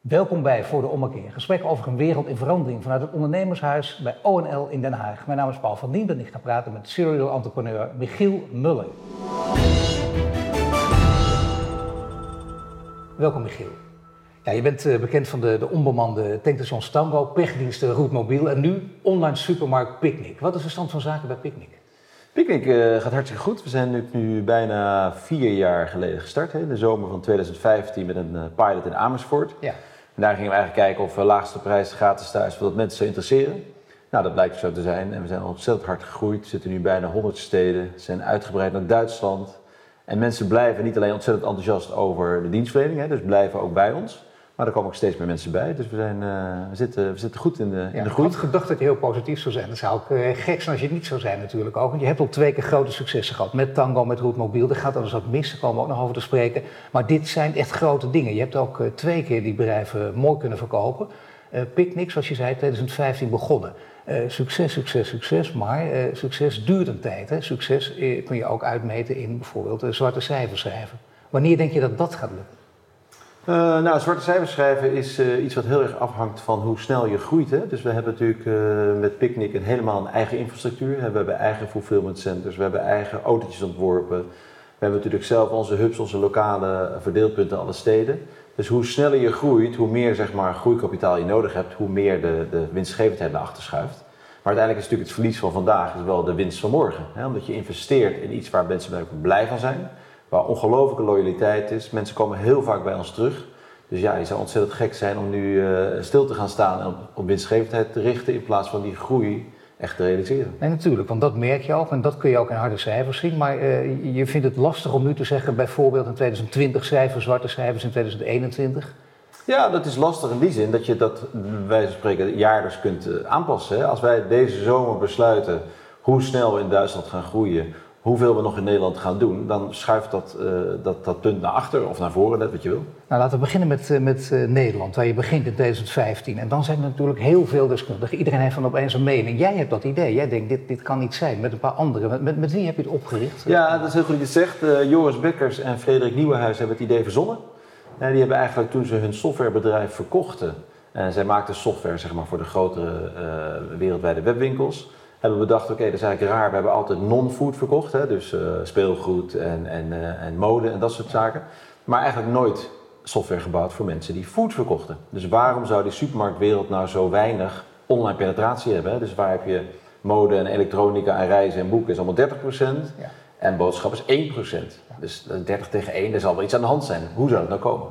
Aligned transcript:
Welkom 0.00 0.42
bij 0.42 0.64
Voor 0.64 0.80
de 0.80 0.86
Ommekeer. 0.86 1.32
Gesprek 1.32 1.64
over 1.64 1.88
een 1.88 1.96
wereld 1.96 2.26
in 2.26 2.36
verandering 2.36 2.82
vanuit 2.82 3.00
het 3.00 3.10
ondernemershuis 3.12 4.00
bij 4.02 4.16
ONL 4.22 4.68
in 4.68 4.80
Den 4.80 4.92
Haag. 4.92 5.26
Mijn 5.26 5.38
naam 5.38 5.48
is 5.48 5.58
Paul 5.58 5.76
van 5.76 5.92
Dien 5.92 6.10
en 6.10 6.20
ik 6.20 6.28
ga 6.28 6.38
praten 6.38 6.72
met 6.72 6.88
serial 6.88 7.32
entrepreneur 7.32 7.88
Michiel 7.98 8.48
Muller. 8.52 8.86
Welkom 13.16 13.42
Michiel. 13.42 13.68
Ja, 14.44 14.52
je 14.52 14.62
bent 14.62 14.86
eh, 14.86 15.00
bekend 15.00 15.28
van 15.28 15.40
de, 15.40 15.58
de 15.58 15.68
onbemande 15.68 16.40
tankstation 16.40 16.82
Stambo, 16.82 17.24
pechdiensten 17.24 17.92
Route 17.92 18.12
Mobiel 18.12 18.50
en 18.50 18.60
nu 18.60 18.82
online 19.02 19.36
supermarkt 19.36 19.98
Picnic. 19.98 20.40
Wat 20.40 20.54
is 20.54 20.62
de 20.62 20.68
stand 20.68 20.90
van 20.90 21.00
zaken 21.00 21.28
bij 21.28 21.36
Picnic? 21.36 21.68
Picnic 22.32 22.66
uh, 22.66 23.00
gaat 23.00 23.12
hartstikke 23.12 23.42
goed. 23.42 23.62
We 23.62 23.68
zijn 23.68 23.90
nu, 23.90 24.08
nu 24.12 24.42
bijna 24.42 25.14
vier 25.14 25.52
jaar 25.52 25.88
geleden 25.88 26.20
gestart, 26.20 26.52
hè, 26.52 26.58
in 26.58 26.68
de 26.68 26.76
zomer 26.76 27.08
van 27.08 27.20
2015 27.20 28.06
met 28.06 28.16
een 28.16 28.34
uh, 28.34 28.42
pilot 28.54 28.86
in 28.86 28.94
Amersfoort. 28.94 29.54
Ja. 29.60 29.74
En 30.14 30.22
daar 30.22 30.34
gingen 30.34 30.50
we 30.50 30.56
eigenlijk 30.56 30.86
kijken 30.86 31.04
of 31.04 31.14
we 31.14 31.22
laagste 31.22 31.58
prijs 31.58 31.92
gratis 31.92 32.30
thuis, 32.30 32.58
wat 32.58 32.74
mensen 32.74 32.96
zou 32.96 33.08
interesseren. 33.08 33.64
Nou, 34.10 34.24
dat 34.24 34.32
blijkt 34.32 34.56
zo 34.56 34.72
te 34.72 34.82
zijn 34.82 35.14
en 35.14 35.22
we 35.22 35.28
zijn 35.28 35.42
ontzettend 35.42 35.86
hard 35.86 36.02
gegroeid. 36.02 36.40
We 36.40 36.46
zitten 36.46 36.70
nu 36.70 36.80
bijna 36.80 37.06
100 37.06 37.38
steden, 37.38 37.92
zijn 37.96 38.22
uitgebreid 38.22 38.72
naar 38.72 38.86
Duitsland. 38.86 39.58
En 40.04 40.18
mensen 40.18 40.46
blijven 40.46 40.84
niet 40.84 40.96
alleen 40.96 41.12
ontzettend 41.12 41.46
enthousiast 41.46 41.92
over 41.92 42.42
de 42.42 42.50
dienstverlening, 42.50 43.00
hè, 43.00 43.08
dus 43.08 43.20
blijven 43.20 43.60
ook 43.60 43.74
bij 43.74 43.92
ons. 43.92 44.24
Maar 44.60 44.68
er 44.68 44.74
komen 44.74 44.90
ook 44.90 44.96
steeds 44.96 45.16
meer 45.16 45.26
mensen 45.26 45.50
bij. 45.50 45.74
Dus 45.74 45.88
we, 45.88 45.96
zijn, 45.96 46.16
uh, 46.16 46.70
we, 46.70 46.76
zitten, 46.76 47.12
we 47.12 47.18
zitten 47.18 47.40
goed 47.40 47.58
in 47.58 47.70
de, 47.70 47.88
in 47.92 48.02
de 48.04 48.10
groei. 48.10 48.28
Ik 48.28 48.34
had 48.34 48.42
gedacht 48.42 48.68
dat 48.68 48.78
je 48.78 48.84
heel 48.84 48.96
positief 48.96 49.40
zou 49.40 49.54
zijn. 49.54 49.68
Dat 49.68 49.76
zou 49.76 49.94
ook 49.94 50.10
uh, 50.10 50.20
gek 50.34 50.62
zijn 50.62 50.70
als 50.70 50.80
je 50.80 50.86
het 50.86 50.90
niet 50.90 51.06
zou 51.06 51.20
zijn 51.20 51.38
natuurlijk 51.38 51.76
ook. 51.76 51.88
Want 51.88 52.00
je 52.00 52.06
hebt 52.06 52.20
al 52.20 52.28
twee 52.28 52.52
keer 52.52 52.62
grote 52.62 52.92
successen 52.92 53.34
gehad. 53.34 53.52
Met 53.52 53.74
Tango, 53.74 54.04
met 54.04 54.20
Roetmobiel. 54.20 54.68
Er 54.68 54.76
gaat 54.76 54.96
alles 54.96 55.12
wat 55.12 55.26
mis. 55.26 55.50
Daar 55.50 55.60
komen 55.60 55.76
we 55.76 55.82
ook 55.82 55.88
nog 55.88 56.00
over 56.00 56.14
te 56.14 56.20
spreken. 56.20 56.62
Maar 56.90 57.06
dit 57.06 57.28
zijn 57.28 57.54
echt 57.54 57.70
grote 57.70 58.10
dingen. 58.10 58.34
Je 58.34 58.40
hebt 58.40 58.56
ook 58.56 58.78
uh, 58.78 58.86
twee 58.94 59.22
keer 59.22 59.42
die 59.42 59.54
bedrijven 59.54 60.14
mooi 60.14 60.38
kunnen 60.38 60.58
verkopen. 60.58 61.08
Picnic, 61.74 62.10
zoals 62.10 62.28
je 62.28 62.34
zei, 62.34 62.56
2015 62.56 63.30
begonnen. 63.30 63.72
succes, 64.26 64.72
succes, 64.72 65.08
succes. 65.08 65.52
Maar 65.52 65.86
succes 66.12 66.64
duurt 66.64 66.88
een 66.88 67.00
tijd. 67.00 67.30
Hè? 67.30 67.40
Succes 67.40 67.94
kun 68.24 68.36
je 68.36 68.44
ook 68.44 68.64
uitmeten 68.64 69.16
in 69.16 69.38
bijvoorbeeld 69.38 69.94
zwarte 69.94 70.20
cijfers 70.20 70.60
schrijven. 70.60 70.98
Wanneer 71.30 71.56
denk 71.56 71.72
je 71.72 71.80
dat 71.80 71.98
dat 71.98 72.14
gaat 72.14 72.30
lukken? 72.30 72.59
Uh, 73.48 73.82
nou, 73.82 74.00
zwarte 74.00 74.22
cijfers 74.22 74.52
schrijven 74.52 74.92
is 74.92 75.18
uh, 75.18 75.44
iets 75.44 75.54
wat 75.54 75.64
heel 75.64 75.82
erg 75.82 75.98
afhangt 75.98 76.40
van 76.40 76.58
hoe 76.58 76.78
snel 76.78 77.06
je 77.06 77.18
groeit. 77.18 77.50
Hè? 77.50 77.66
Dus 77.66 77.82
we 77.82 77.90
hebben 77.90 78.12
natuurlijk 78.12 78.44
uh, 78.44 79.00
met 79.00 79.18
Picnic 79.18 79.54
een 79.54 79.62
helemaal 79.62 80.00
een 80.00 80.12
eigen 80.12 80.38
infrastructuur. 80.38 80.96
We 80.96 81.02
hebben 81.02 81.38
eigen 81.38 81.68
fulfillment 81.68 82.18
centers, 82.18 82.56
we 82.56 82.62
hebben 82.62 82.80
eigen 82.80 83.22
autootjes 83.22 83.62
ontworpen. 83.62 84.18
We 84.18 84.86
hebben 84.86 84.98
natuurlijk 84.98 85.24
zelf 85.24 85.50
onze 85.50 85.74
hubs, 85.74 85.98
onze 85.98 86.18
lokale 86.18 86.92
verdeelpunten 87.00 87.58
alle 87.58 87.72
steden. 87.72 88.26
Dus 88.54 88.68
hoe 88.68 88.84
sneller 88.84 89.18
je 89.18 89.32
groeit, 89.32 89.76
hoe 89.76 89.88
meer 89.88 90.14
zeg 90.14 90.32
maar, 90.32 90.54
groeikapitaal 90.54 91.16
je 91.16 91.24
nodig 91.24 91.54
hebt, 91.54 91.74
hoe 91.74 91.88
meer 91.88 92.20
de, 92.20 92.46
de 92.50 92.64
winstgevendheid 92.72 93.32
naar 93.32 93.40
achter 93.40 93.62
schuift. 93.62 94.04
Maar 94.42 94.54
uiteindelijk 94.54 94.78
is 94.78 94.90
natuurlijk 94.90 95.08
het 95.10 95.18
verlies 95.18 95.38
van 95.38 95.52
vandaag 95.52 95.94
is 95.94 96.02
wel 96.04 96.24
de 96.24 96.34
winst 96.34 96.60
van 96.60 96.70
morgen. 96.70 97.04
Hè? 97.14 97.26
Omdat 97.26 97.46
je 97.46 97.54
investeert 97.54 98.22
in 98.22 98.34
iets 98.34 98.50
waar 98.50 98.64
mensen 98.64 99.06
blij 99.20 99.46
van 99.46 99.58
zijn 99.58 99.90
waar 100.30 100.44
ongelooflijke 100.44 101.02
loyaliteit 101.02 101.70
is. 101.70 101.90
Mensen 101.90 102.14
komen 102.14 102.38
heel 102.38 102.62
vaak 102.62 102.84
bij 102.84 102.94
ons 102.94 103.10
terug. 103.10 103.44
Dus 103.88 104.00
ja, 104.00 104.16
je 104.16 104.24
zou 104.24 104.40
ontzettend 104.40 104.74
gek 104.74 104.94
zijn 104.94 105.18
om 105.18 105.30
nu 105.30 105.54
uh, 105.54 105.86
stil 106.00 106.26
te 106.26 106.34
gaan 106.34 106.48
staan 106.48 106.80
en 106.80 106.86
op, 106.86 106.94
op 107.14 107.26
winstgevendheid 107.26 107.92
te 107.92 108.00
richten 108.00 108.34
in 108.34 108.44
plaats 108.44 108.68
van 108.68 108.82
die 108.82 108.96
groei 108.96 109.52
echt 109.76 109.96
te 109.96 110.04
realiseren. 110.04 110.54
Nee, 110.58 110.70
natuurlijk, 110.70 111.08
want 111.08 111.20
dat 111.20 111.36
merk 111.36 111.62
je 111.62 111.74
ook 111.74 111.90
en 111.90 112.00
dat 112.00 112.16
kun 112.16 112.30
je 112.30 112.38
ook 112.38 112.50
in 112.50 112.56
harde 112.56 112.76
cijfers 112.76 113.18
zien. 113.18 113.36
Maar 113.36 113.58
uh, 113.58 114.14
je 114.16 114.26
vindt 114.26 114.46
het 114.46 114.56
lastig 114.56 114.92
om 114.92 115.02
nu 115.02 115.14
te 115.14 115.24
zeggen, 115.24 115.56
bijvoorbeeld 115.56 116.06
in 116.06 116.14
2020 116.14 116.84
cijfers, 116.84 117.24
zwarte 117.24 117.48
cijfers 117.48 117.84
in 117.84 117.90
2021? 117.90 118.94
Ja, 119.44 119.68
dat 119.68 119.86
is 119.86 119.96
lastig 119.96 120.30
in 120.30 120.38
die 120.38 120.50
zin 120.50 120.70
dat 120.70 120.86
je 120.86 120.96
dat, 120.96 121.22
wij 121.66 121.86
spreken, 121.86 122.36
jaarlijks 122.36 122.80
kunt 122.80 123.08
uh, 123.08 123.14
aanpassen. 123.24 123.78
Hè? 123.78 123.86
Als 123.86 124.00
wij 124.00 124.28
deze 124.28 124.62
zomer 124.62 124.98
besluiten 124.98 125.62
hoe 126.00 126.22
snel 126.22 126.54
we 126.54 126.60
in 126.60 126.68
Duitsland 126.68 127.06
gaan 127.06 127.22
groeien, 127.22 127.74
hoeveel 128.00 128.36
we 128.36 128.42
nog 128.42 128.56
in 128.56 128.64
Nederland 128.64 128.98
gaan 128.98 129.18
doen, 129.18 129.46
dan 129.46 129.74
schuift 129.74 130.10
dat, 130.10 130.36
uh, 130.40 130.50
dat, 130.82 131.04
dat 131.04 131.20
punt 131.20 131.40
naar 131.40 131.50
achter 131.50 131.88
of 131.88 131.98
naar 131.98 132.10
voren, 132.10 132.38
net 132.38 132.50
wat 132.50 132.62
je 132.62 132.68
wil. 132.68 132.84
Nou, 133.08 133.20
laten 133.20 133.38
we 133.38 133.44
beginnen 133.44 133.68
met, 133.68 133.88
uh, 133.90 133.98
met 133.98 134.30
uh, 134.32 134.48
Nederland, 134.48 134.96
waar 134.96 135.06
je 135.06 135.14
begint 135.14 135.46
in 135.46 135.54
2015. 135.54 136.38
En 136.38 136.48
dan 136.48 136.64
zijn 136.64 136.76
er 136.76 136.82
natuurlijk 136.82 137.20
heel 137.20 137.46
veel 137.46 137.68
deskundigen. 137.68 138.18
Iedereen 138.18 138.40
heeft 138.40 138.54
van 138.54 138.66
opeens 138.66 138.94
een 138.94 139.02
mening. 139.02 139.38
Jij 139.38 139.56
hebt 139.56 139.70
dat 139.70 139.84
idee. 139.84 140.14
Jij 140.14 140.28
denkt, 140.28 140.48
dit, 140.48 140.68
dit 140.68 140.82
kan 140.82 140.98
niet 140.98 141.14
zijn. 141.14 141.40
Met 141.40 141.52
een 141.52 141.58
paar 141.58 141.70
anderen. 141.70 142.10
Met, 142.10 142.22
met, 142.22 142.36
met 142.36 142.52
wie 142.52 142.66
heb 142.66 142.76
je 142.76 142.82
het 142.82 142.90
opgericht? 142.90 143.44
Ja, 143.46 143.78
dat 143.78 143.88
is 143.88 143.94
heel 143.94 144.02
goed 144.02 144.18
dat 144.18 144.32
je 144.32 144.40
het 144.40 144.50
zegt. 144.60 144.88
Joris 144.88 145.20
Bekkers 145.20 145.58
en 145.58 145.78
Frederik 145.78 146.14
Nieuwenhuis 146.14 146.58
hebben 146.58 146.76
het 146.76 146.84
idee 146.84 147.02
verzonnen. 147.02 147.38
En 147.98 148.10
die 148.10 148.18
hebben 148.18 148.36
eigenlijk 148.36 148.70
toen 148.70 148.84
ze 148.84 148.94
hun 148.94 149.14
softwarebedrijf 149.14 149.94
verkochten... 149.94 150.54
en 150.92 151.12
zij 151.12 151.24
maakten 151.24 151.54
software 151.54 151.98
zeg 151.98 152.12
maar, 152.14 152.26
voor 152.26 152.38
de 152.38 152.44
grotere 152.44 153.10
wereldwijde 153.78 154.22
webwinkels 154.22 154.90
hebben 155.20 155.40
we 155.40 155.46
bedacht, 155.46 155.70
oké, 155.70 155.84
dat 155.84 155.92
is 155.92 156.02
eigenlijk 156.02 156.32
raar. 156.32 156.48
We 156.48 156.54
hebben 156.54 156.72
altijd 156.72 157.00
non-food 157.00 157.56
verkocht, 157.56 157.92
hè, 157.92 158.06
dus 158.06 158.32
uh, 158.32 158.40
speelgoed 158.62 159.34
en, 159.34 159.66
en, 159.66 159.86
uh, 159.86 160.22
en 160.22 160.36
mode 160.36 160.70
en 160.70 160.78
dat 160.78 160.92
soort 160.92 161.10
zaken. 161.10 161.42
Maar 161.84 162.00
eigenlijk 162.00 162.32
nooit 162.32 162.70
software 163.02 163.40
gebouwd 163.40 163.72
voor 163.72 163.86
mensen 163.86 164.14
die 164.14 164.24
food 164.24 164.54
verkochten. 164.54 164.96
Dus 165.10 165.28
waarom 165.28 165.66
zou 165.66 165.82
die 165.82 165.92
supermarktwereld 165.92 166.68
nou 166.68 166.86
zo 166.86 167.10
weinig 167.10 167.64
online 167.86 168.16
penetratie 168.16 168.72
hebben? 168.72 168.92
Hè? 168.92 168.98
Dus 168.98 169.14
waar 169.14 169.30
heb 169.30 169.46
je 169.46 169.64
mode 170.00 170.36
en 170.36 170.46
elektronica 170.46 171.16
en 171.16 171.26
reizen 171.26 171.60
en 171.60 171.68
boeken 171.68 171.92
is 171.92 171.98
allemaal 171.98 172.28
30%. 172.28 172.30
Ja. 172.98 173.10
En 173.38 173.56
boodschap 173.56 173.92
is 173.92 174.02
1%. 174.02 174.04
Ja. 174.88 174.96
Dus 175.00 175.26
30 175.44 175.68
tegen 175.68 175.92
1, 175.92 176.12
er 176.12 176.20
zal 176.20 176.34
wel 176.34 176.44
iets 176.44 176.54
aan 176.54 176.60
de 176.60 176.66
hand 176.66 176.84
zijn. 176.84 177.08
Hoe 177.14 177.28
zou 177.28 177.40
dat 177.40 177.48
nou 177.48 177.60
komen? 177.60 177.86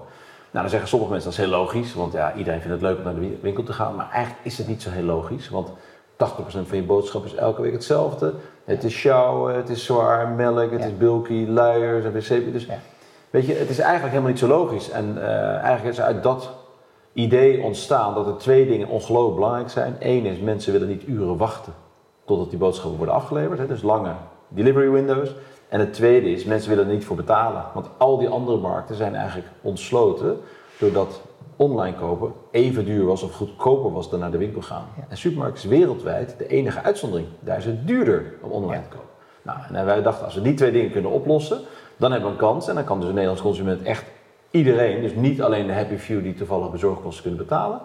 Nou, 0.52 0.64
dan 0.64 0.70
zeggen 0.70 0.90
sommige 0.90 1.12
mensen 1.12 1.30
dat 1.30 1.40
is 1.40 1.46
heel 1.46 1.56
logisch, 1.58 1.94
want 1.94 2.14
ja, 2.14 2.34
iedereen 2.34 2.62
vindt 2.62 2.76
het 2.76 2.86
leuk 2.86 2.98
om 2.98 3.04
naar 3.04 3.16
de 3.16 3.38
winkel 3.42 3.64
te 3.64 3.74
gaan. 3.74 3.96
Maar 3.96 4.10
eigenlijk 4.12 4.46
is 4.46 4.58
het 4.58 4.68
niet 4.68 4.82
zo 4.82 4.90
heel 4.90 5.04
logisch, 5.04 5.50
want 5.50 5.70
80% 5.70 5.74
van 6.28 6.78
je 6.78 6.84
boodschap 6.84 7.25
is 7.25 7.35
elke 7.35 7.62
week 7.62 7.72
hetzelfde. 7.72 8.34
Het 8.63 8.84
is 8.84 8.94
sjouwen, 8.94 9.56
het 9.56 9.69
is 9.69 9.85
zwaar, 9.85 10.28
melk, 10.28 10.72
het 10.72 10.81
ja. 10.81 10.85
is 10.85 10.97
bulky, 10.97 11.46
luiers 11.47 12.06
en 12.06 12.13
wc. 12.13 12.53
Dus 12.53 12.66
ja. 12.66 12.80
weet 13.30 13.46
je, 13.46 13.53
het 13.53 13.69
is 13.69 13.80
eigenlijk 13.80 14.09
helemaal 14.09 14.31
niet 14.31 14.40
zo 14.40 14.47
logisch. 14.47 14.90
En 14.90 15.16
uh, 15.18 15.24
eigenlijk 15.56 15.97
is 15.97 16.02
uit 16.02 16.24
dat 16.24 16.50
idee 17.13 17.62
ontstaan 17.62 18.13
dat 18.13 18.28
er 18.28 18.38
twee 18.38 18.68
dingen 18.68 18.88
ongelooflijk 18.88 19.35
belangrijk 19.35 19.69
zijn. 19.69 19.96
Eén 20.00 20.25
is, 20.25 20.40
mensen 20.40 20.72
willen 20.72 20.88
niet 20.88 21.07
uren 21.07 21.38
wachten 21.38 21.74
totdat 22.25 22.50
die 22.50 22.59
boodschappen 22.59 22.97
worden 22.97 23.16
afgeleverd. 23.16 23.59
Hè, 23.59 23.68
dus 23.68 23.81
lange 23.81 24.13
delivery 24.47 24.90
windows. 24.90 25.36
En 25.69 25.80
het 25.80 25.94
tweede 25.94 26.31
is, 26.31 26.44
mensen 26.44 26.69
willen 26.69 26.88
er 26.88 26.94
niet 26.94 27.06
voor 27.06 27.16
betalen. 27.16 27.66
Want 27.74 27.90
al 27.97 28.18
die 28.18 28.30
andere 28.30 28.57
markten 28.57 28.96
zijn 28.96 29.16
eigenlijk 29.16 29.47
ontsloten 29.62 30.40
doordat 30.80 31.22
online 31.59 31.97
kopen 31.97 32.34
even 32.52 32.86
duur 32.86 33.06
was 33.06 33.24
of 33.24 33.34
goedkoper 33.34 33.92
was 33.92 34.09
dan 34.09 34.20
naar 34.20 34.31
de 34.31 34.38
winkel 34.38 34.62
gaan. 34.62 34.86
Ja. 34.97 35.06
En 35.09 35.18
supermarkten 35.18 35.64
is 35.64 35.78
wereldwijd 35.78 36.36
de 36.38 36.47
enige 36.47 36.81
uitzondering. 36.81 37.28
Daar 37.40 37.58
is 37.58 37.66
het 37.66 37.88
duurder 37.88 38.34
om 38.42 38.52
online 38.52 38.74
ja. 38.74 38.81
te 38.81 38.96
kopen. 38.96 39.09
Nou, 39.42 39.59
en 39.74 39.86
wij 39.86 40.02
dachten, 40.02 40.25
als 40.25 40.36
we 40.36 40.42
die 40.42 40.53
twee 40.53 40.72
dingen 40.72 40.92
kunnen 40.92 41.12
oplossen, 41.12 41.59
dan 41.98 42.12
hebben 42.12 42.30
we 42.30 42.36
een 42.36 42.42
kans. 42.42 42.68
En 42.68 42.75
dan 42.75 42.84
kan 42.84 42.98
dus 42.98 43.08
een 43.08 43.14
Nederlands 43.14 43.44
consument 43.44 43.81
echt 43.81 44.06
iedereen, 44.52 45.02
dus 45.02 45.16
niet 45.16 45.42
alleen 45.42 45.68
de 45.68 45.74
happy 45.74 45.98
few 45.98 46.24
die 46.24 46.34
toevallig 46.34 46.72
bezorgkosten 46.72 47.22
kunnen 47.22 47.42
betalen, 47.42 47.81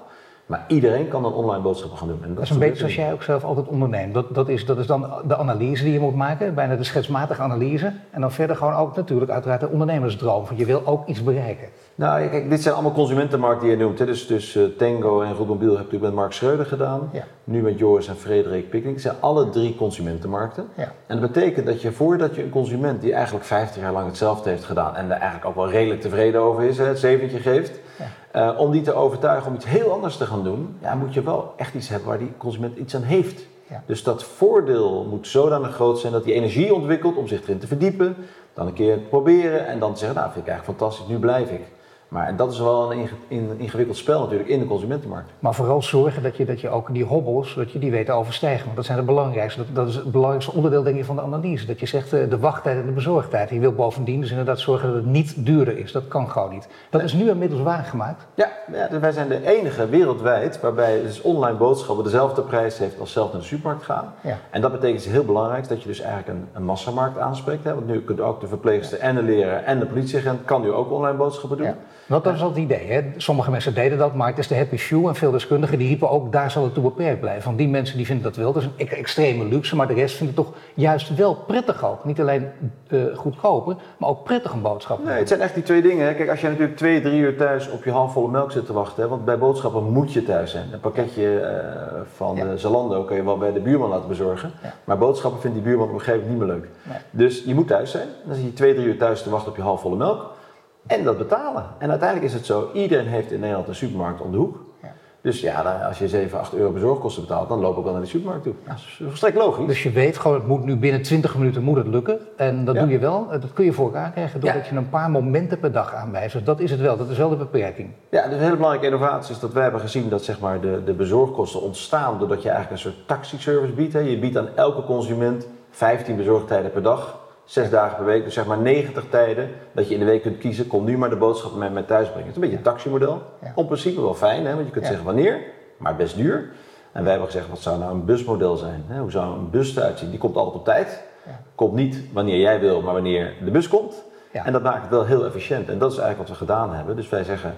maar 0.47 0.65
iedereen 0.69 1.09
kan 1.09 1.23
dan 1.23 1.33
online 1.33 1.63
boodschappen 1.63 1.99
gaan 1.99 2.09
doen. 2.09 2.23
En 2.23 2.29
dat, 2.29 2.37
dat 2.37 2.45
is 2.45 2.51
een 2.51 2.59
beetje 2.59 2.77
zoals 2.77 2.95
jij 2.95 3.13
ook 3.13 3.23
zelf 3.23 3.45
altijd 3.45 3.67
onderneemt. 3.67 4.15
Dat, 4.15 4.35
dat, 4.35 4.49
is, 4.49 4.67
dat 4.67 4.79
is 4.79 4.87
dan 4.87 5.11
de 5.27 5.37
analyse 5.37 5.85
die 5.85 5.93
je 5.93 6.01
moet 6.01 6.15
maken, 6.15 6.55
bijna 6.55 6.77
de 6.77 6.85
schetsmatige 6.85 7.43
analyse. 7.43 7.93
En 8.11 8.21
dan 8.21 8.33
verder 8.33 8.57
gewoon 8.57 8.75
ook 8.75 8.97
natuurlijk 8.97 9.31
uiteraard 9.31 9.61
de 9.61 9.69
ondernemersdroom. 9.69 10.45
Want 10.45 10.59
je 10.59 10.65
wil 10.65 10.83
ook 10.87 11.07
iets 11.07 11.23
bereiken. 11.23 11.69
Nou, 11.95 12.29
kijk, 12.29 12.51
dit 12.51 12.63
zijn 12.63 12.75
allemaal 12.75 12.93
consumentenmarkten 12.93 13.69
die 13.69 13.77
je 13.77 13.83
noemt. 13.83 13.99
Hè. 13.99 14.07
Dus, 14.07 14.27
dus 14.27 14.57
uh, 14.57 14.65
Tango 14.79 15.21
en 15.21 15.35
Goedmobiel 15.35 15.77
heb 15.77 15.93
ik 15.93 16.01
met 16.01 16.15
Mark 16.15 16.33
Schreuder 16.33 16.67
gedaan. 16.67 17.09
Ja. 17.13 17.25
Nu 17.45 17.63
met 17.63 17.79
Joris 17.79 18.09
en 18.09 18.17
Frederik 18.17 18.71
Picnic. 18.71 18.93
Het 18.93 19.03
zijn 19.03 19.17
alle 19.21 19.51
drie 19.51 19.77
consumentenmarkten. 19.77 20.67
Ja. 20.75 20.93
En 21.07 21.21
dat 21.21 21.33
betekent 21.33 21.67
dat 21.67 21.83
je 21.83 21.93
voordat 21.93 22.35
je 22.35 22.43
een 22.43 22.51
consument 22.51 23.01
die 23.01 23.13
eigenlijk 23.13 23.45
50 23.45 23.83
jaar 23.83 23.93
lang 23.93 24.07
hetzelfde 24.07 24.51
heeft 24.51 24.65
gedaan... 24.65 24.97
en 24.97 25.09
daar 25.09 25.19
eigenlijk 25.19 25.49
ook 25.49 25.55
wel 25.55 25.71
redelijk 25.71 26.01
tevreden 26.01 26.41
over 26.41 26.63
is, 26.63 26.79
hè, 26.79 26.85
het 26.85 26.99
zeventje 26.99 27.39
geeft... 27.39 27.81
Ja. 27.99 28.53
Uh, 28.53 28.61
om 28.61 28.71
die 28.71 28.83
te 28.83 28.93
overtuigen 28.93 29.49
om 29.49 29.55
iets 29.55 29.65
heel 29.65 29.93
anders 29.93 30.17
te 30.17 30.27
gaan 30.27 30.45
doen... 30.45 30.77
Ja, 30.83 30.95
moet 30.95 31.15
je 31.15 31.23
wel 31.23 31.53
echt 31.57 31.75
iets 31.75 31.89
hebben 31.89 32.09
waar 32.09 32.19
die 32.19 32.33
consument 32.37 32.77
iets 32.77 32.97
aan 32.97 33.03
heeft. 33.03 33.47
Dus 33.87 34.03
dat 34.03 34.25
voordeel 34.25 35.07
moet 35.11 35.29
zodanig 35.29 35.75
groot 35.75 35.99
zijn 35.99 36.13
dat 36.13 36.25
hij 36.25 36.33
energie 36.33 36.75
ontwikkelt 36.75 37.17
om 37.17 37.27
zich 37.27 37.43
erin 37.43 37.59
te 37.59 37.67
verdiepen... 37.67 38.17
dan 38.53 38.67
een 38.67 38.73
keer 38.73 38.99
proberen 38.99 39.67
en 39.67 39.79
dan 39.79 39.93
te 39.93 39.99
zeggen, 39.99 40.19
nou 40.19 40.33
vind 40.33 40.45
ik 40.47 40.51
eigenlijk 40.51 40.79
fantastisch, 40.79 41.09
nu 41.09 41.19
blijf 41.19 41.51
ik. 41.51 41.63
Maar 42.15 42.27
en 42.27 42.37
dat 42.37 42.53
is 42.53 42.59
wel 42.59 42.93
een 42.93 43.09
ingewikkeld 43.57 43.97
spel 43.97 44.21
natuurlijk 44.21 44.49
in 44.49 44.59
de 44.59 44.67
consumentenmarkt. 44.67 45.31
Maar 45.39 45.55
vooral 45.55 45.83
zorgen 45.83 46.23
dat 46.23 46.37
je, 46.37 46.45
dat 46.45 46.61
je 46.61 46.69
ook 46.69 46.93
die 46.93 47.05
hobbels, 47.05 47.55
dat 47.55 47.71
je 47.71 47.79
die 47.79 47.91
weet 47.91 48.07
te 48.07 48.13
overstijgen. 48.13 48.65
Want 48.65 48.77
dat 48.77 48.85
zijn 48.85 48.99
de 48.99 49.05
belangrijkste. 49.05 49.59
Dat, 49.59 49.75
dat 49.75 49.89
is 49.89 49.95
het 49.95 50.11
belangrijkste 50.11 50.53
onderdeel 50.53 50.83
denk 50.83 50.97
ik 50.97 51.05
van 51.05 51.17
de 51.17 51.23
analyse. 51.23 51.67
Dat 51.67 51.81
je 51.81 51.87
zegt 51.87 52.13
eh, 52.13 52.31
de 52.31 52.39
wachttijd 52.39 52.79
en 52.79 52.87
de 52.87 52.93
bezorgdheid. 52.93 53.51
Je 53.51 53.59
wil 53.59 53.73
bovendien 53.73 54.21
dus 54.21 54.31
inderdaad 54.31 54.59
zorgen 54.59 54.89
dat 54.89 54.97
het 54.97 55.07
niet 55.07 55.47
duurder 55.47 55.79
is. 55.79 55.93
Dat 55.93 56.09
kan 56.09 56.31
gewoon 56.31 56.51
niet. 56.51 56.69
Dat 56.91 57.03
is 57.03 57.13
nu 57.13 57.29
inmiddels 57.29 57.61
waargemaakt. 57.61 58.27
Ja, 58.35 58.49
ja, 58.73 58.89
dus 58.89 59.01
wij 59.01 59.13
zijn 59.13 59.29
de 59.29 59.47
enige 59.47 59.89
wereldwijd 59.89 60.61
waarbij 60.61 61.03
dus 61.03 61.21
online 61.21 61.57
boodschappen 61.57 62.05
dezelfde 62.05 62.43
prijs 62.43 62.79
heeft 62.79 63.01
als 63.01 63.13
zelf 63.13 63.33
naar 63.33 63.41
de 63.41 63.47
supermarkt 63.47 63.85
gaan. 63.85 64.15
Ja. 64.21 64.39
En 64.51 64.61
dat 64.61 64.73
betekent 64.73 65.03
dus 65.03 65.13
heel 65.13 65.25
belangrijk 65.25 65.69
dat 65.69 65.83
je 65.83 65.89
dus 65.89 66.01
eigenlijk 66.01 66.29
een, 66.29 66.49
een 66.53 66.65
massamarkt 66.65 67.19
aanspreekt. 67.19 67.65
Hè? 67.65 67.75
Want 67.75 67.87
nu 67.87 68.01
kunt 68.01 68.21
ook 68.21 68.41
de 68.41 68.47
verpleegster 68.47 68.99
en 68.99 69.15
de 69.15 69.23
leraar 69.23 69.63
en 69.63 69.79
de 69.79 69.87
politieagent 69.87 70.45
kan 70.45 70.63
nu 70.63 70.73
ook 70.73 70.91
online 70.91 71.17
boodschappen 71.17 71.59
doen. 71.59 71.67
Ja. 71.67 71.77
Want 72.07 72.25
dat 72.25 72.35
is 72.35 72.43
al 72.43 72.49
het 72.49 72.59
idee. 72.59 72.93
Hè? 72.93 73.03
Sommige 73.17 73.51
mensen 73.51 73.75
deden 73.75 73.99
dat, 73.99 74.15
maar 74.15 74.29
het 74.29 74.39
is 74.39 74.49
de 74.49 74.57
happy 74.57 74.77
few. 74.77 75.07
En 75.09 75.15
veel 75.15 75.31
deskundigen 75.31 75.79
die 75.79 75.89
riepen 75.89 76.11
ook, 76.11 76.33
daar 76.33 76.51
zal 76.51 76.65
het 76.65 76.75
toe 76.75 76.83
beperkt 76.83 77.21
blijven. 77.21 77.43
Van 77.43 77.57
die 77.57 77.69
mensen 77.69 77.97
die 77.97 78.07
vinden 78.07 78.25
dat 78.25 78.37
wel. 78.37 78.53
Dat 78.53 78.63
is 78.63 78.69
een 78.77 78.89
extreme 78.89 79.45
luxe, 79.45 79.77
maar 79.77 79.87
de 79.87 79.95
rest 79.95 80.17
vindt 80.17 80.37
het 80.37 80.47
toch 80.47 80.55
juist 80.75 81.15
wel 81.15 81.35
prettig 81.35 81.85
ook. 81.85 82.05
Niet 82.05 82.21
alleen 82.21 82.49
uh, 82.89 83.17
goedkoper, 83.17 83.77
maar 83.99 84.09
ook 84.09 84.25
prettig 84.25 84.53
een 84.53 84.63
boodschap. 84.63 85.05
Nee, 85.05 85.19
het 85.19 85.29
zijn 85.29 85.41
echt 85.41 85.55
die 85.55 85.63
twee 85.63 85.83
dingen. 85.83 86.07
Hè. 86.07 86.15
Kijk, 86.15 86.31
als 86.31 86.41
je 86.41 86.49
natuurlijk 86.49 86.77
twee, 86.77 87.01
drie 87.01 87.21
uur 87.21 87.37
thuis 87.37 87.71
op 87.71 87.85
je 87.85 87.91
halfvolle 87.91 88.31
melk 88.31 88.53
zit 88.53 88.67
te 88.67 88.73
wachten. 88.73 89.03
Hè, 89.03 89.09
want 89.09 89.25
bij 89.25 89.39
boodschappen 89.39 89.83
moet 89.93 90.13
je 90.13 90.23
thuis 90.23 90.51
zijn. 90.51 90.73
Een 90.73 90.81
pakketje 90.81 91.23
uh, 91.41 92.01
van 92.15 92.37
ja. 92.37 92.57
Zalando 92.57 93.05
kun 93.05 93.17
je 93.17 93.25
wel 93.25 93.39
bij 93.39 93.53
de 93.53 93.61
buurman 93.61 93.89
laten 93.89 94.09
bezorgen. 94.09 94.53
Maar 94.85 94.99
boodschappen 94.99 95.41
vindt 95.41 95.57
die 95.57 95.67
buurman 95.67 95.89
op 95.89 95.95
een 95.95 96.01
gegeven 96.01 96.21
moment 96.21 96.39
niet 96.39 96.49
meer 96.49 96.57
leuk. 96.57 96.69
Nee. 96.83 96.99
Dus 97.11 97.45
je 97.45 97.55
moet 97.55 97.67
thuis 97.67 97.91
zijn. 97.91 98.09
Dan 98.25 98.35
zit 98.35 98.45
je 98.45 98.53
twee, 98.53 98.75
drie 98.75 98.87
uur 98.87 98.99
thuis 98.99 99.23
te 99.23 99.31
wachten 99.31 99.51
op 99.51 99.57
je 99.57 99.63
halfvolle 99.63 99.97
melk. 99.97 100.34
En 100.87 101.05
dat 101.05 101.19
betalen. 101.19 101.65
En 101.79 101.91
uiteindelijk 101.91 102.29
is 102.29 102.35
het 102.35 102.47
zo, 102.47 102.71
iedereen 102.73 103.07
heeft 103.07 103.31
in 103.31 103.41
Nederland 103.41 103.69
een 103.69 103.75
supermarkt 103.75 104.21
om 104.21 104.31
de 104.31 104.37
hoek. 104.37 104.65
Dus 105.25 105.41
ja, 105.41 105.85
als 105.87 105.99
je 105.99 106.09
7, 106.09 106.39
8 106.39 106.55
euro 106.55 106.71
bezorgkosten 106.71 107.23
betaalt, 107.23 107.49
dan 107.49 107.61
loop 107.61 107.79
ik 107.79 107.85
wel 107.85 107.93
naar 107.93 108.03
de 108.03 108.09
supermarkt 108.09 108.43
toe. 108.43 108.55
Ja. 108.65 108.69
Dat 108.69 108.77
is 108.77 109.01
volstrekt 109.05 109.37
logisch. 109.37 109.67
Dus 109.67 109.83
je 109.83 109.91
weet 109.91 110.19
gewoon, 110.19 110.37
het 110.37 110.47
moet 110.47 110.65
nu 110.65 110.77
binnen 110.77 111.03
20 111.03 111.37
minuten 111.37 111.63
moet 111.63 111.77
het 111.77 111.87
lukken. 111.87 112.19
En 112.37 112.65
dat 112.65 112.75
doe 112.75 112.89
je 112.89 112.99
wel. 112.99 113.29
Dat 113.29 113.53
kun 113.53 113.65
je 113.65 113.73
voor 113.73 113.85
elkaar 113.85 114.11
krijgen 114.11 114.41
doordat 114.41 114.67
je 114.67 114.77
een 114.77 114.89
paar 114.89 115.11
momenten 115.11 115.59
per 115.59 115.73
dag 115.73 115.95
aanwijst. 115.95 116.33
Dus 116.33 116.45
dat 116.45 116.61
is 116.61 116.71
het 116.71 116.81
wel, 116.81 116.97
dat 116.97 117.09
is 117.09 117.19
wel 117.19 117.29
de 117.29 117.37
beperking. 117.37 117.91
Ja, 118.11 118.25
dus 118.25 118.33
een 118.33 118.43
hele 118.43 118.57
belangrijke 118.57 118.87
innovatie 118.87 119.35
is 119.35 119.41
dat 119.41 119.53
wij 119.53 119.63
hebben 119.63 119.81
gezien 119.81 120.09
dat 120.09 120.25
zeg 120.25 120.41
maar, 120.41 120.61
de, 120.61 120.83
de 120.85 120.93
bezorgkosten 120.93 121.63
ontstaan 121.63 122.19
doordat 122.19 122.43
je 122.43 122.49
eigenlijk 122.49 122.83
een 122.83 122.91
soort 122.91 123.07
taxiservice 123.09 123.73
biedt. 123.73 123.93
Hè. 123.93 124.01
Je 124.01 124.19
biedt 124.19 124.37
aan 124.37 124.49
elke 124.55 124.83
consument 124.83 125.47
15 125.71 126.17
bezorgtijden 126.17 126.71
per 126.71 126.83
dag 126.83 127.24
zes 127.45 127.71
dagen 127.71 127.97
per 127.97 128.05
week, 128.05 128.25
dus 128.25 128.35
zeg 128.35 128.47
maar 128.47 128.59
90 128.59 129.05
tijden 129.11 129.51
dat 129.73 129.89
je 129.89 129.95
in 129.95 130.01
de 130.01 130.07
week 130.07 130.23
kunt 130.23 130.39
kiezen, 130.39 130.67
kom 130.67 130.85
nu 130.85 130.99
maar 130.99 131.11
de 131.11 131.17
boodschappen 131.17 131.59
met 131.59 131.73
mij 131.73 131.83
thuis 131.83 132.09
brengen. 132.09 132.27
Het 132.27 132.31
is 132.31 132.35
een 132.35 132.41
beetje 132.41 132.57
een 132.57 132.73
taximodel. 132.73 133.23
Ja. 133.43 133.53
Op 133.55 133.67
principe 133.67 134.01
wel 134.01 134.15
fijn, 134.15 134.47
hè, 134.47 134.55
want 134.55 134.67
je 134.67 134.73
kunt 134.73 134.87
zeggen 134.87 135.05
wanneer, 135.05 135.41
maar 135.77 135.97
best 135.97 136.17
duur. 136.17 136.51
En 136.93 137.03
wij 137.03 137.11
hebben 137.11 137.31
gezegd, 137.31 137.49
wat 137.49 137.61
zou 137.61 137.79
nou 137.79 137.93
een 137.93 138.05
busmodel 138.05 138.57
zijn? 138.57 138.85
Hoe 138.99 139.11
zou 139.11 139.39
een 139.39 139.51
bus 139.51 139.77
eruit 139.77 139.99
zien? 139.99 140.11
Die 140.11 140.19
komt 140.19 140.37
altijd 140.37 140.57
op 140.57 140.65
tijd. 140.65 141.03
Komt 141.55 141.73
niet 141.73 142.01
wanneer 142.13 142.39
jij 142.39 142.61
wil, 142.61 142.83
maar 142.83 142.93
wanneer 142.93 143.35
de 143.45 143.51
bus 143.51 143.69
komt. 143.69 144.03
En 144.33 144.53
dat 144.53 144.63
maakt 144.63 144.81
het 144.81 144.91
wel 144.91 145.05
heel 145.05 145.25
efficiënt. 145.25 145.69
En 145.69 145.79
dat 145.79 145.93
is 145.93 145.99
eigenlijk 145.99 146.29
wat 146.29 146.39
we 146.39 146.45
gedaan 146.45 146.75
hebben. 146.75 146.97
Dus 146.97 147.09
wij 147.09 147.25
zeggen, 147.25 147.55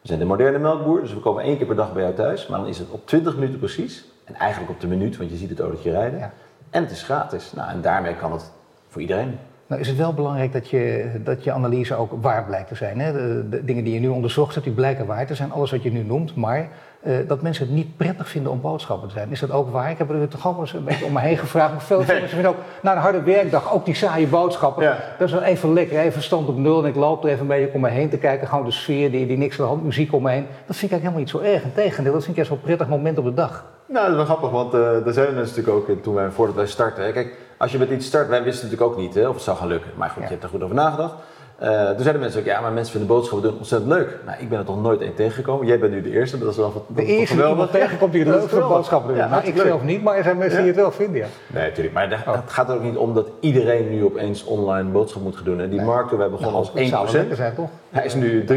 we 0.00 0.08
zijn 0.08 0.18
de 0.18 0.24
moderne 0.24 0.58
melkboer, 0.58 1.00
dus 1.00 1.14
we 1.14 1.20
komen 1.20 1.42
één 1.42 1.56
keer 1.56 1.66
per 1.66 1.76
dag 1.76 1.92
bij 1.92 2.02
jou 2.02 2.14
thuis. 2.14 2.46
Maar 2.46 2.58
dan 2.58 2.68
is 2.68 2.78
het 2.78 2.90
op 2.90 3.06
20 3.06 3.34
minuten 3.34 3.58
precies. 3.58 4.04
En 4.24 4.34
eigenlijk 4.34 4.70
op 4.72 4.80
de 4.80 4.86
minuut, 4.86 5.16
want 5.16 5.30
je 5.30 5.36
ziet 5.36 5.50
het 5.50 5.60
autootje 5.60 5.90
rijden. 5.90 6.32
En 6.70 6.82
het 6.82 6.90
is 6.90 7.02
gratis. 7.02 7.52
Nou, 7.52 7.70
en 7.70 7.80
daarmee 7.80 8.14
kan 8.14 8.32
het 8.32 8.52
voor 8.98 9.06
iedereen. 9.06 9.38
Nou 9.66 9.80
is 9.80 9.88
het 9.88 9.96
wel 9.96 10.14
belangrijk 10.14 10.52
dat 10.52 10.68
je, 10.68 11.10
dat 11.24 11.44
je 11.44 11.52
analyse 11.52 11.94
ook 11.94 12.12
waar 12.20 12.44
blijkt 12.44 12.68
te 12.68 12.74
zijn. 12.74 13.00
Hè? 13.00 13.12
De, 13.48 13.64
dingen 13.64 13.84
die 13.84 13.94
je 13.94 14.00
nu 14.00 14.08
onderzocht 14.08 14.54
hebt, 14.54 14.66
die 14.66 14.74
blijken 14.74 15.06
waar 15.06 15.26
te 15.26 15.34
zijn. 15.34 15.52
Alles 15.52 15.70
wat 15.70 15.82
je 15.82 15.92
nu 15.92 16.02
noemt, 16.02 16.34
maar 16.34 16.68
uh, 17.02 17.16
dat 17.26 17.42
mensen 17.42 17.66
het 17.66 17.74
niet 17.74 17.96
prettig 17.96 18.28
vinden 18.28 18.52
om 18.52 18.60
boodschappen 18.60 19.08
te 19.08 19.14
zijn. 19.14 19.30
Is 19.30 19.40
dat 19.40 19.50
ook 19.50 19.70
waar? 19.70 19.90
Ik 19.90 19.98
heb 19.98 20.10
er 20.10 20.28
toch 20.28 20.46
al 20.46 20.60
eens 20.60 20.72
een 20.72 20.84
beetje 20.84 21.04
om 21.04 21.12
me 21.12 21.20
heen 21.20 21.36
gevraagd. 21.36 21.72
Maar 21.72 21.82
veel 21.82 21.98
mensen 22.06 22.28
vinden 22.28 22.50
ook, 22.50 22.56
na 22.82 22.92
een 22.92 22.98
harde 22.98 23.22
werkdag, 23.22 23.72
ook 23.72 23.84
die 23.84 23.94
saaie 23.94 24.26
boodschappen. 24.26 24.96
Dat 25.18 25.28
is 25.28 25.34
wel 25.34 25.42
even 25.42 25.72
lekker, 25.72 25.98
even 25.98 26.22
stand 26.22 26.48
op 26.48 26.56
nul 26.56 26.82
en 26.82 26.88
ik 26.88 26.94
loop 26.94 27.24
er 27.24 27.30
even 27.30 27.40
een 27.40 27.46
beetje 27.46 27.74
om 27.74 27.80
me 27.80 27.88
heen 27.88 28.08
te 28.08 28.18
kijken. 28.18 28.48
Gewoon 28.48 28.64
de 28.64 28.70
sfeer, 28.70 29.10
die, 29.10 29.26
die 29.26 29.36
niks 29.36 29.58
aan 29.58 29.64
de 29.64 29.70
hand, 29.70 29.84
muziek 29.84 30.12
om 30.12 30.22
me 30.22 30.30
heen. 30.30 30.46
Dat 30.66 30.76
vind 30.76 30.92
ik 30.92 30.98
eigenlijk 30.98 31.02
helemaal 31.02 31.44
niet 31.44 31.54
zo 31.54 31.54
erg. 31.54 31.62
Integendeel, 31.62 32.12
dat 32.12 32.24
vind 32.24 32.36
ik 32.36 32.46
juist 32.46 32.50
wel 32.50 32.58
een 32.58 32.76
prettig 32.76 32.88
moment 32.88 33.18
op 33.18 33.24
de 33.24 33.34
dag. 33.34 33.64
Nou, 33.86 34.02
dat 34.02 34.10
is 34.10 34.16
wel 34.16 34.24
grappig, 34.24 34.50
want 34.50 34.74
uh, 34.74 34.80
daar 34.80 35.12
zijn 35.12 35.34
mensen 35.34 35.56
natuurlijk 35.56 35.90
ook 35.90 36.02
toen 36.02 36.14
wij, 36.14 36.30
voordat 36.30 36.54
wij 36.54 36.66
starten. 36.66 37.12
Kijk, 37.12 37.36
als 37.58 37.72
je 37.72 37.78
met 37.78 37.90
iets 37.90 38.06
start, 38.06 38.28
wij 38.28 38.42
wisten 38.42 38.64
natuurlijk 38.68 38.90
ook 38.90 38.98
niet 38.98 39.14
hè, 39.14 39.28
of 39.28 39.34
het 39.34 39.44
zou 39.44 39.56
gaan 39.56 39.68
lukken. 39.68 39.90
Maar 39.94 40.10
goed, 40.10 40.22
je 40.22 40.28
hebt 40.28 40.42
er 40.42 40.48
goed 40.48 40.62
over 40.62 40.74
nagedacht. 40.74 41.14
Uh, 41.62 41.86
toen 41.86 42.00
zeiden 42.00 42.20
mensen 42.20 42.40
ook, 42.40 42.46
ja, 42.46 42.60
maar 42.60 42.72
mensen 42.72 42.92
vinden 42.92 43.08
boodschappen 43.08 43.48
doen 43.48 43.58
ontzettend 43.58 43.92
leuk. 43.92 44.18
Nou, 44.26 44.38
ik 44.40 44.48
ben 44.48 44.58
er 44.58 44.64
toch 44.64 44.82
nooit 44.82 45.00
één 45.00 45.14
tegengekomen. 45.14 45.66
Jij 45.66 45.78
bent 45.78 45.92
nu 45.92 46.02
de 46.02 46.10
eerste, 46.10 46.38
dat 46.38 46.50
is 46.50 46.56
wel 46.56 46.86
De 46.86 47.04
eerste 47.04 47.36
die 47.36 47.48
iemand 47.48 47.70
tegenkomt 47.70 48.12
die 48.12 48.24
het 48.24 48.52
leuk 48.52 48.68
boodschappen 48.68 49.08
doen. 49.08 49.18
Ja, 49.18 49.28
nou, 49.28 49.46
ik 49.46 49.54
leuk. 49.54 49.66
zelf 49.66 49.82
niet, 49.82 50.02
maar 50.02 50.16
er 50.16 50.22
zijn 50.22 50.36
mensen 50.36 50.58
die 50.58 50.66
het 50.66 50.76
wel 50.76 50.92
vinden, 50.92 51.16
ja. 51.20 51.26
Nee, 51.46 51.68
natuurlijk. 51.68 51.94
Maar 51.94 52.10
het 52.10 52.26
oh. 52.26 52.38
gaat 52.46 52.68
er 52.68 52.74
ook 52.74 52.82
niet 52.82 52.96
om 52.96 53.14
dat 53.14 53.28
iedereen 53.40 53.90
nu 53.90 54.04
opeens 54.04 54.44
online 54.44 54.88
boodschap 54.88 55.22
moet 55.22 55.36
gaan 55.36 55.44
doen. 55.44 55.60
En 55.60 55.68
die 55.68 55.78
nee. 55.78 55.86
markt, 55.86 56.16
wij 56.16 56.30
begonnen 56.30 56.70
nou, 56.74 56.94
als 56.94 57.14
1%. 57.14 57.32
Zijn, 57.32 57.54
toch? 57.54 57.68
Hij 57.90 58.04
is 58.04 58.14
nu 58.14 58.44
3%. 58.44 58.48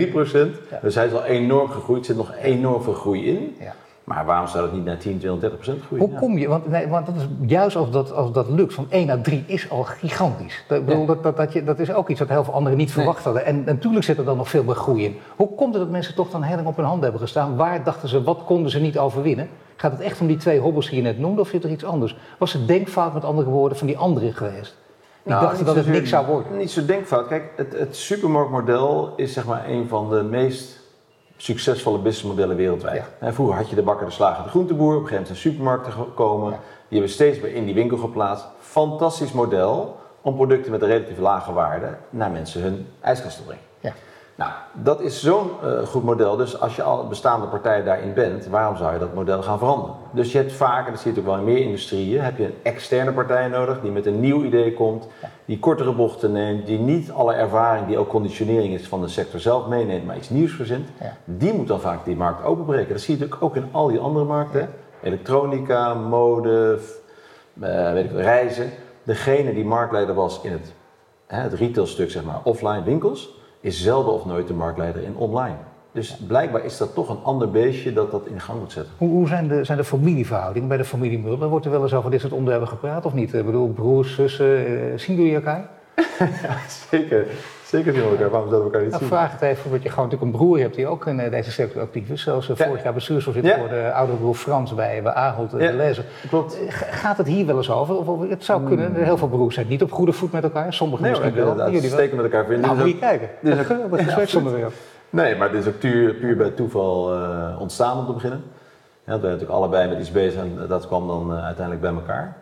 Dus 0.81 0.95
hij 0.95 1.05
is 1.05 1.13
al 1.13 1.23
enorm 1.23 1.69
gegroeid. 1.69 1.99
Er 1.99 2.05
zit 2.05 2.15
nog 2.15 2.33
enorm 2.41 2.83
veel 2.83 2.93
groei 2.93 3.27
in. 3.27 3.55
Ja. 3.59 3.73
Maar 4.03 4.25
waarom 4.25 4.47
zou 4.47 4.63
het 4.63 4.73
niet 4.73 4.85
naar 4.85 4.97
10, 4.97 5.17
20, 5.19 5.39
30 5.39 5.59
procent 5.59 5.83
groeien? 5.85 6.05
Hoe 6.05 6.19
kom 6.19 6.37
je, 6.37 6.47
want, 6.47 6.69
nee, 6.69 6.87
want 6.87 7.05
dat 7.05 7.15
is 7.15 7.27
juist 7.45 7.75
als 7.75 7.91
dat, 7.91 8.13
als 8.13 8.31
dat 8.31 8.49
lukt, 8.49 8.73
van 8.73 8.85
1 8.89 9.07
naar 9.07 9.21
3 9.21 9.43
is 9.47 9.69
al 9.69 9.83
gigantisch. 9.83 10.63
Dat, 10.67 10.85
bedoel, 10.85 11.05
dat, 11.05 11.23
dat, 11.23 11.37
dat, 11.37 11.53
je, 11.53 11.63
dat 11.63 11.79
is 11.79 11.93
ook 11.93 12.09
iets 12.09 12.19
wat 12.19 12.29
heel 12.29 12.43
veel 12.43 12.53
anderen 12.53 12.77
niet 12.77 12.91
verwacht 12.91 13.23
hadden. 13.23 13.45
En, 13.45 13.63
natuurlijk 13.63 14.05
zit 14.05 14.17
er 14.17 14.25
dan 14.25 14.37
nog 14.37 14.49
veel 14.49 14.63
meer 14.63 14.75
groei 14.75 15.03
in. 15.03 15.17
Hoe 15.35 15.55
komt 15.55 15.73
het 15.73 15.83
dat 15.83 15.91
mensen 15.91 16.15
toch 16.15 16.29
dan 16.29 16.41
heel 16.41 16.65
op 16.65 16.75
hun 16.75 16.85
hand 16.85 17.03
hebben 17.03 17.21
gestaan? 17.21 17.55
Waar 17.55 17.83
dachten 17.83 18.09
ze, 18.09 18.23
wat 18.23 18.43
konden 18.45 18.71
ze 18.71 18.79
niet 18.79 18.97
overwinnen? 18.97 19.49
Gaat 19.75 19.91
het 19.91 20.01
echt 20.01 20.21
om 20.21 20.27
die 20.27 20.37
twee 20.37 20.59
hobbels 20.59 20.89
die 20.89 20.95
je 20.95 21.01
net 21.01 21.19
noemde 21.19 21.41
of 21.41 21.47
zit 21.47 21.63
er 21.63 21.69
iets 21.69 21.83
anders? 21.83 22.17
Was 22.37 22.53
het 22.53 22.67
denkfout 22.67 23.13
met 23.13 23.23
andere 23.23 23.49
woorden 23.49 23.77
van 23.77 23.87
die 23.87 23.97
anderen 23.97 24.33
geweest? 24.33 24.75
Die 25.23 25.33
nou, 25.33 25.45
dachten 25.45 25.65
dat 25.65 25.75
het 25.75 25.87
niks 25.87 26.09
zou 26.09 26.25
worden. 26.25 26.57
Niet 26.57 26.71
zo 26.71 26.85
denkfout. 26.85 27.27
Kijk, 27.27 27.51
het, 27.55 27.73
het 27.73 27.95
supermarktmodel 27.95 29.13
is 29.15 29.33
zeg 29.33 29.45
maar 29.45 29.69
een 29.69 29.87
van 29.87 30.09
de 30.09 30.23
meest 30.23 30.80
succesvolle 31.41 31.97
businessmodellen 31.97 32.55
wereldwijd. 32.55 33.03
Ja. 33.21 33.33
Vroeger 33.33 33.55
had 33.55 33.69
je 33.69 33.75
de 33.75 33.81
bakker, 33.81 34.05
de 34.05 34.11
slager, 34.11 34.43
de 34.43 34.49
groenteboer. 34.49 34.95
Op 34.95 35.01
een 35.01 35.07
gegeven 35.07 35.23
moment 35.23 35.37
zijn 35.37 35.53
supermarkten 35.53 35.91
gekomen. 35.91 36.49
Die 36.87 36.99
hebben 36.99 37.09
steeds 37.09 37.39
meer 37.39 37.53
in 37.53 37.65
die 37.65 37.73
winkel 37.73 37.97
geplaatst. 37.97 38.45
Fantastisch 38.59 39.31
model 39.31 39.99
om 40.21 40.35
producten 40.35 40.71
met 40.71 40.81
een 40.81 40.87
relatief 40.87 41.17
lage 41.17 41.53
waarde 41.53 41.97
naar 42.09 42.31
mensen 42.31 42.61
hun 42.61 42.87
ijskast 43.01 43.37
te 43.37 43.43
brengen. 43.43 43.63
Ja. 43.79 43.93
Nou, 44.41 44.53
dat 44.73 45.01
is 45.01 45.21
zo'n 45.21 45.49
uh, 45.63 45.79
goed 45.79 46.03
model. 46.03 46.35
Dus 46.35 46.59
als 46.59 46.75
je 46.75 46.83
al 46.83 47.07
bestaande 47.07 47.47
partij 47.47 47.83
daarin 47.83 48.13
bent, 48.13 48.47
waarom 48.47 48.77
zou 48.77 48.93
je 48.93 48.99
dat 48.99 49.13
model 49.13 49.41
gaan 49.41 49.57
veranderen? 49.57 49.95
Dus 50.11 50.31
je 50.31 50.37
hebt 50.37 50.51
vaak, 50.51 50.85
en 50.85 50.91
dat 50.91 51.01
zie 51.01 51.13
je 51.13 51.19
ook 51.19 51.25
wel 51.25 51.37
in 51.37 51.43
meer 51.43 51.57
industrieën, 51.57 52.21
heb 52.21 52.37
je 52.37 52.45
een 52.45 52.55
externe 52.63 53.11
partij 53.11 53.47
nodig 53.47 53.81
die 53.81 53.91
met 53.91 54.05
een 54.05 54.19
nieuw 54.19 54.43
idee 54.43 54.73
komt, 54.73 55.07
die 55.45 55.59
kortere 55.59 55.93
bochten 55.93 56.31
neemt, 56.31 56.65
die 56.65 56.79
niet 56.79 57.11
alle 57.11 57.33
ervaring 57.33 57.87
die 57.87 57.97
ook 57.97 58.07
conditionering 58.07 58.73
is 58.73 58.87
van 58.87 59.01
de 59.01 59.07
sector 59.07 59.39
zelf 59.39 59.67
meeneemt, 59.67 60.05
maar 60.05 60.17
iets 60.17 60.29
nieuws 60.29 60.51
verzint. 60.51 60.89
Die 61.25 61.53
moet 61.53 61.67
dan 61.67 61.81
vaak 61.81 62.05
die 62.05 62.15
markt 62.15 62.43
openbreken. 62.43 62.93
Dat 62.93 63.01
zie 63.01 63.13
je 63.13 63.19
natuurlijk 63.19 63.43
ook 63.43 63.55
in 63.55 63.69
al 63.71 63.87
die 63.87 63.99
andere 63.99 64.25
markten. 64.25 64.69
Elektronica, 65.03 65.93
mode, 65.93 66.79
uh, 67.53 67.93
weet 67.93 68.05
ik, 68.05 68.11
reizen. 68.11 68.69
Degene 69.03 69.53
die 69.53 69.65
marktleider 69.65 70.15
was 70.15 70.41
in 70.43 70.51
het, 70.51 70.73
hè, 71.27 71.41
het 71.41 71.53
retailstuk, 71.53 72.11
zeg 72.11 72.23
maar, 72.23 72.39
offline 72.43 72.83
winkels 72.83 73.39
is 73.61 73.81
zelden 73.81 74.13
of 74.13 74.25
nooit 74.25 74.47
de 74.47 74.53
marktleider 74.53 75.03
in 75.03 75.15
online. 75.15 75.55
Dus 75.91 76.17
blijkbaar 76.27 76.65
is 76.65 76.77
dat 76.77 76.93
toch 76.93 77.09
een 77.09 77.23
ander 77.23 77.51
beestje 77.51 77.93
dat 77.93 78.11
dat 78.11 78.25
in 78.25 78.39
gang 78.39 78.59
moet 78.59 78.71
zetten. 78.71 78.93
Hoe, 78.97 79.09
hoe 79.09 79.27
zijn, 79.27 79.47
de, 79.47 79.63
zijn 79.63 79.77
de 79.77 79.83
familieverhoudingen 79.83 80.67
bij 80.67 80.77
de 80.77 80.85
familie 80.85 81.19
Muller? 81.19 81.49
Wordt 81.49 81.65
er 81.65 81.71
wel 81.71 81.81
eens 81.81 81.93
over 81.93 82.11
dit 82.11 82.21
soort 82.21 82.33
onderwerpen 82.33 82.67
gepraat 82.67 83.05
of 83.05 83.13
niet? 83.13 83.33
Ik 83.33 83.45
bedoel, 83.45 83.69
broers, 83.69 84.15
zussen, 84.15 84.65
eh, 84.65 84.97
zien 84.97 85.15
jullie 85.15 85.35
elkaar? 85.35 85.69
ja, 86.43 86.57
zeker. 86.89 87.27
Zeker 87.71 87.93
zien 87.93 88.03
we 88.03 88.09
elkaar. 88.09 88.29
Waarom 88.29 88.49
zouden 88.49 88.71
we 88.71 88.77
elkaar 88.77 88.81
niet 88.81 88.89
nou, 88.89 89.03
zien? 89.03 89.17
vraag 89.17 89.31
het 89.31 89.41
even, 89.41 89.69
want 89.69 89.83
je 89.83 89.89
gewoon 89.89 90.09
natuurlijk 90.09 90.31
een 90.31 90.37
broer 90.37 90.59
hebt 90.59 90.75
die 90.75 90.87
ook 90.87 91.05
in 91.05 91.19
eh, 91.19 91.31
deze 91.31 91.51
sector 91.51 91.81
actief 91.81 92.09
is. 92.09 92.21
Zoals 92.21 92.49
uh, 92.49 92.55
vorig 92.55 92.83
jaar 92.83 92.93
bestuursvoorzitter 92.93 93.51
ja. 93.51 93.57
voor 93.57 93.69
de 93.69 93.91
oude 93.93 94.13
broer 94.13 94.35
Frans 94.35 94.75
bij, 94.75 95.01
bij 95.03 95.13
Ahold 95.13 95.51
ja. 95.57 95.71
lezen. 95.71 96.05
Klopt. 96.29 96.57
Gaat 96.69 97.17
het 97.17 97.27
hier 97.27 97.45
wel 97.45 97.57
eens 97.57 97.69
over? 97.69 97.95
Of, 97.95 98.29
het 98.29 98.43
zou 98.43 98.63
kunnen. 98.63 98.93
Hmm. 98.93 99.03
Heel 99.03 99.17
veel 99.17 99.27
broers 99.27 99.55
zijn 99.55 99.67
niet 99.67 99.81
op 99.81 99.91
goede 99.91 100.13
voet 100.13 100.31
met 100.31 100.43
elkaar. 100.43 100.73
Sommige 100.73 101.01
nee, 101.01 101.11
misschien 101.11 101.33
wel. 101.33 101.71
Jullie 101.71 101.89
steken 101.89 102.15
met 102.15 102.25
elkaar 102.25 102.45
vinden. 102.45 102.65
Nou, 102.65 102.77
moet 102.77 102.87
je 102.87 102.99
kijken. 102.99 103.29
Dit 103.41 103.57
is 103.57 104.05
gespreksonderwerp. 104.05 104.73
Nee, 105.09 105.35
maar 105.35 105.51
dit 105.51 105.61
is 105.61 105.67
ook 105.67 105.79
puur, 105.79 106.13
puur 106.13 106.37
bij 106.37 106.49
toeval 106.49 107.17
uh, 107.17 107.55
ontstaan 107.59 107.97
om 107.97 108.05
te 108.05 108.13
beginnen. 108.13 108.43
Ja, 109.05 109.13
we 109.13 109.19
zijn 109.19 109.21
natuurlijk 109.21 109.51
allebei 109.51 109.89
met 109.89 109.99
iets 109.99 110.11
bezig 110.11 110.41
en 110.41 110.67
dat 110.67 110.87
kwam 110.87 111.07
dan 111.07 111.31
uh, 111.31 111.43
uiteindelijk 111.43 111.81
bij 111.81 111.93
elkaar. 111.93 112.40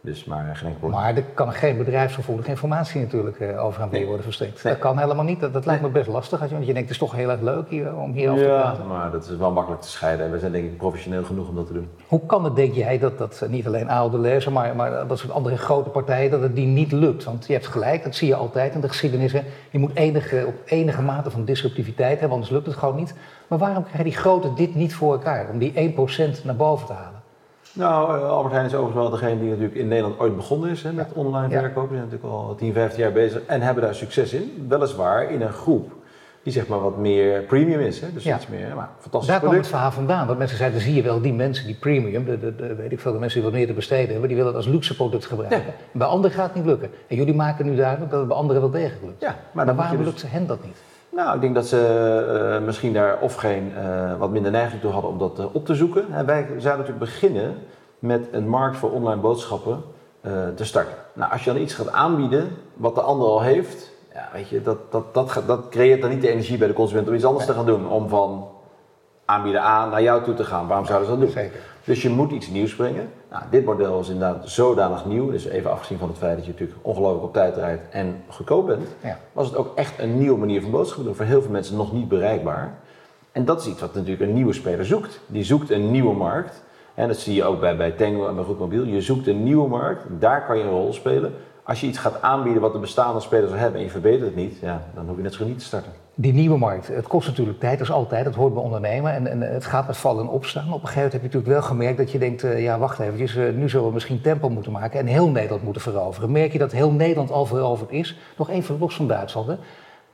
Dus 0.00 0.24
maar 0.24 0.56
geen 0.56 0.68
enkel 0.68 0.88
Maar 0.88 1.16
er 1.16 1.22
kan 1.34 1.52
geen 1.52 1.76
bedrijfsgevoelige 1.76 2.50
informatie 2.50 3.00
natuurlijk 3.00 3.40
uh, 3.40 3.64
over 3.64 3.82
aan 3.82 3.88
nee. 3.90 4.06
worden 4.06 4.24
verstrekt. 4.24 4.62
Dat 4.62 4.78
kan 4.78 4.98
helemaal 4.98 5.24
niet. 5.24 5.40
Dat, 5.40 5.52
dat 5.52 5.66
lijkt 5.66 5.82
me 5.82 5.88
best 5.88 6.08
lastig. 6.08 6.38
Want 6.38 6.50
je 6.50 6.58
denkt, 6.58 6.80
het 6.80 6.90
is 6.90 6.98
toch 6.98 7.12
heel 7.12 7.30
erg 7.30 7.40
leuk 7.40 7.68
hier, 7.68 7.96
om 7.96 8.12
hier 8.12 8.30
over 8.30 8.42
te 8.42 8.48
praten. 8.48 8.82
Ja, 8.82 8.88
maar 8.88 9.10
dat 9.10 9.24
is 9.24 9.36
wel 9.36 9.52
makkelijk 9.52 9.82
te 9.82 9.88
scheiden. 9.88 10.26
En 10.26 10.32
we 10.32 10.38
zijn 10.38 10.52
denk 10.52 10.64
ik 10.64 10.76
professioneel 10.76 11.24
genoeg 11.24 11.48
om 11.48 11.54
dat 11.54 11.66
te 11.66 11.72
doen. 11.72 11.88
Hoe 12.06 12.26
kan 12.26 12.44
het, 12.44 12.56
denk 12.56 12.74
jij, 12.74 12.98
dat, 12.98 13.18
dat 13.18 13.46
niet 13.48 13.66
alleen 13.66 13.88
oude 13.88 14.18
lezer, 14.18 14.52
maar, 14.52 14.76
maar 14.76 15.06
dat 15.06 15.18
soort 15.18 15.32
andere 15.32 15.56
grote 15.56 15.88
partijen, 15.88 16.30
dat 16.30 16.42
het 16.42 16.54
die 16.54 16.66
niet 16.66 16.92
lukt? 16.92 17.24
Want 17.24 17.46
je 17.46 17.52
hebt 17.52 17.66
gelijk, 17.66 18.04
dat 18.04 18.14
zie 18.14 18.28
je 18.28 18.34
altijd 18.34 18.74
in 18.74 18.80
de 18.80 18.88
geschiedenis. 18.88 19.32
Hè. 19.32 19.40
Je 19.70 19.78
moet 19.78 19.94
enige, 19.94 20.44
op 20.46 20.54
enige 20.64 21.02
mate 21.02 21.30
van 21.30 21.44
disruptiviteit 21.44 22.18
hebben, 22.18 22.30
anders 22.30 22.50
lukt 22.50 22.66
het 22.66 22.76
gewoon 22.76 22.96
niet. 22.96 23.14
Maar 23.48 23.58
waarom 23.58 23.82
krijgen 23.82 24.04
die 24.04 24.16
grote 24.16 24.54
dit 24.54 24.74
niet 24.74 24.94
voor 24.94 25.12
elkaar? 25.12 25.48
Om 25.50 25.58
die 25.58 25.94
1% 26.40 26.44
naar 26.44 26.56
boven 26.56 26.86
te 26.86 26.92
halen? 26.92 27.17
Nou, 27.78 28.18
uh, 28.18 28.28
Albert 28.28 28.52
Heijn 28.52 28.66
is 28.66 28.74
overigens 28.74 29.08
wel 29.08 29.20
degene 29.20 29.40
die 29.40 29.48
natuurlijk 29.48 29.74
in 29.74 29.88
Nederland 29.88 30.18
ooit 30.18 30.36
begonnen 30.36 30.70
is 30.70 30.82
hè, 30.82 30.92
met 30.92 31.12
online 31.12 31.58
verkopen. 31.58 31.88
Ze 31.88 31.94
zijn 31.96 32.08
natuurlijk 32.10 32.32
al 32.32 32.54
10, 32.54 32.72
15 32.72 33.02
jaar 33.02 33.12
bezig 33.12 33.42
en 33.46 33.60
hebben 33.60 33.82
daar 33.82 33.94
succes 33.94 34.32
in. 34.32 34.66
Weliswaar 34.68 35.30
in 35.30 35.40
een 35.40 35.52
groep 35.52 35.92
die 36.42 36.52
zeg 36.52 36.68
maar 36.68 36.80
wat 36.80 36.96
meer 36.96 37.42
premium 37.42 37.80
is. 37.80 38.00
Hè? 38.00 38.12
Dus 38.12 38.26
iets 38.26 38.46
meer, 38.46 38.74
maar 38.76 38.88
fantastisch 38.98 39.30
Daar 39.30 39.40
kwam 39.40 39.54
het 39.54 39.66
verhaal 39.66 39.90
vandaan. 39.90 40.26
Want 40.26 40.38
mensen 40.38 40.58
zeiden, 40.58 40.80
zie 40.80 40.94
je 40.94 41.02
wel, 41.02 41.20
die 41.20 41.32
mensen 41.32 41.66
die 41.66 41.74
premium, 41.74 42.24
de, 42.24 42.38
de, 42.38 42.56
de, 42.56 42.74
weet 42.74 42.92
ik 42.92 43.00
veel, 43.00 43.12
de 43.12 43.18
mensen 43.18 43.40
die 43.40 43.48
wat 43.48 43.58
meer 43.58 43.66
te 43.66 43.72
besteden 43.72 44.10
hebben, 44.10 44.28
die 44.28 44.36
willen 44.36 44.54
het 44.54 44.64
als 44.64 44.72
luxe 44.72 44.94
product 44.94 45.26
gebruiken. 45.26 45.74
Bij 45.92 46.06
anderen 46.06 46.36
gaat 46.36 46.46
het 46.46 46.54
niet 46.54 46.64
lukken. 46.64 46.90
En 47.06 47.16
jullie 47.16 47.34
maken 47.34 47.66
nu 47.66 47.76
duidelijk 47.76 48.10
dat 48.10 48.18
het 48.18 48.28
bij 48.28 48.36
anderen 48.36 48.60
wel 48.60 48.70
degelijk 48.70 49.02
lukt. 49.02 49.20
Ja, 49.20 49.36
maar, 49.52 49.74
waarom 49.74 49.96
dus... 49.96 50.06
lukt 50.06 50.20
ze 50.20 50.26
hen 50.26 50.46
dat 50.46 50.64
niet? 50.64 50.76
Nou, 51.10 51.34
ik 51.34 51.40
denk 51.40 51.54
dat 51.54 51.66
ze 51.66 52.58
uh, 52.58 52.66
misschien 52.66 52.92
daar 52.92 53.18
of 53.20 53.34
geen 53.34 53.72
uh, 53.76 54.18
wat 54.18 54.30
minder 54.30 54.50
neiging 54.50 54.80
toe 54.80 54.90
hadden 54.90 55.10
om 55.10 55.18
dat 55.18 55.38
uh, 55.38 55.54
op 55.54 55.66
te 55.66 55.74
zoeken. 55.74 56.12
En 56.12 56.26
wij 56.26 56.42
zouden 56.42 56.62
natuurlijk 56.62 56.98
beginnen 56.98 57.54
met 57.98 58.28
een 58.32 58.48
markt 58.48 58.76
voor 58.76 58.90
online 58.90 59.20
boodschappen 59.20 59.82
te 60.54 60.64
starten. 60.64 60.94
Nou, 61.12 61.32
als 61.32 61.44
je 61.44 61.52
dan 61.52 61.62
iets 61.62 61.74
gaat 61.74 61.92
aanbieden 61.92 62.48
wat 62.74 62.94
de 62.94 63.00
ander 63.00 63.26
al 63.26 63.42
heeft, 63.42 63.90
ja, 64.14 64.28
weet 64.32 64.48
je, 64.48 64.62
dat, 64.62 64.92
dat, 64.92 65.14
dat, 65.14 65.42
dat 65.46 65.68
creëert 65.68 66.00
dan 66.00 66.10
niet 66.10 66.20
de 66.20 66.30
energie 66.30 66.58
bij 66.58 66.68
de 66.68 66.72
consument 66.72 67.08
om 67.08 67.14
iets 67.14 67.24
anders 67.24 67.46
te 67.46 67.52
gaan 67.52 67.66
doen. 67.66 67.88
Om 67.88 68.08
van 68.08 68.48
aanbieden 69.24 69.60
A 69.60 69.86
naar 69.86 70.02
jou 70.02 70.22
toe 70.22 70.34
te 70.34 70.44
gaan. 70.44 70.66
Waarom 70.66 70.86
zouden 70.86 71.08
ze 71.08 71.14
dat 71.14 71.22
doen? 71.22 71.32
Zeker. 71.32 71.60
Dus 71.88 72.02
je 72.02 72.08
moet 72.08 72.30
iets 72.32 72.48
nieuws 72.48 72.74
brengen. 72.74 73.08
Nou, 73.30 73.42
dit 73.50 73.64
model 73.64 74.00
is 74.00 74.08
inderdaad 74.08 74.48
zodanig 74.48 75.06
nieuw, 75.06 75.30
dus 75.30 75.44
even 75.44 75.70
afgezien 75.70 75.98
van 75.98 76.08
het 76.08 76.18
feit 76.18 76.36
dat 76.36 76.44
je 76.46 76.50
natuurlijk 76.50 76.78
ongelooflijk 76.82 77.24
op 77.24 77.32
tijd 77.32 77.56
rijdt 77.56 77.82
en 77.90 78.22
goedkoop 78.28 78.66
bent, 78.66 78.88
Ja. 79.02 79.18
was 79.32 79.46
het 79.46 79.56
ook 79.56 79.72
echt 79.76 79.98
een 79.98 80.18
nieuwe 80.18 80.38
manier 80.38 80.62
van 80.62 80.70
boodschappen 80.70 81.04
doen. 81.04 81.14
Voor 81.14 81.24
heel 81.24 81.42
veel 81.42 81.50
mensen 81.50 81.76
nog 81.76 81.92
niet 81.92 82.08
bereikbaar. 82.08 82.74
En 83.32 83.44
dat 83.44 83.60
is 83.60 83.66
iets 83.66 83.80
wat 83.80 83.94
natuurlijk 83.94 84.20
een 84.22 84.34
nieuwe 84.34 84.52
speler 84.52 84.84
zoekt. 84.84 85.20
Die 85.26 85.44
zoekt 85.44 85.70
een 85.70 85.90
nieuwe 85.90 86.14
markt. 86.14 86.62
En 86.94 87.08
dat 87.08 87.16
zie 87.16 87.34
je 87.34 87.44
ook 87.44 87.60
bij, 87.60 87.76
bij 87.76 87.90
Tango 87.90 88.28
en 88.28 88.34
bij 88.34 88.44
Goedmobiel. 88.44 88.84
Je 88.84 89.02
zoekt 89.02 89.26
een 89.26 89.42
nieuwe 89.42 89.68
markt, 89.68 90.02
daar 90.18 90.46
kan 90.46 90.58
je 90.58 90.64
een 90.64 90.70
rol 90.70 90.92
spelen. 90.92 91.34
Als 91.62 91.80
je 91.80 91.86
iets 91.86 91.98
gaat 91.98 92.22
aanbieden 92.22 92.62
wat 92.62 92.72
de 92.72 92.78
bestaande 92.78 93.20
spelers 93.20 93.52
al 93.52 93.58
hebben 93.58 93.78
en 93.78 93.84
je 93.86 93.90
verbetert 93.92 94.24
het 94.24 94.36
niet, 94.36 94.58
ja, 94.60 94.82
dan 94.94 95.06
hoef 95.06 95.16
je 95.16 95.22
net 95.22 95.34
zo 95.34 95.44
niet 95.44 95.58
te 95.58 95.64
starten. 95.64 95.92
Die 96.20 96.32
nieuwe 96.32 96.58
markt, 96.58 96.88
het 96.88 97.06
kost 97.06 97.26
natuurlijk 97.26 97.60
tijd, 97.60 97.80
is 97.80 97.90
altijd, 97.90 98.24
dat 98.24 98.34
hoort 98.34 98.54
bij 98.54 98.62
ondernemen. 98.62 99.12
En, 99.12 99.26
en 99.26 99.40
het 99.40 99.64
gaat 99.64 99.86
met 99.86 99.96
vallen 99.96 100.24
en 100.24 100.30
opstaan. 100.30 100.72
Op 100.72 100.82
een 100.82 100.88
gegeven 100.88 100.94
moment 100.94 101.12
heb 101.12 101.20
je 101.20 101.26
natuurlijk 101.26 101.52
wel 101.52 101.62
gemerkt 101.62 101.98
dat 101.98 102.12
je 102.12 102.18
denkt, 102.18 102.44
uh, 102.44 102.62
ja 102.62 102.78
wacht 102.78 102.98
even, 102.98 103.48
uh, 103.48 103.58
nu 103.58 103.68
zullen 103.68 103.86
we 103.86 103.92
misschien 103.92 104.20
tempo 104.20 104.48
moeten 104.48 104.72
maken 104.72 105.00
en 105.00 105.06
heel 105.06 105.30
Nederland 105.30 105.62
moeten 105.62 105.82
veroveren. 105.82 106.32
Merk 106.32 106.52
je 106.52 106.58
dat 106.58 106.72
heel 106.72 106.90
Nederland 106.90 107.30
al 107.30 107.46
veroverd 107.46 107.90
is? 107.90 108.18
Nog 108.36 108.50
even 108.50 108.78
los 108.78 108.94
van 108.94 109.08
Duitsland. 109.08 109.48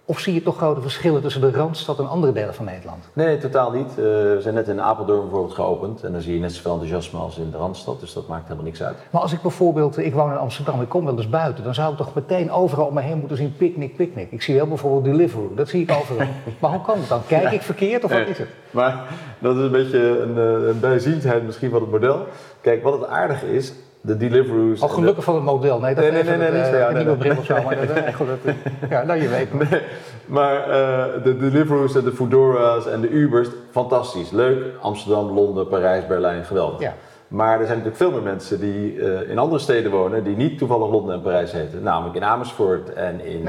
Of 0.06 0.18
zie 0.18 0.34
je 0.34 0.42
toch 0.42 0.56
grote 0.56 0.80
verschillen 0.80 1.22
tussen 1.22 1.40
de 1.40 1.50
Randstad 1.50 1.98
en 1.98 2.08
andere 2.08 2.32
delen 2.32 2.54
van 2.54 2.64
Nederland? 2.64 3.04
Nee, 3.12 3.38
totaal 3.38 3.70
niet. 3.70 3.90
Uh, 3.90 3.96
we 3.96 4.38
zijn 4.40 4.54
net 4.54 4.68
in 4.68 4.80
Apeldoorn 4.80 5.20
bijvoorbeeld 5.20 5.54
geopend 5.54 6.02
en 6.02 6.12
dan 6.12 6.20
zie 6.20 6.34
je 6.34 6.40
net 6.40 6.52
zoveel 6.52 6.72
enthousiasme 6.72 7.18
als 7.18 7.38
in 7.38 7.50
de 7.50 7.56
Randstad, 7.56 8.00
dus 8.00 8.12
dat 8.12 8.28
maakt 8.28 8.42
helemaal 8.42 8.64
niks 8.64 8.82
uit. 8.82 8.96
Maar 9.10 9.22
als 9.22 9.32
ik 9.32 9.42
bijvoorbeeld, 9.42 9.98
ik 9.98 10.14
woon 10.14 10.30
in 10.30 10.36
Amsterdam, 10.36 10.82
ik 10.82 10.88
kom 10.88 11.04
wel 11.04 11.16
eens 11.16 11.28
buiten, 11.28 11.64
dan 11.64 11.74
zou 11.74 11.92
ik 11.92 11.96
toch 11.96 12.14
meteen 12.14 12.50
overal 12.50 12.86
om 12.86 12.94
me 12.94 13.00
heen 13.00 13.18
moeten 13.18 13.36
zien 13.36 13.56
picknick, 13.56 13.96
picknick. 13.96 14.30
Ik 14.30 14.42
zie 14.42 14.54
wel 14.54 14.66
bijvoorbeeld 14.66 15.04
Deliveroo, 15.04 15.54
dat 15.54 15.68
zie 15.68 15.82
ik 15.82 15.90
overal. 15.90 16.26
maar 16.60 16.70
hoe 16.70 16.82
kan 16.82 16.98
het 16.98 17.08
dan? 17.08 17.20
Kijk 17.26 17.52
ik 17.52 17.62
verkeerd 17.62 18.04
of 18.04 18.10
wat 18.10 18.28
is 18.28 18.38
het? 18.38 18.48
Maar 18.70 19.02
dat 19.38 19.56
is 19.56 19.62
een 19.62 19.70
beetje 19.70 20.20
een, 20.20 20.36
een 20.68 20.80
bijziendheid 20.80 21.44
misschien 21.44 21.70
van 21.70 21.80
het 21.80 21.90
model. 21.90 22.26
Kijk, 22.60 22.82
wat 22.82 23.00
het 23.00 23.08
aardige 23.08 23.54
is, 23.54 23.72
de 24.06 24.16
Deliveroo's. 24.16 24.80
Oh, 24.80 24.92
gelukkig 24.92 25.24
van 25.24 25.34
het 25.34 25.44
model. 25.44 25.80
Nee, 25.80 25.94
dat 25.94 26.04
nee, 26.04 26.12
nee, 26.12 26.22
nee, 26.22 26.36
nee, 26.36 26.46
het, 26.46 26.64
niet 26.64 26.72
uh, 26.72 26.78
ja, 26.78 26.88
een 26.88 26.94
nee, 26.94 27.04
nieuwe 27.04 27.18
nee. 27.18 27.28
bril 27.28 27.38
of 27.38 27.44
zo. 27.44 27.62
Maar 27.62 27.76
dat, 27.76 27.96
dat, 28.44 28.54
ja, 28.90 29.02
nou 29.02 29.22
je 29.22 29.28
weet. 29.28 29.70
Nee, 29.70 29.80
maar 30.26 30.68
uh, 30.68 31.04
de 31.22 31.36
Deliveroo's 31.36 31.94
en 31.94 32.04
de 32.04 32.12
Foodora's 32.12 32.86
en 32.86 33.00
de 33.00 33.08
Ubers, 33.08 33.48
fantastisch. 33.70 34.30
Leuk. 34.30 34.64
Amsterdam, 34.80 35.30
Londen, 35.30 35.68
Parijs, 35.68 36.06
Berlijn, 36.06 36.44
geweldig. 36.44 36.80
Ja. 36.80 36.94
Maar 37.28 37.60
er 37.60 37.66
zijn 37.66 37.78
natuurlijk 37.78 37.96
veel 37.96 38.10
meer 38.10 38.22
mensen 38.22 38.60
die 38.60 38.94
uh, 38.94 39.30
in 39.30 39.38
andere 39.38 39.60
steden 39.60 39.90
wonen 39.90 40.24
die 40.24 40.36
niet 40.36 40.58
toevallig 40.58 40.90
Londen 40.90 41.14
en 41.14 41.22
Parijs 41.22 41.52
heten. 41.52 41.82
Namelijk 41.82 42.16
in 42.16 42.24
Amersfoort 42.24 42.92
en 42.92 43.24
in... 43.24 43.48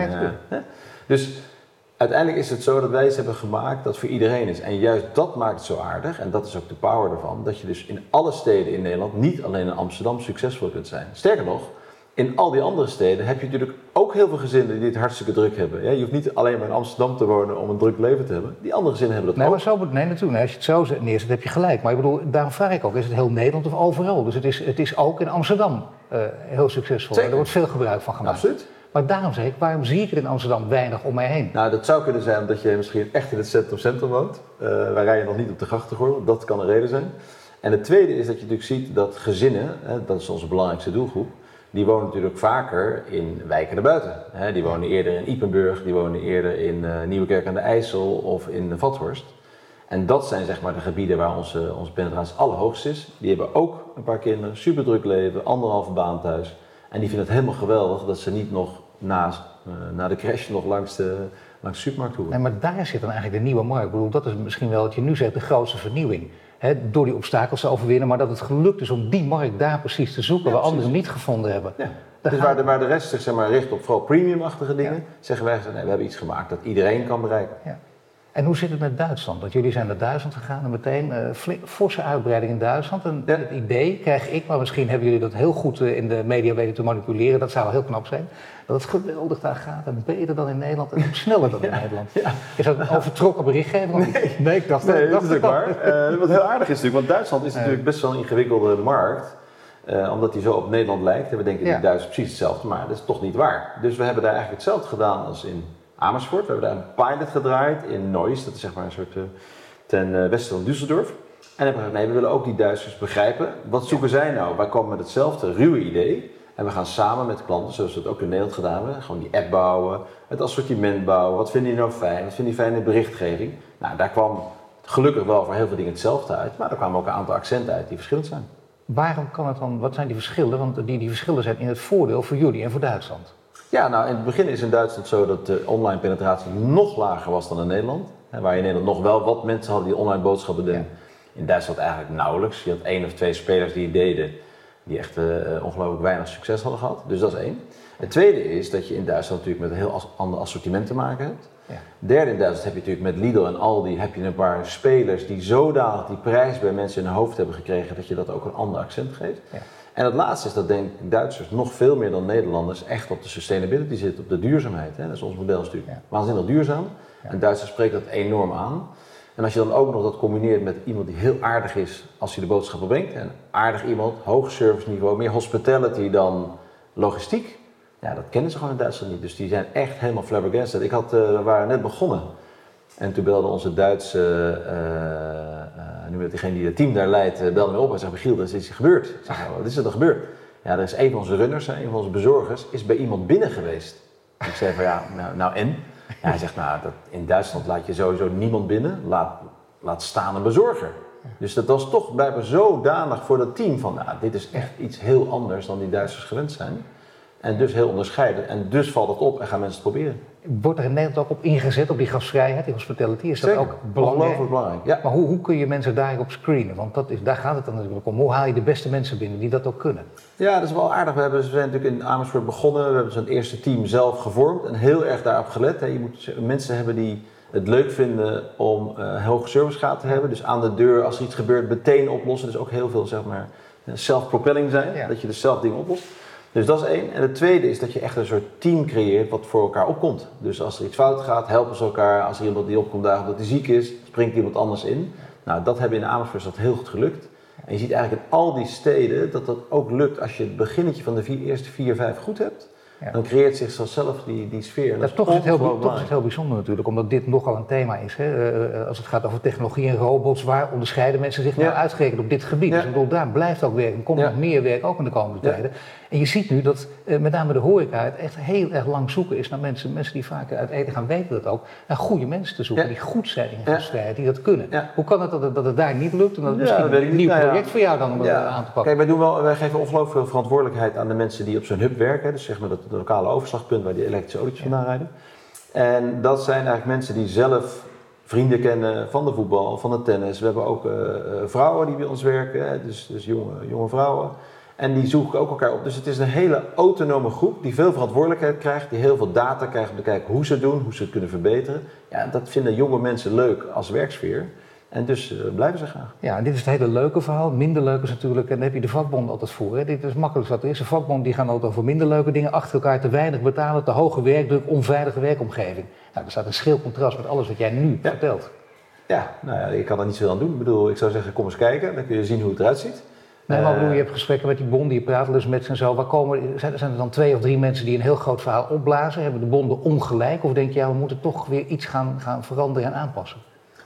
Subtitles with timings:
[1.05, 1.39] Dus
[1.97, 4.59] uiteindelijk is het zo dat wij iets hebben gemaakt dat voor iedereen is.
[4.59, 7.59] En juist dat maakt het zo aardig, en dat is ook de power ervan, dat
[7.59, 11.07] je dus in alle steden in Nederland, niet alleen in Amsterdam, succesvol kunt zijn.
[11.13, 11.61] Sterker nog,
[12.13, 15.31] in al die andere steden heb je natuurlijk ook heel veel gezinnen die het hartstikke
[15.31, 15.95] druk hebben.
[15.95, 18.55] Je hoeft niet alleen maar in Amsterdam te wonen om een druk leven te hebben.
[18.61, 19.63] Die andere gezinnen hebben dat nee, ook.
[19.63, 20.41] Maar zo, moet- nee, natuurlijk.
[20.41, 21.81] Als je het zo neerzet, heb je gelijk.
[21.81, 24.23] Maar ik bedoel, daarom vraag ik ook, is het heel Nederland of overal?
[24.23, 27.15] Dus het is, het is ook in Amsterdam uh, heel succesvol.
[27.15, 27.29] Zeker.
[27.29, 28.35] Er wordt veel gebruik van gemaakt.
[28.35, 28.67] Absoluut.
[28.95, 31.49] Maar daarom zeg ik, waarom zie ik het in Amsterdam weinig om mij heen?
[31.53, 34.41] Nou, dat zou kunnen zijn omdat je misschien echt in het centrum-centrum woont.
[34.59, 36.23] Waar rij je nog niet op de grachtengordel.
[36.23, 37.11] Dat kan een reden zijn.
[37.59, 40.91] En het tweede is dat je natuurlijk ziet dat gezinnen, hè, dat is onze belangrijkste
[40.91, 41.27] doelgroep,
[41.69, 44.15] die wonen natuurlijk vaker in wijken erbuiten.
[44.31, 48.13] Hè, die wonen eerder in Ipenburg, die wonen eerder in uh, Nieuwekerk aan de IJssel
[48.13, 49.25] of in Vathorst.
[49.87, 53.07] En dat zijn zeg maar de gebieden waar onze, onze penetratie allerhoogst is.
[53.17, 56.55] Die hebben ook een paar kinderen, super druk leven, anderhalve baan thuis.
[56.89, 59.33] En die vinden het helemaal geweldig dat ze niet nog na,
[59.67, 61.27] uh, na de crash nog langs de,
[61.59, 62.33] langs de supermarkt hoeven.
[62.41, 63.85] Nee, maar daar zit dan eigenlijk de nieuwe markt.
[63.85, 66.29] Ik bedoel, dat is misschien wel wat je nu zegt, de grootste vernieuwing.
[66.57, 69.79] He, door die obstakels te overwinnen, maar dat het gelukt is om die markt daar
[69.79, 70.77] precies te zoeken, Ja, waar precies.
[70.79, 71.73] anderen niet gevonden hebben.
[71.77, 71.89] Ja.
[72.21, 74.99] Dus waar de, waar de rest zich zeg maar, richt op vooral premiumachtige dingen, Ja.
[75.19, 77.55] zeggen wij, nee, we hebben iets gemaakt dat iedereen kan bereiken.
[78.35, 78.41] Ja.
[78.41, 79.41] En hoe zit het met Duitsland?
[79.41, 83.03] Want jullie zijn naar Duitsland gegaan en meteen eh flink, forse uitbreiding in Duitsland.
[83.05, 83.35] En Ja.
[83.37, 86.53] het idee krijg ik, maar misschien hebben jullie dat heel goed eh, in de media
[86.53, 87.39] weten te manipuleren.
[87.39, 88.27] Dat zou heel knap zijn.
[88.65, 91.71] Dat het geweldig daar gaat en beter dan in Nederland en ook sneller dan in
[91.81, 92.09] Nederland.
[92.55, 94.05] Is dat een overtrokken berichtgeving?
[94.05, 94.39] niet?
[94.39, 95.51] nee, ik dacht Nee, dacht dat is wel.
[95.51, 95.79] waar.
[95.79, 97.61] Eh, wat heel aardig is natuurlijk, want Duitsland is Nee.
[97.61, 99.35] natuurlijk best wel een ingewikkelde markt.
[99.85, 101.31] eh, omdat die zo op Nederland lijkt.
[101.31, 101.71] En we denken Ja.
[101.73, 103.71] die Duitsers precies hetzelfde, maar dat is toch niet waar.
[103.81, 105.63] Dus we hebben daar eigenlijk hetzelfde gedaan als in
[105.95, 106.45] Amersfoort.
[106.45, 109.23] We hebben daar een pilot gedraaid in Neuss, dat is zeg maar een soort eh,
[109.85, 111.09] ten eh, westen van Düsseldorf.
[111.55, 113.53] En hebben we gezegd, nee, we willen ook die Duitsers begrijpen.
[113.69, 114.57] Wat zoeken zij nou?
[114.57, 116.33] Wij komen met hetzelfde ruwe idee.
[116.55, 119.21] En we gaan samen met klanten, zoals we het ook in Nederland gedaan hebben, gewoon
[119.21, 121.37] die app bouwen, het assortiment bouwen.
[121.37, 122.23] Wat vinden die nou fijn?
[122.23, 123.53] Wat vinden die fijn in de berichtgeving?
[123.77, 124.43] Nou, daar kwam
[124.81, 127.73] gelukkig wel voor heel veel dingen hetzelfde uit, maar er kwamen ook een aantal accenten
[127.73, 128.47] uit die verschillend zijn.
[128.85, 130.59] Waarom kan het dan, wat zijn die verschillen?
[130.59, 133.33] Want die, die verschillen zijn in het voordeel voor jullie en voor Duitsland.
[133.69, 137.31] Ja, nou in het begin is in Duitsland zo dat de online penetratie nog lager
[137.31, 138.09] was dan in Nederland.
[138.29, 140.87] Hè, waar je in Nederland nog wel wat mensen hadden die online boodschappen deden.
[141.33, 142.63] In Duitsland eigenlijk nauwelijks.
[142.63, 144.31] Je had één of twee spelers die het deden,
[144.83, 145.25] die echt eh,
[145.63, 147.03] ongelooflijk weinig succes hadden gehad.
[147.07, 147.59] Dus dat is één.
[147.97, 151.25] Het tweede is dat je in Duitsland natuurlijk met een heel ander assortiment te maken
[151.25, 151.49] hebt.
[151.65, 151.75] Ja.
[151.99, 155.27] Derde in Duitsland heb je natuurlijk met Lidl en Aldi heb je een paar spelers
[155.27, 158.45] die zodanig die prijs bij mensen in hun hoofd hebben gekregen dat je dat ook
[158.45, 159.39] een ander accent geeft.
[159.51, 159.59] Ja.
[159.95, 163.23] En het laatste is dat denk ik Duitsers nog veel meer dan Nederlanders echt op
[163.23, 164.97] de sustainability zitten, op de duurzaamheid.
[164.97, 165.07] Hè?
[165.07, 166.01] Dat is ons model is natuurlijk Ja.
[166.07, 166.87] waanzinnig duurzaam.
[167.23, 167.29] Ja.
[167.29, 168.87] En Duitsers spreken dat enorm aan.
[169.35, 172.35] En als je dan ook nog dat combineert met iemand die heel aardig is als
[172.35, 173.13] hij de boodschappen brengt.
[173.13, 176.57] En aardig iemand, hoog service niveau, meer hospitality dan
[176.93, 177.59] logistiek.
[177.99, 179.21] Ja, dat kennen ze gewoon in Duitsland niet.
[179.21, 180.81] Dus die zijn echt helemaal flabbergasted.
[180.81, 182.21] Ik had, eh, we waren net begonnen.
[182.97, 185.64] En toen belde onze Duitse, eh,
[186.09, 188.37] nu met degene die het team daar leidt, eh, belde me op en zei, Giel,
[188.37, 189.07] er is iets gebeurd.
[189.07, 190.25] Ik "Nou, wat is er dan gebeurd?
[190.63, 193.51] Ja, er is een van onze runners, een van onze bezorgers, is bij iemand binnen
[193.51, 193.95] geweest.
[194.39, 195.75] Ik zei van, ja, nou, nou en?
[196.21, 199.41] Hij zegt, nou, dat, in Duitsland laat je sowieso niemand binnen, laat,
[199.79, 200.91] laat staan een bezorger.
[201.37, 204.99] Dus dat was toch blijkbaar zodanig voor dat team van, nou, dit is echt iets
[204.99, 206.85] heel anders dan die Duitsers gewend zijn.
[207.39, 208.47] En dus heel onderscheiden.
[208.47, 210.19] En dus valt het op en gaan mensen het proberen.
[210.61, 213.27] Wordt er in Nederland ook op ingezet, op die gastvrijheid, die hospitality?
[213.27, 213.65] Is dat Zeker.
[213.65, 214.47] ook belangrijk?
[214.47, 214.85] Belangrijk.
[214.85, 214.99] Ja.
[215.03, 216.75] Maar hoe, hoe kun je mensen daarop screenen?
[216.75, 218.15] Want dat is, daar gaat het dan natuurlijk om.
[218.15, 220.03] Hoe haal je de beste mensen binnen die dat ook kunnen?
[220.35, 221.13] Ja, dat is wel aardig.
[221.13, 222.89] We, hebben, we zijn natuurlijk in Amersfoort begonnen.
[222.89, 225.79] We hebben zo'n eerste team zelf gevormd en heel erg daarop gelet.
[225.79, 225.85] Hè.
[225.85, 230.29] Je moet mensen hebben die het leuk vinden om uh, hoge servicegraad te hebben.
[230.29, 232.47] Dus aan de deur, als er iets gebeurt, meteen oplossen.
[232.47, 233.47] Dus ook heel veel, zeg maar,
[233.93, 234.95] self-propelling zijn.
[234.95, 235.07] Ja.
[235.07, 236.03] Dat je dus zelf dingen oplost.
[236.55, 237.13] Dus dat is één.
[237.13, 240.27] En het tweede is dat je echt een soort team creëert wat voor elkaar opkomt.
[240.37, 242.23] Dus als er iets fout gaat, helpen ze elkaar.
[242.23, 245.13] Als er iemand die opkomt dagen omdat hij ziek is, springt iemand anders in.
[245.43, 247.27] Nou, dat hebben in Amersfoort dat heel goed gelukt.
[247.65, 250.57] En je ziet eigenlijk in al die steden dat dat ook lukt als je het
[250.57, 252.69] beginnetje van de vier, eerste vier, vijf goed hebt.
[253.01, 253.11] Ja.
[253.11, 254.93] Dan creëert zich zelf die, die sfeer.
[254.93, 257.27] En Dat is toch, is het heel, toch is het heel bijzonder natuurlijk, omdat dit
[257.27, 258.15] nogal een thema is.
[258.15, 258.63] Hè?
[258.81, 261.75] Uh, als het gaat over technologie en robots, waar onderscheiden mensen zich nou Ja.
[261.75, 262.69] uitgerekend op dit gebied?
[262.69, 262.75] Ja.
[262.75, 265.09] Dus ik bedoel, daar blijft ook werk, er komt nog meer werk ook in de
[265.09, 265.71] komende tijden.
[266.15, 269.09] En je ziet nu dat eh, met name de horeca het echt heel erg lang
[269.11, 272.25] zoeken is naar mensen, mensen die vaker uit eten gaan weten dat ook, naar goede
[272.25, 272.91] mensen te zoeken Ja.
[272.91, 273.73] die goed zijn in Ja.
[273.73, 274.67] gastvrijheid, die dat kunnen.
[274.69, 274.89] Ja.
[274.95, 276.91] Hoe kan het dat, het dat het daar niet lukt en dat het Ja, misschien
[276.91, 277.45] dat een nieuw Nou ja.
[277.47, 278.45] project voor jou dan om Ja.
[278.45, 278.83] aan te pakken?
[278.83, 281.79] Kijk, wij, doen wel, wij geven ongelooflijk veel verantwoordelijkheid aan de mensen die op zo'n
[281.79, 282.31] hub werken.
[282.31, 284.69] Dus zeg maar dat lokale overslagpunt waar die elektrische autootjes Ja.
[284.71, 285.09] vandaan rijden.
[285.71, 287.83] En dat zijn eigenlijk mensen die zelf
[288.25, 290.39] vrienden kennen van de voetbal, van de tennis.
[290.39, 294.29] We hebben ook eh, eh, vrouwen die bij ons werken, dus, dus jonge, jonge vrouwen.
[294.75, 295.83] En die zoeken ook elkaar op.
[295.83, 299.65] Dus het is een hele autonome groep die veel verantwoordelijkheid krijgt, die heel veel data
[299.65, 301.81] krijgt om te kijken hoe ze het doen, hoe ze het kunnen verbeteren.
[302.09, 304.45] Ja, dat vinden jonge mensen leuk als werksfeer.
[304.89, 306.15] En dus eh, blijven ze graag.
[306.19, 307.51] Ja, en dit is het hele leuke verhaal.
[307.51, 309.77] Minder leuk is natuurlijk, en daar heb je de vakbond altijd voor.
[309.77, 309.85] Hè.
[309.85, 310.77] Dit is makkelijk wat er is.
[310.77, 313.91] De vakbond die gaan altijd over minder leuke dingen, achter elkaar te weinig betalen, te
[313.91, 315.85] hoge werkdruk, onveilige werkomgeving.
[316.13, 318.09] Nou, er staat een schil contrast met alles wat jij nu Ja.
[318.09, 318.49] vertelt.
[319.07, 320.51] Ja, nou ja, ik kan er niet zoveel aan doen.
[320.51, 322.79] Ik bedoel, ik zou zeggen, kom eens kijken, dan kun je zien hoe het eruit
[322.79, 323.03] ziet.
[323.45, 325.69] Nee, maar Eh, bedoel, je hebt gesprekken met die bonden, je praat dus met ze
[325.69, 325.95] en zo.
[325.95, 328.67] Waar komen, zijn, zijn er dan twee of drie mensen die een heel groot verhaal
[328.69, 329.21] opblazen?
[329.21, 330.43] Hebben de bonden ongelijk?
[330.43, 333.37] Of denk je, ja, we moeten toch weer iets gaan, gaan veranderen en aanpassen?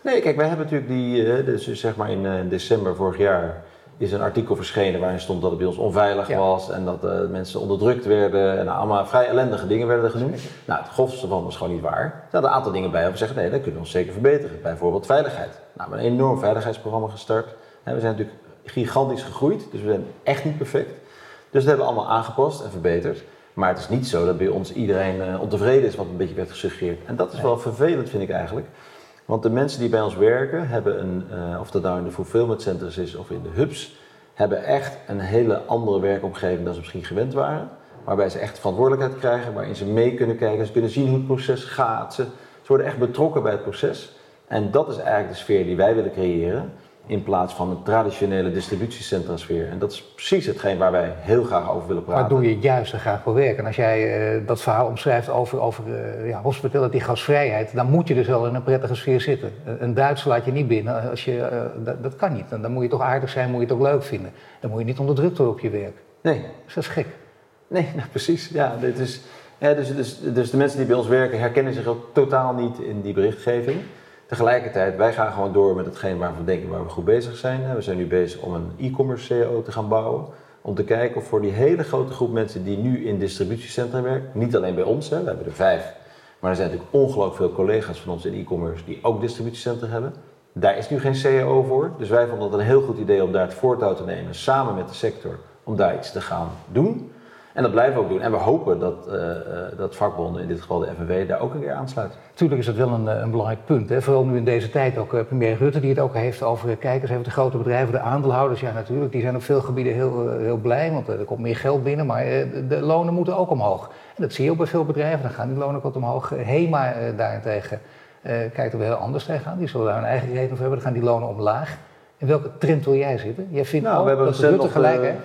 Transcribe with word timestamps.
Nee, 0.04 0.22
kijk, 0.22 0.36
wij 0.36 0.48
hebben 0.48 0.66
natuurlijk 0.66 0.92
die, 0.92 1.34
eh, 1.34 1.46
dus 1.46 1.72
zeg 1.72 1.96
maar 1.96 2.10
in 2.12 2.26
eh, 2.26 2.34
december 2.50 2.96
vorig 2.96 3.18
jaar 3.18 3.64
is 3.98 4.12
een 4.12 4.22
artikel 4.22 4.56
verschenen 4.56 5.00
waarin 5.00 5.20
stond 5.20 5.42
dat 5.42 5.50
het 5.50 5.60
bij 5.60 5.68
ons 5.68 5.78
onveilig 5.78 6.28
Ja. 6.28 6.38
was 6.38 6.72
en 6.72 6.86
dat 6.86 7.30
mensen 7.30 7.60
onderdrukt 7.60 8.06
werden 8.06 8.60
en 8.60 8.68
allemaal 8.68 9.06
vrij 9.06 9.28
ellendige 9.28 9.68
dingen 9.68 9.88
werden 9.88 10.06
er 10.06 10.12
genoemd. 10.12 10.42
Nou, 10.66 10.82
het 10.82 10.90
grofste 10.92 11.28
van 11.28 11.44
was 11.44 11.58
gewoon 11.58 11.74
niet 11.74 11.82
waar. 11.82 12.04
Er 12.04 12.28
zaten 12.32 12.48
een 12.50 12.56
aantal 12.56 12.72
dingen 12.72 12.92
bij 12.92 13.02
waar 13.02 13.12
we 13.12 13.18
zeggen, 13.18 13.38
nee, 13.38 13.46
dat 13.50 13.56
kunnen 13.60 13.74
we 13.74 13.80
ons 13.80 13.92
zeker 13.92 14.14
verbeteren. 14.14 14.62
Bijvoorbeeld 14.62 15.06
veiligheid. 15.06 15.50
Nou, 15.74 15.90
we 15.90 15.96
hebben 15.96 16.00
een 16.00 16.06
enorm 16.20 16.40
veiligheidsprogramma 16.40 17.08
gestart. 17.08 17.56
En 17.84 17.94
we 17.94 18.00
zijn 18.00 18.12
natuurlijk 18.12 18.38
gigantisch 18.70 19.24
gegroeid, 19.24 19.68
dus 19.72 19.82
we 19.82 19.88
zijn 19.88 20.06
echt 20.24 20.46
niet 20.46 20.58
perfect. 20.58 20.90
Dus 21.50 21.64
dat 21.64 21.64
hebben 21.64 21.86
we 21.86 21.92
allemaal 21.92 22.10
aangepast 22.10 22.62
en 22.62 22.72
verbeterd. 22.72 23.24
Maar 23.54 23.70
het 23.70 23.80
is 23.80 23.90
niet 23.90 24.08
zo 24.08 24.26
dat 24.26 24.38
bij 24.38 24.48
ons 24.48 24.74
iedereen 24.74 25.22
eh, 25.22 25.42
ontevreden 25.42 25.88
is, 25.88 25.96
wat 25.96 26.06
een 26.06 26.18
beetje 26.18 26.36
werd 26.36 26.50
gesuggereerd. 26.50 27.06
En 27.06 27.16
dat 27.16 27.34
is 27.34 27.42
wel 27.42 27.58
vervelend, 27.58 28.10
vind 28.10 28.24
ik 28.24 28.30
eigenlijk. 28.30 28.68
Want 29.26 29.44
de 29.44 29.50
mensen 29.50 29.80
die 29.80 29.90
bij 29.90 30.02
ons 30.02 30.16
werken, 30.16 30.68
hebben 30.68 31.00
een, 31.00 31.24
eh, 31.32 31.60
of 31.60 31.72
dat 31.72 31.82
nou 31.82 31.98
in 31.98 32.04
de 32.04 32.12
fulfillment 32.12 32.62
centers 32.62 32.98
is 32.98 33.16
of 33.16 33.30
in 33.30 33.42
de 33.44 33.50
hubs, 33.50 33.98
hebben 34.34 34.64
echt 34.64 34.98
een 35.08 35.20
hele 35.20 35.62
andere 35.66 36.00
werkomgeving 36.00 36.64
dan 36.64 36.74
ze 36.74 36.80
misschien 36.80 37.04
gewend 37.04 37.34
waren. 37.34 37.70
Waarbij 38.04 38.30
ze 38.30 38.40
echt 38.40 38.60
verantwoordelijkheid 38.60 39.20
krijgen, 39.20 39.54
waarin 39.54 39.76
ze 39.76 39.86
mee 39.86 40.14
kunnen 40.14 40.38
kijken, 40.38 40.66
ze 40.66 40.72
kunnen 40.72 40.90
zien 40.90 41.08
hoe 41.08 41.18
het 41.18 41.26
proces 41.26 41.64
gaat. 41.64 42.14
Ze, 42.14 42.24
ze 42.62 42.68
worden 42.68 42.86
echt 42.86 42.98
betrokken 42.98 43.44
bij 43.44 43.52
het 43.52 43.64
proces. 43.64 44.16
En 44.48 44.72
dat 44.72 44.90
is 44.90 44.98
eigenlijk 44.98 45.30
de 45.30 45.36
sfeer 45.36 45.64
die 45.64 45.76
wij 45.76 45.96
willen 45.96 46.12
creëren, 46.12 46.74
in 47.10 47.24
plaats 47.24 47.54
van 47.54 47.70
een 47.70 47.84
traditionele 47.84 48.52
distributiecentra 48.52 49.38
sfeer. 49.38 49.70
En 49.70 49.80
dat 49.80 49.92
is 49.92 50.04
precies 50.04 50.46
hetgeen 50.46 50.78
waar 50.78 50.92
wij 50.92 51.14
heel 51.16 51.44
graag 51.44 51.72
over 51.72 51.88
willen 51.88 52.04
praten. 52.04 52.22
Waar 52.22 52.30
doe 52.30 52.50
je 52.50 52.60
juist 52.60 52.94
en 52.94 53.00
graag 53.00 53.22
voor 53.22 53.34
werken? 53.34 53.58
En 53.58 53.66
als 53.66 53.76
jij 53.76 54.34
eh, 54.36 54.48
dat 54.48 54.62
verhaal 54.62 54.88
omschrijft 54.88 55.30
over, 55.30 55.60
over 55.60 55.84
eh, 55.96 56.28
ja, 56.28 56.42
hospitality, 56.42 57.00
gasvrijheid, 57.00 57.76
dan 57.76 57.90
moet 57.90 58.08
je 58.08 58.14
dus 58.14 58.28
wel 58.28 58.48
in 58.48 58.56
een 58.56 58.64
prettige 58.64 58.96
sfeer 58.96 59.22
zitten. 59.22 59.52
Een, 59.66 59.84
een 59.84 59.94
Duitser 59.94 60.30
laat 60.30 60.46
je 60.46 60.52
niet 60.52 60.68
binnen. 60.68 61.10
Als 61.10 61.26
je, 61.26 61.42
eh, 61.42 61.62
dat, 61.84 62.04
dat 62.04 62.16
kan 62.16 62.34
niet. 62.34 62.52
En 62.52 62.62
dan 62.62 62.72
moet 62.72 62.84
je 62.84 62.90
toch 62.90 63.02
aardig 63.02 63.30
zijn, 63.30 63.50
moet 63.50 63.60
je 63.60 63.66
het 63.66 63.76
ook 63.76 63.82
leuk 63.82 64.04
vinden. 64.04 64.32
Dan 64.60 64.70
moet 64.70 64.80
je 64.80 64.86
niet 64.86 65.00
onderdrukt 65.00 65.38
worden 65.38 65.56
op 65.56 65.62
je 65.62 65.70
werk. 65.70 65.98
Nee, 66.22 66.46
Dus 66.66 66.74
dat 66.74 66.84
is 66.84 66.90
gek. 66.90 67.08
Nee, 67.68 67.88
nou, 67.96 68.08
precies. 68.10 68.50
Ja, 68.50 68.76
dit 68.80 69.00
is, 69.00 69.22
ja, 69.58 69.74
dus, 69.74 69.96
dus, 69.96 70.20
dus 70.22 70.52
de 70.52 70.58
mensen 70.58 70.78
die 70.78 70.88
bij 70.88 70.96
ons 70.96 71.08
werken 71.08 71.40
herkennen 71.40 71.74
zich 71.74 71.86
ook 71.86 72.06
totaal 72.14 72.54
niet 72.54 72.80
in 72.80 73.02
die 73.02 73.14
berichtgeving. 73.14 73.78
Tegelijkertijd, 74.30 74.96
wij 74.98 75.14
gaan 75.14 75.32
gewoon 75.32 75.54
door 75.54 75.76
met 75.76 75.86
hetgeen 75.86 76.18
waar 76.18 76.38
we 76.38 76.44
denken 76.44 76.70
waar 76.70 76.84
we 76.84 76.90
goed 76.90 77.06
bezig 77.06 77.38
zijn. 77.38 77.76
We 77.76 77.82
zijn 77.82 77.98
nu 77.98 78.08
bezig 78.08 78.42
om 78.42 78.54
een 78.54 78.72
e-commerce 78.80 79.26
CEO 79.26 79.62
te 79.62 79.72
gaan 79.72 79.88
bouwen. 79.88 80.26
Om 80.62 80.76
te 80.76 80.84
kijken 80.84 81.18
of 81.18 81.28
voor 81.28 81.42
die 81.42 81.52
hele 81.52 81.84
grote 81.84 82.14
groep 82.14 82.32
mensen 82.32 82.64
die 82.64 82.78
nu 82.78 83.06
in 83.06 83.20
distributiecentra 83.20 84.02
werken, 84.02 84.30
niet 84.34 84.56
alleen 84.56 84.76
bij 84.76 84.84
ons, 84.84 85.10
hè, 85.10 85.20
we 85.20 85.28
hebben 85.28 85.46
er 85.46 85.52
vijf, 85.52 85.94
maar 86.40 86.50
er 86.50 86.56
zijn 86.56 86.70
natuurlijk 86.70 86.96
ongelooflijk 86.96 87.36
veel 87.36 87.52
collega's 87.52 88.00
van 88.00 88.14
ons 88.14 88.26
in 88.26 88.34
e-commerce 88.34 88.84
die 88.86 89.00
ook 89.02 89.22
distributiecentra 89.22 89.88
hebben. 89.88 90.14
Daar 90.54 90.78
is 90.78 90.90
nu 90.90 91.00
geen 91.00 91.16
CEO 91.16 91.64
voor, 91.64 91.92
dus 91.98 92.10
wij 92.10 92.28
vonden 92.28 92.50
het 92.50 92.60
een 92.60 92.66
heel 92.66 92.82
goed 92.82 92.98
idee 92.98 93.24
om 93.24 93.32
daar 93.32 93.46
het 93.46 93.54
voortouw 93.54 93.94
te 93.94 94.06
nemen 94.06 94.36
samen 94.36 94.76
met 94.76 94.88
de 94.88 94.94
sector 94.94 95.40
om 95.64 95.76
daar 95.76 95.96
iets 95.96 96.12
te 96.12 96.22
gaan 96.22 96.50
doen. 96.72 97.12
En 97.54 97.64
dat 97.64 97.72
blijven 97.72 97.94
we 97.94 98.00
ook 98.00 98.10
doen. 98.10 98.22
En 98.22 98.32
we 98.32 98.38
hopen 98.38 98.80
dat, 98.80 99.08
eh, 99.08 99.32
eh, 99.32 99.38
dat 99.78 99.96
vakbonden, 99.96 100.42
in 100.42 100.48
dit 100.48 100.62
geval 100.62 100.80
de 100.80 100.88
FNW, 100.98 101.28
daar 101.28 101.40
ook 101.40 101.54
een 101.54 101.60
keer 101.60 101.74
aansluiten. 101.74 102.20
Natuurlijk 102.30 102.60
is 102.60 102.66
dat 102.66 102.76
wel 102.76 102.90
een, 102.90 103.08
eh, 103.08 103.20
een 103.20 103.32
belangrijk 103.32 103.66
punt. 103.66 103.90
Hè? 103.90 104.02
Vooral 104.02 104.26
nu 104.26 104.38
in 104.38 104.44
deze 104.44 104.70
tijd 104.70 104.98
ook 104.98 105.28
premier 105.28 105.58
Rutte 105.58 105.80
die 105.80 105.90
het 105.90 106.00
ook 106.00 106.14
heeft 106.14 106.44
over 106.44 106.76
kijkers, 106.76 107.12
heeft 107.12 107.26
de 107.26 107.32
grote 107.32 107.58
bedrijven, 107.58 107.92
de 107.92 108.00
aandeelhouders. 108.00 108.60
Ja 108.60 108.74
natuurlijk, 108.74 109.12
die 109.12 109.22
zijn 109.22 109.36
op 109.36 109.44
veel 109.44 109.62
gebieden 109.62 109.94
heel, 109.94 110.30
heel 110.30 110.58
blij, 110.58 110.92
want 110.92 111.08
er 111.08 111.18
komt 111.18 111.40
meer 111.40 111.56
geld 111.56 111.84
binnen. 111.84 112.06
Maar 112.06 112.24
de, 112.68 112.80
lonen 112.82 113.14
moeten 113.14 113.38
ook 113.38 113.50
omhoog. 113.50 113.90
En 114.16 114.24
dat 114.24 114.34
zie 114.34 114.46
je 114.46 114.52
ook 114.52 114.58
bij 114.58 114.68
veel 114.68 114.86
bedrijven, 114.86 115.22
dan 115.22 115.32
gaan 115.32 115.48
die 115.48 115.58
lonen 115.58 115.76
ook 115.76 115.84
wat 115.84 115.96
omhoog. 115.96 116.30
HEMA 116.30 116.94
daarentegen 117.18 117.80
kijkt 118.54 118.74
er 118.74 118.80
wel 118.80 118.88
heel 118.88 118.96
anders 118.96 119.26
tegenaan. 119.26 119.58
Die 119.58 119.68
zullen 119.68 119.86
daar 119.86 119.96
hun 119.96 120.06
eigen 120.06 120.34
reden 120.34 120.50
voor 120.50 120.60
hebben, 120.60 120.76
dan 120.78 120.82
gaan 120.82 120.94
die 120.94 121.04
lonen 121.04 121.28
omlaag. 121.28 121.78
In 122.18 122.28
welke 122.28 122.50
trend 122.58 122.86
wil 122.86 122.96
jij 122.96 123.18
zitten? 123.18 123.48
Jij 123.50 123.66
vindt 123.66 123.86
Nou, 123.86 123.98
ook 123.98 124.04
we 124.04 124.10
hebben 124.10 124.26
dat 124.28 124.40
Rutte 124.40 124.70
gelijk 124.70 125.02
heeft? 125.02 125.18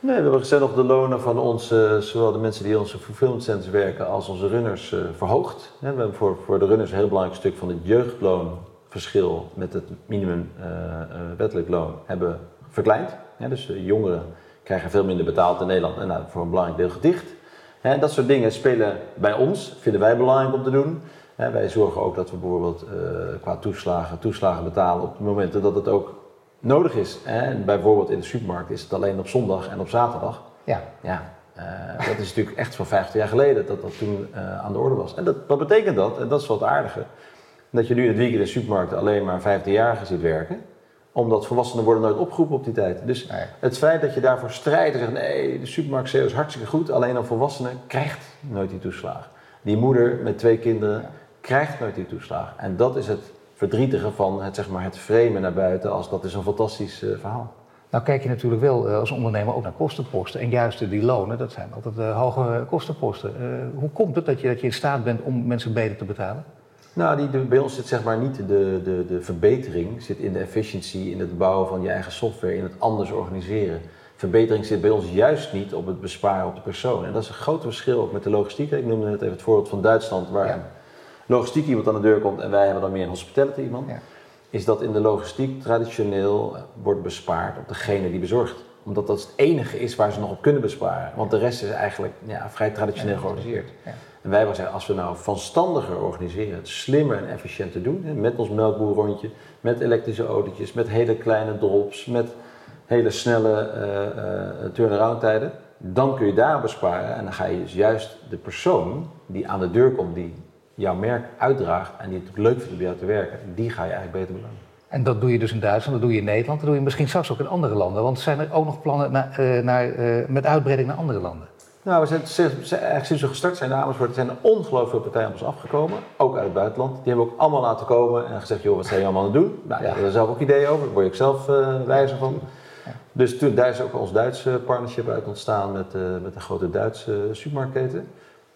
Nee, 0.00 0.22
we 0.22 0.30
hebben 0.30 0.60
nog 0.60 0.74
de 0.74 0.84
lonen 0.84 1.20
van 1.20 1.38
onze, 1.38 1.98
zowel 2.00 2.32
de 2.32 2.38
mensen 2.38 2.64
die 2.64 2.72
in 2.72 2.78
onze 2.78 2.98
fulfillment 2.98 3.42
centers 3.42 3.70
werken 3.70 4.08
als 4.08 4.28
onze 4.28 4.48
runners 4.48 4.92
eh, 4.92 5.00
verhoogd. 5.16 5.72
We 5.80 5.86
hebben 5.86 6.14
voor, 6.14 6.36
voor 6.44 6.58
de 6.58 6.66
runners 6.66 6.90
een 6.90 6.96
heel 6.96 7.08
belangrijk 7.08 7.38
stuk 7.38 7.56
van 7.56 7.68
het 7.68 7.78
jeugdloonverschil 7.82 9.50
met 9.54 9.72
het 9.72 9.84
minimum 10.06 10.50
eh, 10.60 10.66
eh, 10.66 11.06
wettelijk 11.36 11.68
loon 11.68 11.94
hebben 12.04 12.40
verkleind. 12.68 13.16
Hè, 13.36 13.48
dus 13.48 13.70
jongeren 13.74 14.22
krijgen 14.62 14.90
veel 14.90 15.04
minder 15.04 15.24
betaald 15.24 15.60
in 15.60 15.66
Nederland 15.66 15.98
en 15.98 16.06
nou, 16.06 16.22
voor 16.28 16.42
een 16.42 16.50
belangrijk 16.50 16.78
deel 16.78 16.90
gedicht. 16.90 17.24
Dat 18.00 18.10
soort 18.10 18.26
dingen 18.26 18.52
spelen 18.52 18.96
bij 19.14 19.32
ons, 19.32 19.76
vinden 19.80 20.00
wij 20.00 20.16
belangrijk 20.16 20.54
om 20.54 20.62
te 20.62 20.70
doen. 20.70 21.00
Wij 21.34 21.68
zorgen 21.68 22.02
ook 22.02 22.14
dat 22.14 22.30
we 22.30 22.36
bijvoorbeeld 22.36 22.84
qua 23.40 23.56
toeslagen, 23.56 24.18
toeslagen 24.18 24.64
betalen 24.64 25.02
op 25.02 25.18
momenten 25.18 25.62
dat 25.62 25.74
het 25.74 25.88
ook 25.88 26.17
nodig 26.58 26.94
is. 26.94 27.18
En 27.24 27.64
bijvoorbeeld 27.64 28.10
in 28.10 28.18
de 28.18 28.24
supermarkt 28.24 28.70
is 28.70 28.82
het 28.82 28.92
alleen 28.92 29.18
op 29.18 29.28
zondag 29.28 29.68
en 29.68 29.80
op 29.80 29.88
zaterdag. 29.88 30.42
Ja. 30.64 30.82
Ja, 31.00 31.22
dat 31.96 32.18
is 32.18 32.28
natuurlijk 32.28 32.56
echt 32.56 32.74
van 32.74 32.86
50 32.86 33.14
jaar 33.14 33.28
geleden 33.28 33.66
dat 33.66 33.82
dat 33.82 33.98
toen 33.98 34.28
aan 34.34 34.72
de 34.72 34.78
orde 34.78 34.94
was. 34.94 35.14
En 35.14 35.24
dat, 35.24 35.36
wat 35.46 35.58
betekent 35.58 35.96
dat, 35.96 36.18
en 36.18 36.28
dat 36.28 36.40
is 36.40 36.46
wat 36.46 36.62
aardige, 36.62 37.04
dat 37.70 37.86
je 37.86 37.94
nu 37.94 38.02
in 38.02 38.08
het 38.08 38.16
weekend 38.16 38.38
in 38.38 38.44
de 38.44 38.50
supermarkt 38.50 38.92
alleen 38.92 39.24
maar 39.24 39.40
15-jarigen 39.40 40.06
ziet 40.06 40.20
werken 40.20 40.62
omdat 41.12 41.46
volwassenen 41.46 41.84
worden 41.84 42.02
nooit 42.02 42.16
opgeroepen 42.16 42.56
op 42.56 42.64
die 42.64 42.72
tijd. 42.72 43.06
Dus 43.06 43.28
het 43.58 43.78
feit 43.78 44.00
dat 44.00 44.14
je 44.14 44.20
daarvoor 44.20 44.50
strijdt 44.50 44.94
en 44.94 45.00
zegt 45.00 45.12
nee, 45.12 45.60
de 45.60 45.66
supermarkt 45.66 46.08
CEO 46.08 46.24
is 46.24 46.32
hartstikke 46.32 46.68
goed, 46.68 46.90
alleen 46.90 47.16
een 47.16 47.24
volwassene 47.24 47.68
krijgt 47.86 48.24
nooit 48.40 48.70
die 48.70 48.78
toeslag. 48.78 49.28
Die 49.62 49.76
moeder 49.76 50.18
met 50.22 50.38
twee 50.38 50.58
kinderen 50.58 51.10
krijgt 51.40 51.80
nooit 51.80 51.94
die 51.94 52.06
toeslag. 52.06 52.54
En 52.56 52.76
dat 52.76 52.96
is 52.96 53.08
het 53.08 53.32
verdrietige 53.58 54.10
van 54.10 54.42
het, 54.42 54.54
zeg 54.54 54.68
maar, 54.68 54.82
het 54.82 54.98
framen 54.98 55.42
naar 55.42 55.52
buiten 55.52 55.92
als 55.92 56.10
dat 56.10 56.24
is 56.24 56.34
een 56.34 56.42
fantastisch 56.42 57.02
uh, 57.02 57.18
verhaal. 57.18 57.54
Nou 57.90 58.04
kijk 58.04 58.22
je 58.22 58.28
natuurlijk 58.28 58.62
wel 58.62 58.88
uh, 58.88 58.98
als 58.98 59.10
ondernemer 59.10 59.54
ook 59.54 59.62
naar 59.62 59.72
kostenposten. 59.72 60.40
En 60.40 60.50
juist 60.50 60.90
die 60.90 61.02
lonen, 61.02 61.38
dat 61.38 61.52
zijn 61.52 61.68
altijd 61.74 61.98
uh, 61.98 62.18
hoge 62.20 62.64
kostenposten. 62.68 63.32
hoe 63.74 63.90
komt 63.90 64.14
het 64.14 64.26
dat 64.26 64.40
je, 64.40 64.48
dat 64.48 64.60
je 64.60 64.66
in 64.66 64.72
staat 64.72 65.04
bent 65.04 65.20
om 65.22 65.46
mensen 65.46 65.72
beter 65.72 65.96
te 65.96 66.04
betalen? 66.04 66.44
Nou, 66.92 67.16
die, 67.16 67.40
bij 67.40 67.58
ons 67.58 67.74
zit 67.74 67.86
zeg 67.86 68.04
maar 68.04 68.18
niet 68.18 68.36
de, 68.36 68.80
de, 68.84 69.04
de 69.08 69.20
verbetering, 69.20 70.02
zit 70.02 70.18
in 70.18 70.32
de 70.32 70.38
efficiëntie, 70.38 71.10
in 71.10 71.20
het 71.20 71.38
bouwen 71.38 71.68
van 71.68 71.82
je 71.82 71.90
eigen 71.90 72.12
software, 72.12 72.56
in 72.56 72.62
het 72.62 72.74
anders 72.78 73.10
organiseren. 73.10 73.80
Verbetering 74.16 74.64
zit 74.66 74.80
bij 74.80 74.90
ons 74.90 75.10
juist 75.10 75.52
niet 75.52 75.74
op 75.74 75.86
het 75.86 76.00
besparen 76.00 76.46
op 76.46 76.54
de 76.54 76.60
persoon. 76.60 77.04
En 77.04 77.12
dat 77.12 77.22
is 77.22 77.28
een 77.28 77.34
groot 77.34 77.62
verschil 77.62 78.00
ook 78.00 78.12
met 78.12 78.22
de 78.22 78.30
logistiek. 78.30 78.70
Ik 78.70 78.86
noemde 78.86 79.06
net 79.06 79.20
even 79.20 79.32
het 79.32 79.42
voorbeeld 79.42 79.68
van 79.68 79.82
Duitsland, 79.82 80.28
waar 80.30 80.77
logistiek 81.28 81.66
iemand 81.66 81.88
aan 81.88 81.94
de 81.94 82.00
deur 82.00 82.20
komt 82.20 82.40
en 82.40 82.50
wij 82.50 82.64
hebben 82.64 82.82
dan 82.82 82.92
meer 82.92 83.02
een 83.02 83.08
hospitality 83.08 83.60
iemand. 83.60 83.88
Ja. 83.88 84.00
Is 84.50 84.64
dat 84.64 84.82
in 84.82 84.92
de 84.92 85.00
logistiek 85.00 85.62
traditioneel 85.62 86.56
wordt 86.82 87.02
bespaard 87.02 87.58
op 87.58 87.68
degene 87.68 88.10
die 88.10 88.20
bezorgt 88.20 88.66
omdat 88.88 89.06
dat 89.06 89.20
het 89.20 89.32
enige 89.36 89.80
is 89.80 89.96
waar 89.96 90.12
ze 90.12 90.20
nog 90.20 90.30
op 90.30 90.42
kunnen 90.42 90.62
besparen. 90.62 91.12
Want 91.16 91.30
de 91.30 91.38
rest 91.38 91.62
is 91.62 91.70
eigenlijk 91.70 92.14
ja, 92.26 92.50
vrij 92.50 92.70
traditioneel 92.70 93.16
georganiseerd. 93.16 93.68
Ja. 93.84 93.94
En 94.22 94.30
wij 94.30 94.44
zeggen, 94.54 94.72
als 94.72 94.86
we 94.86 94.94
nou 94.94 95.16
vanstandiger 95.16 96.02
organiseren, 96.02 96.54
het 96.54 96.68
slimmer 96.68 97.16
en 97.16 97.28
efficiënter 97.28 97.82
doen, 97.82 98.20
met 98.20 98.36
ons 98.36 98.48
melkboerrondje, 98.48 99.30
met 99.60 99.80
elektrische 99.80 100.26
autootjes, 100.26 100.72
met 100.72 100.88
hele 100.88 101.16
kleine 101.16 101.58
drops, 101.58 102.06
met 102.06 102.28
hele 102.86 103.10
snelle 103.10 103.70
uh, 103.74 104.64
uh, 104.64 104.72
turnaround 104.72 105.20
tijden, 105.20 105.52
dan 105.78 106.16
kun 106.16 106.26
je 106.26 106.34
daar 106.34 106.60
besparen 106.60 107.14
en 107.14 107.24
dan 107.24 107.32
ga 107.32 107.44
je 107.44 107.60
dus 107.62 107.74
juist 107.74 108.16
de 108.30 108.36
persoon 108.36 109.10
die 109.26 109.48
aan 109.48 109.60
de 109.60 109.70
deur 109.70 109.90
komt, 109.90 110.14
die 110.14 110.34
jouw 110.78 110.94
merk 110.94 111.24
uitdraagt 111.38 111.92
en 111.98 112.10
die 112.10 112.22
het 112.24 112.38
leuk 112.38 112.58
vindt 112.58 112.72
om 112.72 112.80
jou 112.80 112.96
te 112.96 113.04
werken, 113.04 113.38
die 113.54 113.70
ga 113.70 113.84
je 113.84 113.92
eigenlijk 113.92 114.18
beter 114.18 114.34
belonen. 114.34 114.66
En 114.88 115.02
dat 115.02 115.20
doe 115.20 115.32
je 115.32 115.38
dus 115.38 115.52
in 115.52 115.60
Duitsland, 115.60 115.92
dat 115.92 116.08
doe 116.08 116.12
je 116.12 116.18
in 116.18 116.24
Nederland, 116.24 116.58
dat 116.58 116.68
doe 116.68 116.78
je 116.78 116.84
misschien 116.84 117.08
straks 117.08 117.32
ook 117.32 117.38
in 117.38 117.48
andere 117.48 117.74
landen. 117.74 118.02
Want 118.02 118.20
zijn 118.20 118.38
er 118.38 118.52
ook 118.52 118.64
nog 118.64 118.82
plannen 118.82 119.12
naar, 119.12 119.36
uh, 119.40 119.62
naar, 119.62 119.92
met 120.28 120.46
uitbreiding 120.46 120.88
naar 120.88 120.98
andere 120.98 121.20
landen? 121.20 121.46
Nou, 121.82 122.00
we 122.00 122.06
zijn, 122.24 122.50
eigenlijk 122.70 123.04
sinds 123.04 123.22
we 123.22 123.28
gestart 123.28 123.56
zijn 123.56 123.70
in 123.70 123.76
Amersfoort 123.76 124.14
zijn 124.14 124.28
er 124.28 124.36
ongelooflijk 124.40 124.90
veel 124.90 125.00
partijen 125.00 125.26
op 125.26 125.32
ons 125.32 125.44
afgekomen. 125.44 125.98
Ook 126.16 126.34
uit 126.34 126.44
het 126.44 126.54
buitenland. 126.54 126.94
Die 126.94 127.02
hebben 127.04 127.24
we 127.24 127.32
ook 127.32 127.38
allemaal 127.38 127.60
laten 127.60 127.86
komen 127.86 128.26
en 128.26 128.40
gezegd, 128.40 128.62
joh, 128.62 128.76
wat 128.76 128.86
zijn 128.86 129.00
jullie 129.00 129.14
allemaal 129.14 129.30
aan 129.30 129.42
het 129.42 129.50
doen? 129.50 129.62
Nou, 129.68 129.82
ja. 129.82 129.94
daar 130.02 130.10
zelf 130.10 130.28
ook 130.28 130.40
ideeën 130.40 130.68
over. 130.68 130.84
Daar 130.84 130.94
word 130.94 131.06
ik 131.06 131.14
zelf 131.14 131.48
uh, 131.48 131.82
wijzer 131.82 132.16
van. 132.16 132.40
Dus 133.12 133.38
toen, 133.38 133.54
daar 133.54 133.68
is 133.68 133.80
ook 133.80 133.94
ons 133.94 134.12
Duitse 134.12 134.60
partnership 134.66 135.08
uit 135.08 135.24
ontstaan 135.24 135.72
met, 135.72 135.92
met 136.22 136.34
een 136.34 136.40
grote 136.40 136.70
Duitse 136.70 137.28
supermarktketen. 137.32 138.08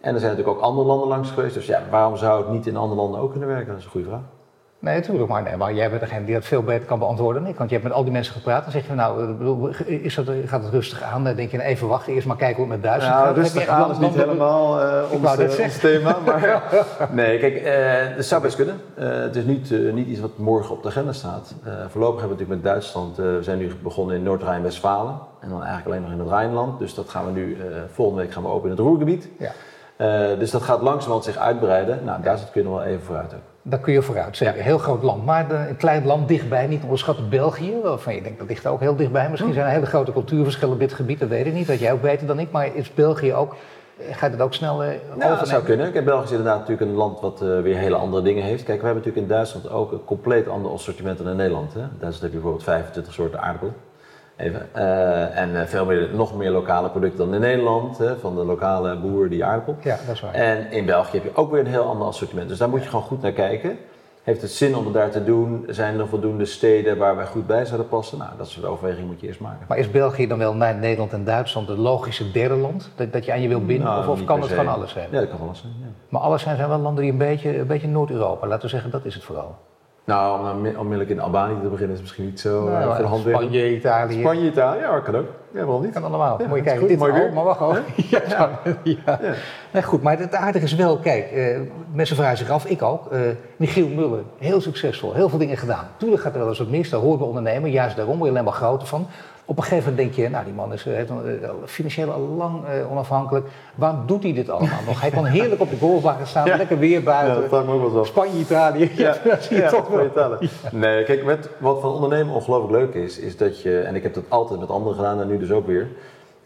En 0.03 0.15
er 0.15 0.21
zijn 0.21 0.33
natuurlijk 0.33 0.59
ook 0.59 0.65
andere 0.65 0.87
landen 0.87 1.09
langs 1.09 1.31
geweest. 1.31 1.55
Dus 1.55 1.67
ja, 1.67 1.83
waarom 1.91 2.17
zou 2.17 2.43
het 2.43 2.53
niet 2.53 2.67
in 2.67 2.77
andere 2.77 3.01
landen 3.01 3.21
ook 3.21 3.31
kunnen 3.31 3.49
werken? 3.49 3.69
Dat 3.69 3.79
is 3.79 3.85
een 3.85 3.91
goede 3.91 4.09
vraag. 4.09 4.23
Nee, 4.79 4.95
natuurlijk. 4.95 5.29
Maar, 5.29 5.43
nee, 5.43 5.57
maar 5.57 5.75
jij 5.75 5.89
bent 5.89 6.01
degene 6.01 6.25
die 6.25 6.35
dat 6.35 6.45
veel 6.45 6.63
beter 6.63 6.87
kan 6.87 6.99
beantwoorden 6.99 7.43
dan 7.43 7.51
ik. 7.51 7.59
Want 7.59 7.71
je 7.71 7.77
hebt 7.77 7.89
met 7.89 7.97
al 7.97 8.03
die 8.03 8.13
mensen 8.13 8.35
gepraat. 8.35 8.63
Dan 8.63 8.73
zeg 8.73 8.87
je, 8.87 8.95
nou, 8.95 9.73
is 9.87 10.15
dat, 10.15 10.27
gaat 10.45 10.63
het 10.63 10.73
rustig 10.73 11.03
aan? 11.03 11.25
Dan 11.25 11.35
denk 11.35 11.51
je, 11.51 11.57
nou, 11.57 11.69
even 11.69 11.89
wachten, 11.89 12.13
eerst 12.13 12.27
maar 12.27 12.37
kijken 12.37 12.63
hoe 12.63 12.73
het 12.73 12.81
met 12.81 12.91
Duitsland 12.91 13.17
nou, 13.17 13.27
gaat. 13.27 13.37
rustig 13.37 13.67
aan 13.67 13.91
is 13.91 13.99
niet 13.99 14.15
helemaal 14.15 14.81
uh, 14.81 15.13
ons, 15.13 15.39
uh, 15.39 15.65
ons, 15.65 15.79
thema. 15.79 16.17
Maar, 16.27 16.61
nee, 17.13 17.39
kijk, 17.39 17.55
uh, 17.55 18.17
het 18.17 18.27
zou 18.27 18.43
best 18.43 18.57
kunnen. 18.57 18.81
het 18.95 19.37
is 19.37 19.45
niet, 19.45 19.71
niet 19.93 20.07
iets 20.07 20.21
wat 20.21 20.39
morgen 20.39 20.75
op 20.75 20.83
de 20.83 20.89
agenda 20.89 21.13
staat. 21.13 21.55
voorlopig 21.89 22.21
hebben 22.21 22.39
we 22.39 22.43
natuurlijk 22.43 22.49
met 22.49 22.63
Duitsland, 22.63 23.17
we 23.17 23.39
zijn 23.41 23.59
nu 23.59 23.73
begonnen 23.83 24.17
in 24.17 24.23
Noord-Rijn-Westfalen. 24.23 25.19
En 25.41 25.49
dan 25.49 25.63
eigenlijk 25.63 25.87
alleen 25.87 26.03
nog 26.03 26.13
in 26.13 26.19
het 26.19 26.29
Rijnland. 26.29 26.79
Dus 26.79 26.95
dat 26.95 27.09
gaan 27.09 27.25
we 27.25 27.33
nu, 27.33 27.57
volgende 27.93 28.23
week 28.23 28.33
gaan 28.33 28.43
we 28.43 28.49
open 28.49 28.71
in 28.71 28.77
het 28.77 28.85
Roergebied. 28.85 29.29
Ja. 29.39 29.51
Dus 30.39 30.51
dat 30.51 30.63
gaat 30.63 30.83
langzamerhand 30.83 31.25
zich 31.25 31.37
uitbreiden. 31.37 32.05
Nou, 32.05 32.23
daar 32.23 32.39
kunnen 32.53 32.73
we 32.73 32.79
wel 32.79 32.87
even 32.87 33.03
vooruit 33.03 33.35
ook. 33.35 33.41
Daar 33.63 33.79
kun 33.79 33.93
je 33.93 34.03
vooruit, 34.03 34.37
zeker. 34.37 34.57
Een 34.57 34.63
heel 34.63 34.79
groot 34.79 35.03
land. 35.03 35.25
Maar 35.25 35.51
een 35.51 35.77
klein 35.77 36.07
land 36.07 36.29
dichtbij, 36.29 36.67
niet 36.67 36.83
onderschatten 36.83 37.29
België, 37.29 37.75
waarvan 37.83 38.15
je 38.15 38.23
denkt 38.23 38.39
dat 38.39 38.49
ligt 38.49 38.67
ook 38.67 38.81
heel 38.81 38.97
dichtbij. 38.97 39.29
Misschien 39.31 39.51
hm. 39.51 39.57
zijn 39.57 39.67
er 39.67 39.73
hele 39.73 39.87
grote 39.87 40.13
cultuurverschillen 40.13 40.75
op 40.75 40.81
dit 40.81 40.93
gebied, 40.93 41.21
dat 41.21 41.29
weet 41.29 41.47
ik 41.47 41.53
niet. 41.53 41.67
Dat 41.67 41.79
jij 41.79 41.93
ook 41.93 42.03
beter 42.03 42.27
dan 42.27 42.39
ik. 42.39 42.51
Maar 42.51 42.77
is 42.77 42.95
België 42.95 43.35
ook, 43.35 43.55
eh, 43.99 44.17
gaat 44.17 44.33
het 44.33 44.41
ook 44.41 44.55
snel 44.55 44.85
uh, 44.85 44.91
nou, 45.17 45.39
dat 45.39 45.49
zou 45.49 45.63
kunnen. 45.63 45.93
Kijk, 45.93 46.05
België 46.05 46.25
is 46.25 46.31
inderdaad 46.31 46.59
natuurlijk 46.59 46.91
een 46.91 46.97
land 46.97 47.21
wat 47.21 47.43
uh, 47.43 47.61
weer 47.61 47.77
hele 47.77 47.97
andere 47.97 48.23
dingen 48.23 48.45
heeft. 48.45 48.65
Kijk, 48.65 48.81
we 48.81 48.87
hebben 48.87 49.05
natuurlijk 49.05 49.31
in 49.31 49.35
Duitsland 49.35 49.71
ook 49.71 49.93
een 49.93 50.05
compleet 50.05 50.49
ander 50.49 50.73
assortiment 50.73 51.19
dan 51.19 51.29
in 51.29 51.37
Nederland. 51.37 51.75
Hè? 51.75 51.81
In 51.81 51.89
Duitsland 51.89 52.21
heb 52.21 52.33
je 52.33 52.39
bijvoorbeeld 52.39 52.65
25 52.65 53.13
soorten 53.13 53.41
aardappelen. 53.41 53.75
Even. 54.43 54.69
Uh, 54.77 55.39
en 55.39 55.51
uh, 55.51 55.63
veel 55.63 55.85
meer, 55.85 56.09
nog 56.15 56.37
meer 56.37 56.51
lokale 56.51 56.89
producten 56.89 57.19
dan 57.19 57.35
in 57.35 57.41
Nederland, 57.41 57.99
hè, 57.99 58.17
van 58.17 58.35
de 58.35 58.45
lokale 58.45 58.97
boer 58.97 59.29
die 59.29 59.45
aardappel. 59.45 59.77
Ja, 59.83 59.99
dat 60.07 60.15
is 60.15 60.21
waar. 60.21 60.35
En 60.35 60.71
in 60.71 60.87
België 60.87 61.17
heb 61.17 61.25
je 61.25 61.37
ook 61.37 61.51
weer 61.51 61.61
een 61.61 61.67
heel 61.67 61.85
ander 61.85 62.07
assortiment. 62.07 62.49
Dus 62.49 62.59
daar 62.59 62.69
moet 62.69 62.83
je 62.83 62.89
gewoon 62.89 63.05
goed 63.05 63.23
naar 63.23 63.33
kijken. 63.33 63.79
Heeft 64.23 64.43
het 64.43 64.51
zin 64.51 64.77
om 64.77 64.85
het 64.85 64.95
daar 64.95 65.11
te 65.11 65.25
doen? 65.25 65.65
Zijn 65.69 65.99
er 65.99 66.09
voldoende 66.09 66.45
steden 66.45 66.99
waar 66.99 67.17
wij 67.17 67.27
goed 67.27 67.47
bij 67.47 67.65
zouden 67.65 67.89
passen? 67.89 68.19
Nou, 68.19 68.31
dat 68.39 68.49
soort 68.49 68.67
overweging 68.67 69.07
moet 69.07 69.21
je 69.21 69.27
eerst 69.27 69.41
maken. 69.41 69.67
Maar 69.69 69.79
is 69.79 69.91
België 69.91 70.27
dan 70.27 70.39
wel 70.39 70.55
na 70.55 70.73
Nederland 70.73 71.13
en 71.13 71.25
Duitsland 71.25 71.69
het 71.69 71.79
logische 71.79 72.31
derde 72.31 72.55
land? 72.55 72.91
Dat, 72.95 73.13
dat 73.13 73.25
je 73.25 73.33
aan 73.33 73.43
je 73.43 73.49
wil 73.49 73.65
binden? 73.65 73.87
Nou, 73.87 74.09
of, 74.09 74.25
kan 74.25 74.41
het 74.41 74.53
van 74.53 74.69
alles 74.69 74.93
zijn? 74.93 75.09
Ja, 75.11 75.21
dat 75.21 75.29
kan 75.29 75.41
alles 75.41 75.59
zijn. 75.61 75.73
Ja. 75.81 75.87
Maar 76.09 76.21
alles 76.21 76.43
zijn, 76.43 76.57
zijn 76.57 76.69
wel 76.69 76.79
landen 76.79 77.03
die 77.03 77.13
een 77.13 77.19
beetje, 77.19 77.59
een 77.59 77.67
beetje 77.67 77.89
Noord-Europa, 77.89 78.47
laten 78.47 78.63
we 78.63 78.69
zeggen, 78.69 78.91
dat 78.91 79.05
is 79.05 79.15
het 79.15 79.25
vooral. 79.25 79.57
Nou, 80.05 80.41
om 80.41 80.67
onmiddellijk 80.67 81.11
in 81.11 81.21
Albanië 81.21 81.61
te 81.63 81.69
beginnen 81.69 81.95
is 81.95 82.01
misschien 82.01 82.25
niet 82.25 82.41
zo 82.41 82.65
nou, 82.65 82.85
uh, 82.85 82.95
voor 82.95 83.05
de 83.05 83.09
hand 83.11 83.23
Spanje, 83.23 83.75
Italië. 83.75 84.21
Spanje, 84.21 84.51
Italië, 84.51 84.81
ja, 84.81 84.99
kan 84.99 85.17
ook. 85.17 85.27
Ja, 85.53 85.65
waarom 85.65 85.83
niet? 85.83 85.93
Kan 85.93 86.05
allemaal. 86.05 86.41
Ja, 86.41 86.49
Moet 86.49 86.57
je 86.57 86.63
kijken, 86.63 86.89
dit 86.89 86.99
mooi 86.99 87.13
weer. 87.13 87.33
maar 87.33 87.45
wacht 87.45 87.59
hoor. 87.59 87.79
ja, 88.11 88.21
ja. 88.29 88.61
ja. 88.83 89.21
Nee, 89.71 89.83
goed, 89.83 90.03
maar 90.03 90.19
het 90.19 90.35
aardige 90.35 90.65
is 90.65 90.75
wel, 90.75 90.99
kijk, 90.99 91.33
uh, 91.33 91.61
mensen 91.93 92.17
vragen 92.17 92.37
zich 92.37 92.51
af, 92.51 92.67
ik 92.67 92.83
ook. 92.83 93.13
Uh, 93.13 93.21
Michiel 93.57 93.89
Muller, 93.89 94.23
heel 94.39 94.61
succesvol, 94.61 95.15
heel 95.15 95.29
veel 95.29 95.39
dingen 95.39 95.57
gedaan. 95.57 95.89
Toen 95.97 96.19
gaat 96.19 96.33
er 96.33 96.39
wel 96.39 96.49
eens 96.49 96.59
wat 96.59 96.69
mis, 96.69 96.91
daar 96.91 97.01
hoort 97.01 97.19
bij 97.19 97.27
ondernemen, 97.27 97.71
juist 97.71 97.97
daarom 97.97 98.17
word 98.17 98.29
je 98.31 98.35
alleen 98.35 98.51
maar 98.51 98.61
groter 98.61 98.87
van. 98.87 99.07
Op 99.45 99.57
een 99.57 99.63
gegeven 99.63 99.91
moment 99.91 100.15
denk 100.15 100.27
je, 100.27 100.33
nou 100.33 100.45
die 100.45 100.55
man 100.55 100.73
is 100.73 100.85
heeft 100.85 101.11
uh, 101.11 101.49
financieel 101.65 102.11
al 102.11 102.21
lang 102.21 102.63
uh, 102.65 102.91
onafhankelijk. 102.91 103.47
Waarom 103.75 104.07
doet 104.07 104.23
hij 104.23 104.33
dit 104.33 104.51
allemaal 104.51 104.83
nog? 104.87 105.01
Hij 105.01 105.11
kan 105.11 105.25
heerlijk 105.25 105.61
op 105.61 105.71
de 105.71 105.77
golfbaan 105.77 106.27
staan, 106.27 106.47
ja. 106.51 106.57
lekker 106.57 106.79
weer 106.79 107.03
buiten. 107.03 107.43
Ja, 107.43 107.49
dat 107.49 107.67
me 107.67 107.73
ook 107.73 107.93
wel 107.93 108.05
Spanje, 108.05 108.39
Italië. 108.39 108.91
Ja, 108.95 109.17
ja, 109.25 109.41
zie 109.41 109.57
je 109.57 109.67
toch 109.67 109.89
wel. 109.89 110.05
Italië. 110.05 110.51
Nee, 110.71 111.05
kijk, 111.05 111.25
met, 111.25 111.49
wat 111.59 111.81
van 111.81 111.93
ondernemen 111.93 112.35
ongelooflijk 112.35 112.73
leuk 112.73 113.05
is, 113.05 113.19
is 113.19 113.37
dat 113.37 113.63
je, 113.63 113.81
en 113.81 113.95
ik 113.95 114.03
heb 114.03 114.15
dat 114.15 114.25
altijd 114.29 114.61
met 114.61 114.69
anderen 114.69 114.97
gedaan 114.97 115.21
en 115.21 115.27
nu 115.27 115.39
dus 115.39 115.51
ook 115.51 115.67
weer, 115.67 115.89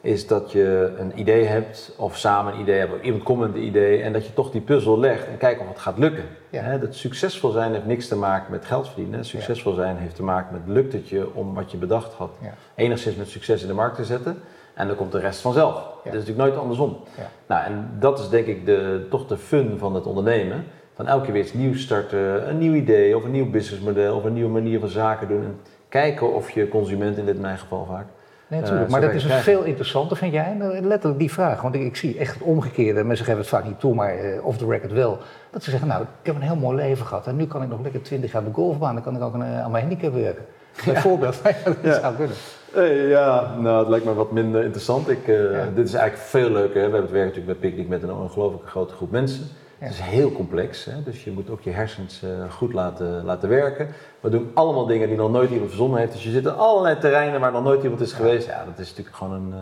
is 0.07 0.27
dat 0.27 0.53
je 0.53 0.95
een 0.99 1.19
idee 1.19 1.45
hebt 1.45 1.93
of 1.97 2.17
samen 2.17 2.53
een 2.53 2.61
idee 2.61 2.79
hebt, 2.79 2.93
of 2.93 3.03
iemand 3.03 3.23
komt 3.23 3.41
met 3.41 3.55
een 3.55 3.63
idee 3.63 4.03
en 4.03 4.13
dat 4.13 4.27
je 4.27 4.35
toch 4.35 4.51
die 4.51 4.61
puzzel 4.61 4.99
legt 4.99 5.27
en 5.27 5.37
kijkt 5.37 5.61
of 5.61 5.69
het 5.69 5.79
gaat 5.79 5.99
lukken. 5.99 6.25
Ja. 6.51 6.77
dat 6.77 6.95
succesvol 6.95 7.51
zijn 7.51 7.73
heeft 7.73 7.87
niks 7.87 8.09
te 8.09 8.17
maken 8.17 8.51
met 8.51 8.65
geld 8.65 8.87
verdienen. 8.87 9.25
Succesvol 9.25 9.73
zijn 9.73 9.97
heeft 9.97 10.15
te 10.15 10.23
maken 10.23 10.53
met 10.53 10.75
lukt 10.75 10.93
het 10.93 11.09
je 11.09 11.35
om 11.35 11.55
wat 11.55 11.71
je 11.71 11.77
bedacht 11.77 12.13
had 12.13 12.31
enigszins 12.75 13.17
met 13.17 13.29
succes 13.29 13.63
in 13.63 13.69
de 13.69 13.75
markt 13.75 13.97
te 13.97 14.05
zetten 14.05 14.39
en 14.75 14.87
dan 14.87 14.97
komt 14.97 15.13
de 15.13 15.19
rest 15.19 15.41
vanzelf. 15.41 15.75
Dat 15.75 16.05
is 16.05 16.13
natuurlijk 16.13 16.39
nooit 16.39 16.57
andersom. 16.57 16.97
Nou, 17.47 17.65
en 17.65 17.91
dat 17.99 18.19
is 18.19 18.29
denk 18.29 18.47
ik 18.47 18.67
de, 18.67 19.07
toch 19.11 19.27
de 19.27 19.37
fun 19.37 19.79
van 19.79 19.95
het 19.95 20.07
ondernemen. 20.07 20.65
Van 20.95 21.07
elke 21.07 21.25
keer 21.25 21.33
weer 21.33 21.43
iets 21.43 21.53
nieuws 21.53 21.83
starten, 21.83 22.49
een 22.49 22.59
nieuw 22.59 22.75
idee 22.75 23.17
of 23.17 23.25
een 23.25 23.31
nieuw 23.31 23.51
businessmodel 23.51 24.17
of 24.17 24.25
een 24.25 24.33
nieuwe 24.33 24.51
manier 24.51 24.81
van 24.81 24.89
zaken 24.89 25.29
doen. 25.29 25.43
En 25.43 25.61
kijken 25.89 26.35
of 26.35 26.51
je 26.51 26.69
consument 26.69 27.17
in 27.17 27.25
dit 27.25 27.41
mijn 27.41 27.59
geval 27.59 27.85
vaak 27.85 28.07
Nee, 28.49 28.61
natuurlijk. 28.61 28.91
maar 28.91 29.01
dat 29.01 29.13
is 29.13 29.25
veel 29.25 29.63
interessanter, 29.63 30.17
vind 30.17 30.33
jij? 30.33 30.57
Letterlijk 30.83 31.19
die 31.19 31.33
vraag. 31.33 31.61
Want 31.61 31.75
ik, 31.75 31.83
ik, 31.83 31.97
zie 31.97 32.19
echt 32.19 32.35
het 32.35 32.43
omgekeerde. 32.43 33.05
Mensen 33.05 33.25
geven 33.25 33.41
het 33.41 33.49
vaak 33.49 33.65
niet 33.65 33.81
toe, 33.81 33.95
maar 33.95 34.25
uh, 34.25 34.47
off 34.47 34.59
the 34.59 34.67
record 34.67 34.93
wel. 34.93 35.19
Dat 35.51 35.63
ze 35.63 35.71
zeggen, 35.71 35.89
nou, 35.89 36.03
ik 36.03 36.09
heb 36.23 36.35
een 36.35 36.43
heel 36.43 36.57
mooi 36.57 36.77
leven 36.77 37.07
gehad. 37.07 37.27
En 37.27 37.37
nu 37.37 37.47
kan 37.47 37.63
ik 37.63 37.69
nog 37.69 37.83
lekker 37.83 38.03
20 38.03 38.33
jaar 38.33 38.43
op 38.43 38.49
de 38.49 38.55
golfbaan. 38.55 38.95
Dan 38.95 39.03
kan 39.03 39.17
ik 39.17 39.23
ook 39.23 39.35
een, 39.35 39.43
aan 39.43 39.71
mijn 39.71 39.87
handicap 39.87 40.15
werken. 40.15 40.45
Bijvoorbeeld. 40.85 41.43
dat 41.65 41.77
ja. 41.83 42.01
zou 42.01 42.15
kunnen. 42.15 42.37
Hey, 42.73 42.95
ja, 42.95 43.57
nou, 43.59 43.79
het 43.79 43.89
lijkt 43.89 44.05
me 44.05 44.15
wat 44.15 44.33
minder 44.33 44.63
interessant. 44.63 45.09
Ik, 45.09 45.27
uh, 45.27 45.61
Dit 45.75 45.87
is 45.87 45.95
eigenlijk 45.95 46.29
veel 46.29 46.51
leuker. 46.51 46.81
Hè? 46.81 46.87
We 46.87 46.93
hebben 46.93 47.01
het 47.01 47.11
werk 47.11 47.27
natuurlijk 47.27 47.61
met 47.61 47.71
Picnic 47.71 47.89
met 47.89 48.03
een 48.03 48.13
ongelooflijke 48.13 48.67
grote 48.67 48.95
groep 48.95 49.11
mensen. 49.11 49.45
Het 49.79 49.93
is 49.93 50.01
heel 50.01 50.33
complex, 50.33 50.85
hè? 50.85 51.03
dus 51.05 51.25
je 51.25 51.31
moet 51.31 51.51
ook 51.51 51.61
je 51.61 51.71
hersens 51.71 52.23
uh, 52.25 52.31
goed 52.51 52.73
laten, 52.73 53.25
laten 53.25 53.49
werken. 53.49 53.89
We 54.21 54.31
doen 54.31 54.51
allemaal 54.55 54.87
dingen 54.87 55.09
die 55.09 55.17
nog 55.17 55.31
nooit 55.31 55.51
iemand 55.51 55.69
verzonnen 55.69 55.99
heeft. 55.99 56.13
Dus 56.13 56.23
je 56.23 56.31
zit 56.31 56.45
in 56.45 56.51
allerlei 56.51 56.99
terreinen 56.99 57.41
waar 57.41 57.53
nog 57.53 57.63
nooit 57.63 57.83
iemand 57.83 58.01
is 58.01 58.13
geweest. 58.13 58.47
Ja, 58.47 58.65
dat 58.65 58.79
is 58.79 58.89
natuurlijk 58.89 59.17
gewoon 59.17 59.33
een. 59.33 59.55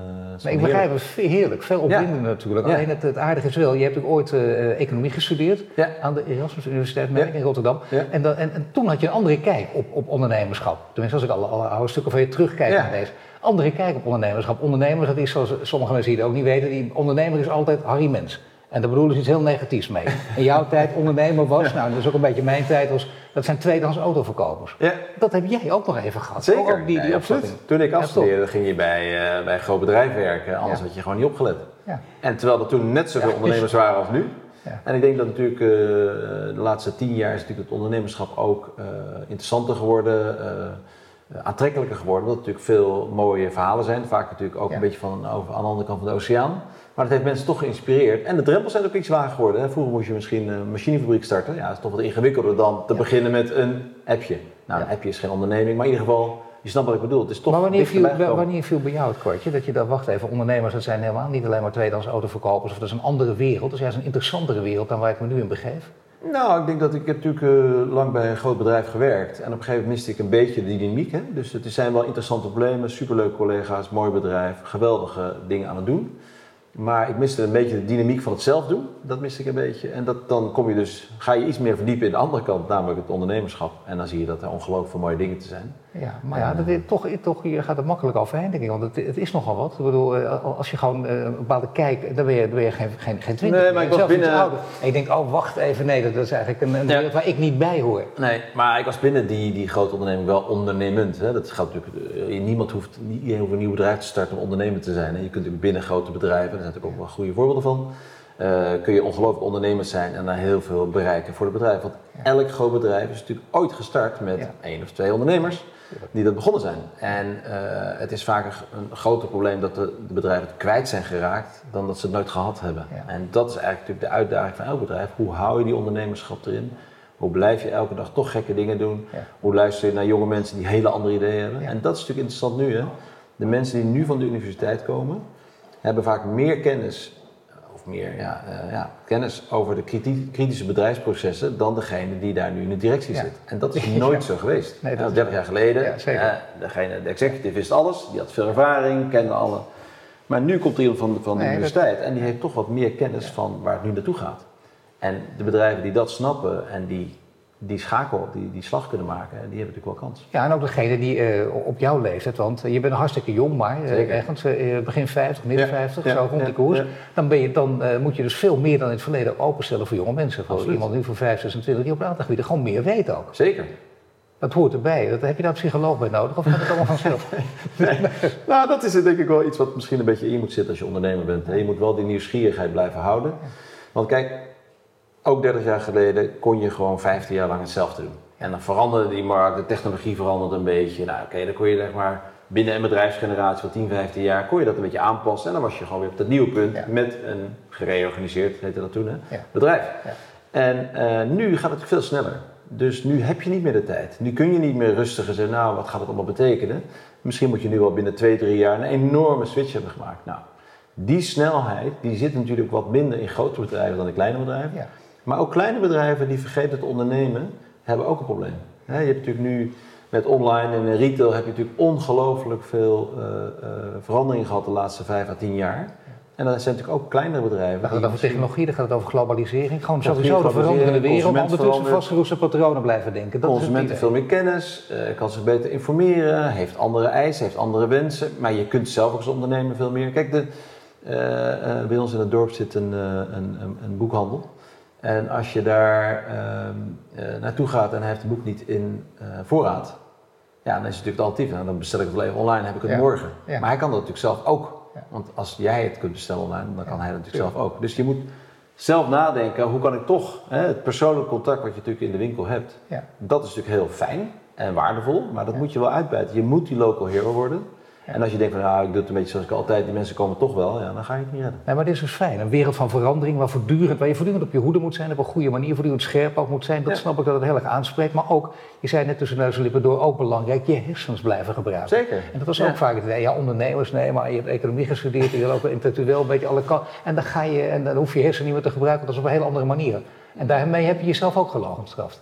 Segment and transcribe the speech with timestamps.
[0.44, 2.66] Uh, ik begrijp het heerlijk, veel opwindend natuurlijk.
[2.66, 5.62] Alleen het, het, aardige is wel, je hebt ook ooit uh, economie gestudeerd
[6.00, 7.80] aan de Erasmus Universiteit in Rotterdam.
[8.10, 10.78] En, dan, en, en, toen had je een andere kijk op, op ondernemerschap.
[10.92, 14.04] Tenminste, als ik alle, alle oude stukken van je terugkijk naar deze andere kijk op
[14.04, 14.62] ondernemerschap.
[14.62, 18.06] Ondernemers, dat is zoals sommige mensen het ook niet weten, die ondernemer is altijd Harry
[18.06, 18.40] Mens.
[18.74, 20.04] En daar bedoelen ze iets heel negatiefs mee.
[20.36, 23.44] In jouw tijd ondernemer was, nou dat is ook een beetje mijn tijd, was, dat
[23.44, 24.76] zijn tweedehands autoverkopers.
[24.78, 24.92] Ja.
[25.18, 26.44] Dat heb jij ook nog even gehad.
[26.44, 27.52] Zeker, ook die, die absoluut.
[27.64, 31.02] Toen ik afstudeerde ging je bij, uh, bij een groot bedrijf werken, anders had je
[31.02, 31.56] gewoon niet opgelet.
[31.84, 32.00] Ja.
[32.20, 34.28] En terwijl er toen net zoveel ondernemers waren als nu.
[34.62, 34.80] Ja.
[34.84, 38.74] En ik denk dat natuurlijk uh, de laatste tien jaar is natuurlijk het ondernemerschap ook
[38.78, 38.84] uh,
[39.20, 40.36] interessanter geworden,
[41.42, 42.28] aantrekkelijker geworden.
[42.28, 44.06] Omdat er natuurlijk veel mooie verhalen zijn.
[44.06, 46.62] Vaak natuurlijk ook een beetje van over, aan de andere kant van de oceaan.
[46.94, 48.24] Maar dat heeft mensen toch geïnspireerd.
[48.24, 49.60] En de drempels zijn ook iets lager geworden.
[49.60, 49.70] Hè.
[49.70, 51.54] Vroeger moest je misschien een machinefabriek starten.
[51.54, 54.36] Ja, dat is toch wat ingewikkelder dan te beginnen met een appje.
[54.64, 57.20] Nou, een appje is geen onderneming, maar in ieder geval, je snapt wat ik bedoel.
[57.20, 59.88] Het is toch maar wanneer viel, wanneer viel bij jou het kwartje dat je dacht,
[59.88, 63.02] wacht even, ondernemers dat zijn helemaal niet alleen maar tweedehands autoverkopers of dat is een
[63.02, 63.70] andere wereld.
[63.70, 65.90] Dat is juist een interessantere wereld dan waar ik me nu in begeef.
[66.32, 69.40] Nou, ik denk dat ik heb natuurlijk uh, lang bij een groot bedrijf gewerkt.
[69.40, 71.12] En op een gegeven moment miste ik een beetje die dynamiek.
[71.12, 71.20] Hè?
[71.32, 76.18] Dus het zijn wel interessante problemen, superleuke collega's, mooi bedrijf, geweldige dingen aan het doen.
[76.74, 78.86] Maar ik miste een beetje de dynamiek van het zelf doen.
[79.02, 79.88] Dat miste ik een beetje.
[79.88, 82.68] En dat, dan kom je dus, ga je iets meer verdiepen in de andere kant,
[82.68, 83.72] namelijk het ondernemerschap.
[83.86, 85.74] En dan zie je dat er ongelooflijk mooie dingen te zijn.
[86.00, 88.68] Ja, maar ja, dat is, toch, toch, hier gaat het makkelijk overheen, denk ik.
[88.68, 89.72] Want het, het is nogal wat.
[89.78, 92.62] Ik bedoel, eh, als je gewoon uh, een bepaalde kijk, dan ben je, dan ben
[92.62, 93.62] je geen, geen, geen twintig.
[93.62, 94.32] Nee, maar ik was binnen...
[94.32, 97.38] En ik denk, oh, wacht even, nee, dat is eigenlijk een, een wereld waar ik
[97.38, 98.04] niet bij hoor.
[98.16, 101.18] Nee, maar ik was binnen die, die grote onderneming wel ondernemend.
[101.18, 101.32] Hè.
[101.32, 104.80] Dat gaat natuurlijk, eh, niemand hoeft, iedereen hoeft een nieuw bedrijf te starten om ondernemer
[104.80, 105.14] te zijn.
[105.14, 105.20] Hè.
[105.20, 107.92] Je kunt natuurlijk binnen grote bedrijven, daar zijn natuurlijk ook wel goede voorbeelden van.
[108.40, 111.82] Uh, kun je ongelooflijk ondernemers zijn en dan heel veel bereiken voor het bedrijf.
[111.82, 115.64] Want elk groot bedrijf is natuurlijk ooit gestart met één of twee ondernemers
[116.10, 116.78] die dat begonnen zijn.
[116.98, 117.40] En uh,
[117.98, 121.86] het is vaak een groter probleem dat de, de, bedrijven het kwijt zijn geraakt dan
[121.86, 122.86] dat ze het nooit gehad hebben.
[123.06, 125.10] En dat is eigenlijk natuurlijk de uitdaging van elk bedrijf.
[125.16, 126.72] Hoe hou je die ondernemerschap erin?
[127.16, 129.06] Hoe blijf je elke dag toch gekke dingen doen?
[129.40, 131.66] Hoe luister je naar jonge mensen die hele andere ideeën hebben?
[131.66, 132.76] En dat is natuurlijk interessant nu.
[132.76, 132.84] Hè?
[133.36, 135.22] De mensen die nu van de universiteit komen,
[135.80, 137.23] hebben vaak meer kennis
[137.86, 139.82] meer ja, uh, ja, kennis over de
[140.32, 143.32] kritische bedrijfsprocessen dan degene die daar nu in de directie zit.
[143.44, 144.82] En dat is nooit zo geweest.
[144.82, 149.10] Nee, dat 30 jaar geleden, uh, degene, de executive wist alles, die had veel ervaring,
[149.10, 149.60] kende alle.
[150.26, 152.90] Maar nu komt er iemand van, van de universiteit en die heeft toch wat meer
[152.90, 154.44] kennis van waar het nu naartoe gaat.
[154.98, 157.18] En de bedrijven die dat snappen en die
[157.58, 160.26] die schakel, die, die slag kunnen maken, die hebben natuurlijk wel kans.
[160.30, 163.82] Ja, en ook degene die uh, op jouw leeftijd, want je bent hartstikke jong, maar
[163.82, 166.82] uh, ergens uh, begin 50, midden 50, zo rond die koers.
[167.14, 169.96] Dan, ben je, dan moet je dus veel meer dan in het verleden openstellen voor
[169.96, 170.44] jonge mensen.
[170.44, 173.28] Voor iemand nu voor 5, 26 die op een aantal gebieden gewoon meer weet ook.
[173.34, 173.64] Zeker.
[174.38, 175.08] Dat hoort erbij.
[175.08, 177.32] Dat, heb je daar een psycholoog bij nodig of gaat het allemaal vanzelf?
[177.76, 177.98] nee.
[178.46, 180.78] Nou, dat is denk ik wel iets wat misschien een beetje in moet zitten als
[180.78, 181.46] je ondernemer bent.
[181.46, 183.34] Je moet wel die nieuwsgierigheid blijven houden.
[183.92, 184.32] Want kijk,
[185.26, 188.12] ook 30 jaar geleden kon je gewoon 15 jaar lang hetzelfde doen.
[188.36, 191.04] En dan veranderde die markt, de technologie veranderde een beetje.
[191.04, 194.58] Nou oké, dan kon je zeg maar binnen een bedrijfsgeneratie van 10, 15 jaar kon
[194.58, 195.46] je dat een beetje aanpassen.
[195.46, 198.92] En dan was je gewoon weer op dat nieuwe punt met een gereorganiseerd, heette dat
[198.92, 199.82] toen, hè, bedrijf.
[200.04, 200.12] Ja.
[200.50, 202.40] En uh, nu gaat het veel sneller.
[202.68, 204.16] Dus nu heb je niet meer de tijd.
[204.20, 206.82] Nu kun je niet meer rustig zeggen, nou wat gaat het allemaal betekenen?
[207.20, 210.24] Misschien moet je nu wel binnen 2, 3 jaar een enorme switch hebben gemaakt.
[210.24, 210.38] Nou,
[210.94, 214.88] die snelheid die zit natuurlijk wat minder in grote bedrijven dan in kleine bedrijven.
[215.24, 217.50] Maar ook kleine bedrijven die vergeten te ondernemen,
[217.82, 218.54] hebben ook een probleem.
[218.86, 219.72] je hebt natuurlijk nu
[220.08, 223.68] met online en retail heb je natuurlijk ongelooflijk veel uh, uh,
[224.00, 225.88] veranderingen gehad de laatste vijf à tien jaar.
[226.34, 227.80] En dat zijn natuurlijk ook kleinere bedrijven.
[227.80, 229.84] Dan gaat het over technologie, dan gaat het over globalisering.
[229.84, 233.40] Gewoon sowieso de veranderende wereld, ondertussen vastgeroeste patronen blijven denken.
[233.40, 237.56] Dat consument heeft veel meer kennis, uh, kan zich beter informeren, heeft andere eisen, heeft
[237.56, 238.30] andere wensen.
[238.38, 240.10] Maar je kunt zelf ook als ondernemer veel meer.
[240.10, 240.46] Kijk, de,
[241.88, 244.53] bij ons in het dorp zit een, een, een, een boekhandel.
[245.04, 249.26] En als je daar uh, naartoe gaat en hij heeft het boek niet in uh,
[249.42, 249.98] voorraad,
[250.62, 251.54] ja, dan is het natuurlijk het alternatief.
[251.54, 253.28] Nou, dan bestel ik het even online, heb ik het morgen.
[253.46, 254.82] Maar hij kan dat natuurlijk zelf ook.
[255.08, 257.80] Want als jij het kunt bestellen online, dan kan hij dat natuurlijk zelf ook.
[257.80, 258.22] Dus je moet
[258.74, 262.18] zelf nadenken, hoe kan ik toch hè, het persoonlijke contact wat je natuurlijk in de
[262.18, 262.78] winkel hebt,
[263.18, 266.36] dat is natuurlijk heel fijn en waardevol, maar dat moet je wel uitbuiten.
[266.36, 267.62] Je moet die local hero worden.
[268.06, 269.94] En als je denkt van nou, ik doe het een beetje zoals ik altijd, die
[269.94, 271.60] mensen komen toch wel, ja, dan ga je het niet redden.
[271.66, 272.40] Nee, maar dit is dus fijn.
[272.40, 275.18] Een wereld van verandering waar, voortdurend, waar je voortdurend op je hoede moet zijn, op
[275.18, 276.82] een goede manier, voortdurend scherp ook moet zijn.
[276.82, 278.12] Dat snap ik dat het heel erg aanspreekt.
[278.12, 281.54] Maar ook, je zei net tussen neus en lippen door, ook belangrijk, je hersens blijven
[281.54, 281.88] gebruiken.
[281.88, 282.16] Zeker.
[282.16, 285.30] En dat was ook vaak het idee, ja, ondernemers, nee, maar je hebt economie gestudeerd,
[285.30, 286.86] je wil ook intellectueel een beetje alle kanten.
[287.04, 289.20] En dan ga je, en dan hoef je hersenen niet meer te gebruiken, dat is
[289.20, 290.02] op een hele andere manier.
[290.36, 292.20] En daarmee heb je jezelf ook gelogen gestraft.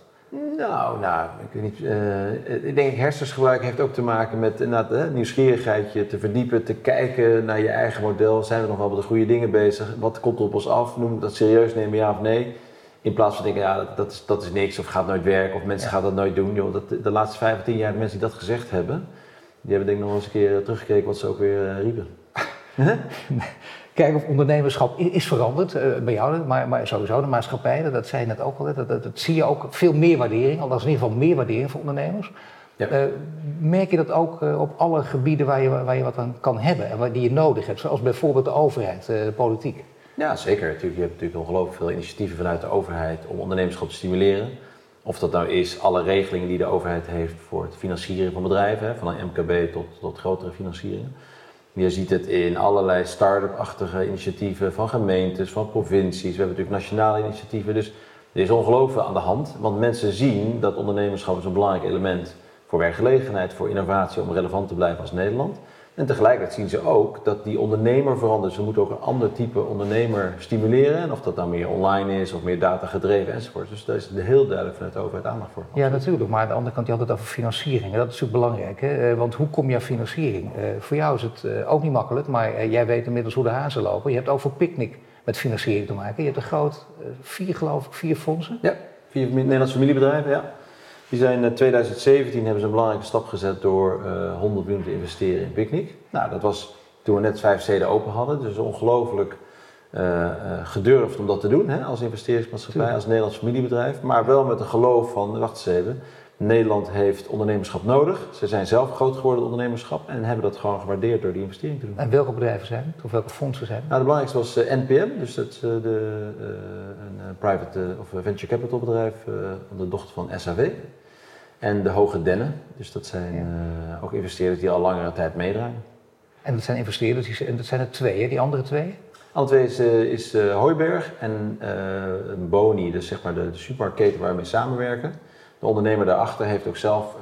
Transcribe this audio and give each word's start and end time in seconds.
Nou, 0.57 0.99
nou, 0.99 1.29
ik 1.39 1.47
weet 1.51 1.63
niet. 1.63 1.79
Uh, 1.79 2.63
ik 2.63 2.75
denk 2.75 2.93
hersensgebruik 2.95 3.63
heeft 3.63 3.79
ook 3.79 3.93
te 3.93 4.01
maken 4.01 4.39
met 4.39 4.61
inderdaad, 4.61 5.13
nieuwsgierigheid, 5.13 5.93
je 5.93 6.07
te 6.07 6.19
verdiepen, 6.19 6.63
te 6.63 6.73
kijken 6.73 7.45
naar 7.45 7.59
je 7.59 7.69
eigen 7.69 8.01
model. 8.01 8.43
Zijn 8.43 8.61
we 8.61 8.67
nog 8.67 8.77
wel 8.77 8.89
met 8.89 8.97
de 8.97 9.03
goede 9.03 9.25
dingen 9.25 9.51
bezig? 9.51 9.95
Wat 9.99 10.19
komt 10.19 10.39
er 10.39 10.45
op 10.45 10.53
ons 10.53 10.67
af? 10.67 10.97
Noem 10.97 11.19
dat 11.19 11.35
serieus 11.35 11.75
nemen, 11.75 11.97
ja 11.97 12.11
of 12.11 12.21
nee? 12.21 12.55
In 13.01 13.13
plaats 13.13 13.35
van 13.35 13.45
denken, 13.45 13.61
ja, 13.61 13.93
dat, 13.95 14.11
is, 14.11 14.25
dat 14.25 14.43
is 14.43 14.51
niks 14.51 14.79
of 14.79 14.85
gaat 14.85 15.07
nooit 15.07 15.23
werken 15.23 15.55
of 15.55 15.63
mensen 15.63 15.89
gaan 15.89 16.03
dat 16.03 16.13
nooit 16.13 16.35
doen. 16.35 16.53
Joh, 16.53 16.73
dat, 16.73 16.89
de 17.03 17.11
laatste 17.11 17.37
vijf 17.37 17.57
of 17.57 17.63
tien 17.63 17.77
jaar 17.77 17.91
de 17.91 17.97
mensen 17.97 18.19
die 18.19 18.27
dat 18.27 18.37
gezegd 18.37 18.71
hebben, 18.71 19.07
die 19.61 19.75
hebben 19.75 19.87
denk 19.87 19.99
ik 19.99 20.05
nog 20.05 20.15
eens 20.15 20.25
een 20.25 20.31
keer 20.31 20.63
teruggekeken 20.63 21.05
wat 21.05 21.17
ze 21.17 21.27
ook 21.27 21.39
weer 21.39 21.63
uh, 21.63 21.81
riepen. 21.81 22.07
Kijk, 23.93 24.15
of 24.15 24.25
ondernemerschap 24.25 24.99
is 24.99 25.27
veranderd 25.27 25.75
uh, 25.75 25.81
bij 26.03 26.13
jou, 26.13 26.37
maar, 26.37 26.67
maar, 26.67 26.87
sowieso 26.87 27.21
de 27.21 27.27
maatschappij, 27.27 27.89
dat, 27.91 28.07
zei 28.07 28.21
je 28.21 28.27
net 28.27 28.41
ook 28.41 28.59
al, 28.59 28.65
dat, 28.65 28.75
dat, 28.75 29.03
dat, 29.03 29.19
zie 29.19 29.35
je 29.35 29.43
ook 29.43 29.67
veel 29.69 29.93
meer 29.93 30.17
waardering, 30.17 30.61
althans 30.61 30.83
in 30.83 30.89
ieder 30.89 31.03
geval 31.03 31.19
meer 31.19 31.35
waardering 31.35 31.71
voor 31.71 31.79
ondernemers. 31.79 32.31
Ja. 32.75 32.89
Uh, 32.89 33.03
merk 33.59 33.91
je 33.91 33.97
dat 33.97 34.11
ook 34.11 34.41
uh, 34.41 34.61
op 34.61 34.73
alle 34.77 35.01
gebieden 35.01 35.45
waar 35.45 35.61
je, 35.61 35.69
waar 35.69 35.97
je 35.97 36.03
wat 36.03 36.17
aan 36.17 36.35
kan 36.39 36.59
hebben 36.59 36.89
en 36.89 36.97
waar, 36.97 37.11
die 37.11 37.21
je 37.21 37.31
nodig 37.31 37.65
hebt, 37.65 37.79
zoals 37.79 38.01
bijvoorbeeld 38.01 38.45
de 38.45 38.51
overheid, 38.51 39.05
de 39.05 39.33
politiek? 39.35 39.83
Ja, 40.13 40.35
zeker. 40.35 40.67
Natuurlijk, 40.67 40.95
je 40.95 41.01
hebt 41.01 41.13
natuurlijk 41.13 41.39
ongelooflijk 41.39 41.77
veel 41.77 41.91
initiatieven 41.91 42.37
vanuit 42.37 42.61
de 42.61 42.67
overheid 42.67 43.25
om 43.27 43.39
ondernemerschap 43.39 43.89
te 43.89 43.95
stimuleren. 43.95 44.49
Of 45.03 45.19
dat 45.19 45.31
nou 45.31 45.49
is 45.49 45.79
alle 45.79 46.03
regelingen 46.03 46.47
die 46.47 46.57
de 46.57 46.65
overheid 46.65 47.07
heeft 47.07 47.33
voor 47.47 47.63
het 47.63 47.75
financieren 47.75 48.33
van 48.33 48.43
bedrijven, 48.43 48.87
hè, 48.87 48.95
van 48.95 49.07
een 49.07 49.25
MKB 49.25 49.73
tot, 49.73 49.85
tot 49.99 50.17
grotere 50.17 50.51
financieringen. 50.51 51.15
Je 51.75 51.89
ziet 51.89 52.09
het 52.09 52.25
in 52.27 52.57
allerlei 52.57 53.05
start-up-achtige 53.05 54.07
initiatieven 54.07 54.73
van 54.73 54.89
gemeentes, 54.89 55.51
van 55.51 55.69
provincies. 55.69 56.35
We 56.35 56.43
hebben 56.43 56.47
natuurlijk 56.47 56.75
nationale 56.75 57.23
initiatieven. 57.23 57.73
Dus 57.73 57.93
er 58.31 58.41
is 58.41 58.49
ongelooflijk 58.49 59.07
aan 59.07 59.13
de 59.13 59.19
hand. 59.19 59.55
Want 59.59 59.79
mensen 59.79 60.11
zien 60.11 60.59
dat 60.59 60.75
ondernemerschap 60.75 61.37
is 61.37 61.45
een 61.45 61.53
belangrijk 61.53 61.83
element 61.83 62.35
voor 62.67 62.79
werkgelegenheid, 62.79 63.53
voor 63.53 63.69
innovatie, 63.69 64.21
om 64.21 64.31
relevant 64.31 64.67
te 64.67 64.73
blijven 64.73 65.01
als 65.01 65.11
Nederland. 65.11 65.59
En 65.95 66.05
tegelijkertijd 66.05 66.53
zien 66.53 66.69
ze 66.69 66.85
ook 66.85 67.25
dat 67.25 67.43
die 67.43 67.59
ondernemer 67.59 68.17
verandert. 68.17 68.53
Ze 68.53 68.61
moeten 68.61 68.81
ook 68.81 68.89
een 68.89 68.99
ander 68.99 69.31
type 69.33 69.59
ondernemer 69.59 70.33
stimuleren. 70.37 70.97
En 70.97 71.11
of 71.11 71.21
dat 71.21 71.35
dan 71.35 71.49
meer 71.49 71.69
online 71.69 72.21
is 72.21 72.33
of 72.33 72.43
meer 72.43 72.59
data 72.59 72.87
gedreven 72.87 73.33
enzovoort. 73.33 73.69
Dus 73.69 73.85
daar 73.85 73.95
is 73.95 74.09
heel 74.13 74.47
duidelijk 74.47 74.75
vanuit 74.75 74.93
de 74.93 74.99
overheid 74.99 75.25
aandacht 75.25 75.51
voor. 75.51 75.65
Ja, 75.73 75.89
natuurlijk. 75.89 76.29
Maar 76.29 76.41
aan 76.41 76.47
de 76.47 76.53
andere 76.53 76.75
kant, 76.75 76.87
je 76.87 76.91
had 76.93 77.01
het 77.01 77.11
over 77.11 77.25
financiering. 77.25 77.91
En 77.93 77.97
dat 77.97 78.07
is 78.07 78.21
natuurlijk 78.21 78.31
belangrijk. 78.31 78.81
Hè? 78.81 79.11
Eh, 79.11 79.17
want 79.17 79.35
hoe 79.35 79.47
kom 79.47 79.69
je 79.69 79.75
aan 79.75 79.81
financiering? 79.81 80.51
Uh, 80.57 80.63
voor 80.79 80.97
jou 80.97 81.15
is 81.15 81.21
het 81.21 81.43
uh, 81.45 81.71
ook 81.71 81.83
niet 81.83 81.91
makkelijk. 81.91 82.27
Maar 82.27 82.67
jij 82.67 82.85
weet 82.85 83.05
inmiddels 83.05 83.33
hoe 83.33 83.43
de 83.43 83.49
hazen 83.49 83.81
lopen. 83.81 84.11
Je 84.11 84.17
hebt 84.17 84.29
ook 84.29 84.39
voor 84.39 84.51
Picnic 84.51 84.97
met 85.23 85.37
financiering 85.37 85.87
te 85.87 85.93
maken. 85.93 86.15
Je 86.17 86.23
hebt 86.23 86.37
een 86.37 86.43
groot, 86.43 86.85
vier 87.21 87.55
geloof 87.55 87.85
ik, 87.85 87.93
vier 87.93 88.15
fondsen. 88.15 88.59
Ja, 88.61 88.73
vier 89.09 89.27
Nederlandse 89.27 89.73
familiebedrijven, 89.73 90.31
ja. 90.31 90.53
Die 91.13 91.21
zijn 91.21 91.43
in 91.43 91.53
2017 91.53 92.43
hebben 92.43 92.59
ze 92.59 92.65
een 92.65 92.71
belangrijke 92.71 93.05
stap 93.05 93.25
gezet 93.25 93.61
door 93.61 94.01
uh, 94.05 94.25
eh, 94.25 94.39
100 94.39 94.65
miljoen 94.65 94.83
te 94.83 94.93
investeren 94.93 95.43
in 95.43 95.51
Picnic. 95.51 95.95
Nou, 96.09 96.29
dat 96.29 96.41
was 96.41 96.75
toen 97.01 97.15
we 97.15 97.21
net 97.21 97.39
vijf 97.39 97.61
steden 97.61 97.87
open 97.87 98.11
hadden, 98.11 98.41
dus 98.41 98.57
ongelooflijk 98.57 99.37
uh, 99.91 100.29
gedurfd 100.63 101.19
om 101.19 101.27
dat 101.27 101.39
te 101.39 101.47
doen 101.47 101.69
hè, 101.69 101.83
als 101.83 102.01
investeringsmaatschappij, 102.01 102.93
als 102.93 103.05
Nederlands 103.05 103.37
familiebedrijf. 103.37 104.01
Maar 104.01 104.25
wel 104.25 104.43
met 104.43 104.59
een 104.59 104.65
geloof 104.65 105.11
van, 105.11 105.39
wacht 105.39 105.51
eens 105.51 105.77
even, 105.77 106.01
Nederland 106.37 106.89
heeft 106.91 107.27
ondernemerschap 107.27 107.83
nodig. 107.83 108.27
Ze 108.31 108.47
zijn 108.47 108.67
zelf 108.67 108.95
groot 108.95 109.15
geworden 109.15 109.43
ondernemerschap 109.43 110.09
en 110.09 110.23
hebben 110.23 110.43
dat 110.43 110.57
gewoon 110.57 110.79
gewaardeerd 110.79 111.21
door 111.21 111.33
die 111.33 111.41
investering 111.41 111.79
te 111.79 111.85
doen. 111.85 111.97
En 111.97 112.09
welke 112.09 112.31
bedrijven 112.31 112.67
zijn 112.67 112.93
het? 112.95 113.05
Of 113.05 113.11
welke 113.11 113.29
fondsen 113.29 113.65
zijn 113.65 113.79
het? 113.79 113.89
Nou, 113.89 113.99
de 113.99 114.07
belangrijkste 114.07 114.37
was 114.37 114.77
NPM, 114.79 115.19
dus 115.19 115.35
dat 115.35 115.57
de, 115.61 116.31
een 116.99 117.37
private 117.37 117.95
of 117.99 118.07
venture 118.21 118.47
capital 118.47 118.79
bedrijf, 118.79 119.13
de 119.77 119.87
dochter 119.87 120.13
van 120.13 120.29
SAW. 120.35 120.71
En 121.63 121.83
de 121.83 121.89
Hoge 121.89 122.21
Dennen. 122.21 122.53
Dus 122.77 122.91
dat 122.91 123.05
zijn 123.05 123.35
uh, 123.35 124.03
ook 124.03 124.13
investeerders 124.13 124.59
die 124.59 124.69
al 124.69 124.79
langere 124.79 125.11
tijd 125.11 125.35
meedraaien. 125.35 125.83
En 126.41 126.53
dat 126.53 126.63
zijn 126.63 126.77
investeerders, 126.77 127.37
die, 127.37 127.47
en 127.47 127.57
dat 127.57 127.65
zijn 127.65 127.79
er 127.79 127.89
twee, 127.89 128.21
hè? 128.21 128.27
die 128.27 128.39
andere 128.39 128.63
twee? 128.63 128.95
Andere 129.31 129.55
twee 129.55 129.65
is, 129.65 129.79
uh, 129.79 130.11
is 130.11 130.35
uh, 130.35 130.55
Hooiberg 130.55 131.13
en 131.19 131.59
Boni, 132.49 132.91
dus 132.91 133.07
zeg 133.07 133.23
maar 133.23 133.33
de, 133.33 133.51
de 133.51 133.57
supermarktketen 133.57 134.19
waar 134.19 134.29
we 134.29 134.35
mee 134.35 134.45
samenwerken. 134.45 135.13
De 135.59 135.65
ondernemer 135.65 136.05
daarachter 136.05 136.45
heeft 136.45 136.67
ook 136.67 136.77
zelf 136.77 137.15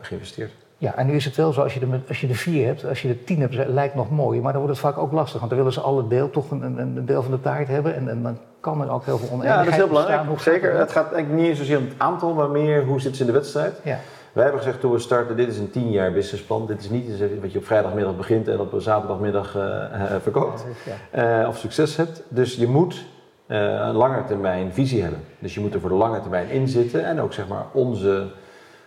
geïnvesteerd. 0.00 0.52
Ja, 0.78 0.94
en 0.94 1.06
nu 1.06 1.14
is 1.14 1.24
het 1.24 1.36
wel 1.36 1.52
zo, 1.52 1.62
als 1.62 1.74
je, 1.74 1.80
de, 1.80 2.00
als 2.08 2.20
je 2.20 2.26
de 2.26 2.34
vier 2.34 2.66
hebt, 2.66 2.84
als 2.84 3.02
je 3.02 3.08
de 3.08 3.24
tien 3.24 3.40
hebt, 3.40 3.54
lijkt 3.68 3.94
nog 3.94 4.10
mooi, 4.10 4.40
maar 4.40 4.52
dan 4.52 4.62
wordt 4.62 4.76
het 4.76 4.86
vaak 4.86 4.98
ook 4.98 5.12
lastig. 5.12 5.38
Want 5.38 5.50
dan 5.50 5.58
willen 5.58 5.74
ze 5.74 5.80
alle 5.80 6.06
deel, 6.08 6.30
toch 6.30 6.50
een, 6.50 6.62
een, 6.62 6.78
een 6.78 7.06
deel 7.06 7.22
van 7.22 7.30
de 7.30 7.40
taart 7.40 7.68
hebben 7.68 7.94
en, 7.94 8.08
en, 8.08 8.22
dan 8.22 8.38
kan 8.60 8.82
er 8.82 8.90
ook 8.90 9.04
heel 9.04 9.18
veel 9.18 9.28
oneenigheid 9.28 9.58
Ja, 9.58 9.64
dat 9.64 9.72
is 9.72 9.78
heel 9.78 9.88
belangrijk. 9.88 10.40
Zeker. 10.40 10.78
Het 10.78 10.90
gaat 10.90 11.12
eigenlijk 11.12 11.42
niet 11.42 11.56
zozeer 11.56 11.78
om 11.78 11.84
het 11.84 11.94
aantal, 11.96 12.34
maar 12.34 12.50
meer 12.50 12.84
hoe 12.84 13.00
zit 13.00 13.14
ze 13.16 13.20
in 13.20 13.26
de 13.26 13.32
wedstrijd. 13.32 13.80
Ja. 13.82 13.98
Wij 14.32 14.44
hebben 14.44 14.62
gezegd 14.62 14.80
toen 14.80 14.92
we 14.92 14.98
starten, 14.98 15.36
dit 15.36 15.48
is 15.48 15.58
een 15.58 15.70
tien 15.70 15.90
jaar 15.90 16.12
businessplan. 16.12 16.66
Dit 16.66 16.80
is 16.80 16.90
niet 16.90 17.06
wat 17.40 17.52
je 17.52 17.58
op 17.58 17.66
vrijdagmiddag 17.66 18.16
begint 18.16 18.48
en 18.48 18.60
op 18.60 18.74
zaterdagmiddag 18.78 19.56
uh, 19.56 19.62
verkoopt. 20.20 20.64
Ja, 21.12 21.42
uh, 21.42 21.48
of 21.48 21.58
succes 21.58 21.96
hebt. 21.96 22.22
Dus 22.28 22.54
je 22.54 22.66
moet 22.66 23.04
een 23.46 23.94
lange 23.94 24.24
termijn 24.24 24.72
visie 24.72 25.02
hebben. 25.02 25.20
Dus 25.38 25.54
je 25.54 25.60
moet 25.60 25.74
er 25.74 25.80
voor 25.80 25.90
de 25.90 25.96
lange 25.96 26.20
termijn 26.20 26.48
in 26.48 26.68
zitten. 26.68 27.04
En 27.04 27.20
ook 27.20 27.32
zeg 27.32 27.48
maar 27.48 27.64
onze 27.72 28.26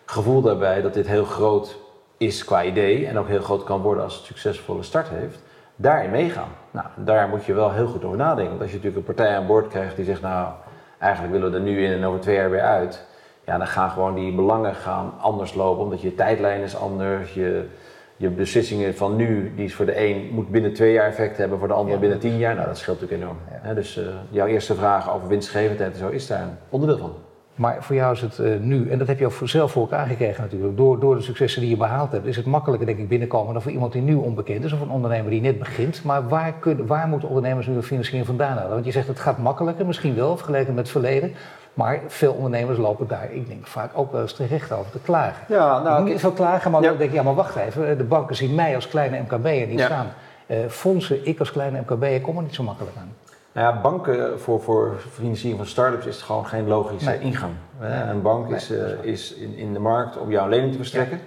gevoel 0.10 0.42
daarbij 0.42 0.82
dat 0.82 0.94
dit 0.94 1.08
heel 1.08 1.26
groot 1.26 1.78
is 2.18 2.46
qua 2.46 2.64
idee. 2.64 3.08
En 3.08 3.18
ook 3.18 3.28
heel 3.28 3.42
groot 3.42 3.64
kan 3.64 3.82
worden 3.82 4.04
als 4.04 4.16
het 4.16 4.26
succesvolle 4.26 4.84
start 4.84 5.08
heeft. 5.10 5.40
Daarin 5.76 6.10
meegaan. 6.10 6.50
Nou, 6.72 6.88
daar 6.96 7.30
moet 7.30 7.46
je 7.46 7.54
wel 7.54 7.72
heel 7.72 7.88
goed 7.88 8.04
over 8.04 8.18
nadenken. 8.18 8.50
Want 8.50 8.62
als 8.62 8.70
je 8.70 8.76
natuurlijk 8.76 9.08
een 9.08 9.16
partij 9.16 9.36
aan 9.36 9.48
boord 9.48 9.68
krijgt 9.68 9.96
die 9.96 10.06
zegt, 10.06 10.22
nou, 10.22 10.50
eigenlijk 11.00 11.34
willen 11.34 11.52
we 11.52 11.58
er 11.58 11.64
nu 11.64 11.86
in 11.86 11.92
en 11.92 12.06
over 12.06 12.20
twee 12.20 12.36
jaar 12.36 12.50
weer 12.50 12.62
uit 12.62 13.08
ja, 13.50 13.58
dan 13.58 13.68
gaan 13.68 13.90
gewoon 13.90 14.16
die 14.16 14.36
belangen 14.36 14.76
gaan 14.76 15.14
anders 15.20 15.54
lopen, 15.54 15.84
omdat 15.84 16.02
je 16.02 16.16
tijdlijn 16.16 16.62
is 16.62 16.76
anders. 16.76 17.34
Je, 17.34 17.66
je 18.18 18.30
beslissingen 18.30 18.96
van 18.96 19.16
nu, 19.16 19.54
die 19.56 19.66
is 19.66 19.76
voor 19.76 19.86
de 19.86 20.00
een, 20.00 20.30
moet 20.32 20.50
binnen 20.50 20.74
twee 20.74 20.94
jaar 20.94 21.08
effect 21.08 21.38
hebben, 21.38 21.60
voor 21.60 21.68
de 21.68 21.74
ander 21.74 22.00
binnen 22.00 22.20
tien 22.20 22.38
jaar. 22.38 22.56
Nou, 22.56 22.68
dat 22.68 22.78
scheelt 22.78 23.02
natuurlijk 23.02 23.32
enorm. 23.64 23.76
dus 23.76 23.98
uh, 23.98 24.06
jouw 24.30 24.48
eerste 24.48 24.76
vraag 24.76 25.14
over 25.14 25.28
winstgevendheid 25.28 25.94
en 25.94 26.00
zo 26.00 26.10
is 26.10 26.28
daar 26.28 26.42
een 26.42 26.58
onderdeel 26.70 26.98
van. 26.98 27.14
Maar 27.60 27.78
voor 27.80 27.96
jou 27.96 28.14
is 28.14 28.22
het 28.22 28.38
uh, 28.38 28.60
nu, 28.60 28.90
en 28.90 28.98
dat 28.98 29.08
heb 29.08 29.20
je 29.20 29.26
ook 29.26 29.34
zelf 29.44 29.72
voor 29.72 29.82
elkaar 29.82 30.08
gekregen 30.08 30.44
natuurlijk, 30.44 30.78
door, 30.78 31.00
door 31.00 31.16
de 31.16 31.22
successen 31.22 31.62
die 31.62 31.70
je 31.70 31.78
behaald 31.78 32.12
hebt, 32.12 32.26
is 32.26 32.36
het 32.36 32.46
makkelijker 32.46 32.88
denk 32.88 33.00
ik 33.00 33.08
binnenkomen 33.08 33.54
dan 33.54 33.62
voor 33.62 33.72
iemand 33.72 33.92
die 33.92 34.02
nu 34.02 34.16
onbekend 34.16 34.64
is 34.64 34.74
of 34.74 34.82
een 34.82 34.90
ondernemer 34.90 35.32
die 35.32 35.42
net 35.42 35.60
begint. 35.60 36.04
Maar 36.04 36.28
waar, 36.28 36.54
kun, 36.54 36.88
waar 36.88 37.08
moeten 37.08 37.28
ondernemers 37.28 37.68
nu 37.68 37.76
een 37.76 37.84
financiering 37.84 38.26
vandaan 38.26 38.58
halen? 38.58 38.70
Want 38.70 38.86
je 38.86 38.92
zegt 38.92 39.08
het 39.08 39.20
gaat 39.20 39.38
makkelijker, 39.38 39.86
misschien 39.86 40.16
wel, 40.16 40.38
vergeleken 40.38 40.74
met 40.74 40.84
het 40.84 40.92
verleden. 40.92 41.34
Maar 41.74 42.00
veel 42.08 42.34
ondernemers 42.34 42.78
lopen 42.78 43.08
daar, 43.08 43.32
ik 43.32 43.48
denk, 43.48 43.68
vaak 43.68 43.92
ook 43.94 44.12
wel 44.12 44.22
eens 44.22 44.34
terecht 44.34 44.72
over 44.72 44.92
te 44.92 45.00
klagen. 45.00 45.44
Ja, 45.48 45.82
nou, 45.82 46.04
niet 46.04 46.20
veel 46.20 46.32
klagen, 46.32 46.72
maar 46.72 46.82
dan 46.82 46.98
denk 46.98 47.10
ik, 47.10 47.16
ja, 47.16 47.24
maar 47.24 47.36
wacht 47.36 47.56
even. 47.56 47.98
De 47.98 48.04
banken 48.04 48.36
zien 48.36 48.56
mij 48.56 48.76
als 48.76 48.88
kleine 48.88 49.20
MKB'er 49.20 49.68
niet 49.68 49.80
staan. 49.80 50.08
Uh, 50.48 50.58
fondsen, 50.70 51.28
ik 51.28 51.40
als 51.40 51.52
kleine 51.52 51.80
MKB'er, 51.80 52.22
kom 52.22 52.38
er 52.38 52.44
niet 52.44 52.56
zo 52.56 52.64
makkelijk 52.64 52.96
aan. 52.98 53.12
Nou 53.52 53.74
ja, 53.74 53.82
banken 53.82 54.40
voor, 54.40 54.62
voor 54.62 54.96
financiering 55.12 55.58
van 55.58 55.68
start-ups 55.68 56.06
is 56.06 56.22
gewoon 56.22 56.46
geen 56.46 56.68
logische 56.68 57.20
ingang. 57.20 57.54
Een 58.10 58.22
bank 58.22 58.50
is, 58.50 58.72
uh, 58.72 59.04
is 59.04 59.34
in, 59.34 59.56
in 59.56 59.74
de 59.74 59.80
markt 59.80 60.18
om 60.18 60.32
jou 60.32 60.44
een 60.44 60.50
lening 60.50 60.72
te 60.72 60.78
verstrekken. 60.78 61.20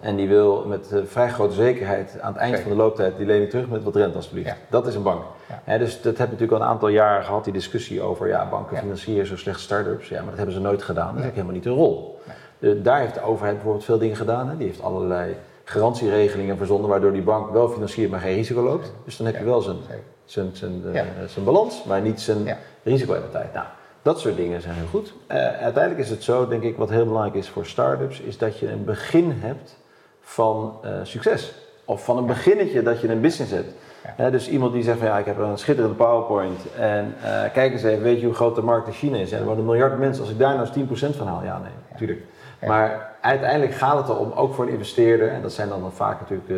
En 0.00 0.16
die 0.16 0.28
wil 0.28 0.64
met 0.66 0.90
uh, 0.92 1.00
vrij 1.04 1.28
grote 1.28 1.54
zekerheid 1.54 2.20
aan 2.20 2.32
het 2.32 2.40
eind 2.40 2.58
van 2.58 2.70
de 2.70 2.76
looptijd 2.76 3.16
die 3.16 3.26
lening 3.26 3.50
terug 3.50 3.68
met 3.68 3.82
wat 3.82 3.96
rente 3.96 4.16
alsjeblieft. 4.16 4.54
Dat 4.70 4.86
is 4.86 4.94
een 4.94 5.02
bank. 5.02 5.22
dus 5.64 5.94
dat 5.94 6.02
hebben 6.02 6.14
we 6.14 6.22
natuurlijk 6.22 6.52
al 6.52 6.60
een 6.60 6.72
aantal 6.72 6.88
jaren 6.88 7.24
gehad, 7.24 7.44
die 7.44 7.52
discussie 7.52 8.02
over 8.02 8.28
ja, 8.28 8.48
banken 8.48 8.76
financieren 8.76 9.26
zo 9.26 9.36
slecht 9.36 9.60
start-ups. 9.60 10.08
Ja, 10.08 10.16
maar 10.16 10.28
dat 10.28 10.36
hebben 10.36 10.54
ze 10.54 10.60
nooit 10.60 10.82
gedaan. 10.82 11.14
Dat 11.14 11.22
is 11.22 11.28
ook 11.28 11.34
helemaal 11.34 11.54
niet 11.54 11.64
hun 11.64 11.74
rol. 11.74 12.20
De, 12.58 12.82
daar 12.82 13.00
heeft 13.00 13.14
de 13.14 13.22
overheid 13.22 13.54
bijvoorbeeld 13.54 13.84
veel 13.84 13.98
dingen 13.98 14.16
gedaan. 14.16 14.48
Hè. 14.48 14.56
Die 14.56 14.66
heeft 14.66 14.82
allerlei 14.82 15.36
garantieregelingen 15.64 16.56
verzonnen 16.56 16.90
waardoor 16.90 17.12
die 17.12 17.22
bank 17.22 17.50
wel 17.50 17.68
financiert, 17.68 18.10
maar 18.10 18.20
geen 18.20 18.34
risico 18.34 18.62
loopt. 18.62 18.92
Dus 19.04 19.16
dan 19.16 19.26
heb 19.26 19.38
je 19.38 19.44
wel 19.44 19.60
zijn, 19.60 19.76
zijn, 20.30 20.50
zijn, 20.52 20.82
uh, 20.86 21.02
zijn 21.26 21.44
balans, 21.44 21.84
maar 21.84 22.00
niet 22.00 22.20
zijn 22.20 22.56
risico-appetijt. 22.82 23.52
Nou, 23.52 23.66
dat 24.02 24.20
soort 24.20 24.36
dingen 24.36 24.62
zijn 24.62 24.74
heel 24.74 24.86
goed. 24.86 25.12
Uh, 25.28 25.36
uiteindelijk 25.36 25.98
is 25.98 26.10
het 26.10 26.22
zo, 26.22 26.48
denk 26.48 26.62
ik, 26.62 26.76
wat 26.76 26.90
heel 26.90 27.04
belangrijk 27.04 27.36
is 27.36 27.48
voor 27.48 27.66
start-ups, 27.66 28.20
is 28.20 28.38
dat 28.38 28.58
je 28.58 28.70
een 28.70 28.84
begin 28.84 29.32
hebt 29.40 29.76
van 30.20 30.80
uh, 30.84 30.90
succes. 31.02 31.54
Of 31.84 32.04
van 32.04 32.16
een 32.16 32.26
beginnetje 32.26 32.82
dat 32.82 33.00
je 33.00 33.08
een 33.08 33.20
business 33.20 33.52
hebt. 33.52 33.72
dus 34.32 34.48
iemand 34.48 34.72
die 34.72 34.82
zegt 34.82 34.98
van 34.98 35.06
ja, 35.06 35.18
ik 35.18 35.26
heb 35.26 35.38
een 35.38 35.58
schitterende 35.58 35.96
PowerPoint 35.96 36.60
en 36.78 37.14
kijk 37.52 37.72
eens 37.72 37.82
even, 37.82 38.02
weet 38.02 38.20
je 38.20 38.26
hoe 38.26 38.34
groot 38.34 38.54
de 38.54 38.62
markt 38.62 38.86
in 38.86 38.92
China 38.92 39.18
is? 39.18 39.32
En 39.32 39.38
er 39.38 39.44
worden 39.44 39.64
een 39.64 39.70
miljard 39.70 39.98
mensen, 39.98 40.22
als 40.22 40.32
ik 40.32 40.38
daar 40.38 40.54
nou 40.56 40.68
eens 40.88 41.12
10% 41.12 41.16
van 41.16 41.26
haal, 41.26 41.44
ja 41.44 41.58
nee, 41.58 41.72
natuurlijk. 41.90 42.20
Maar 42.66 43.16
uiteindelijk 43.20 43.74
gaat 43.74 43.96
het 43.96 44.08
erom, 44.08 44.32
ook 44.32 44.54
voor 44.54 44.64
een 44.64 44.72
investeerder, 44.72 45.30
en 45.30 45.42
dat 45.42 45.52
zijn 45.52 45.68
dan, 45.68 45.80
dan 45.80 45.92
vaak 45.92 46.20
natuurlijk 46.20 46.48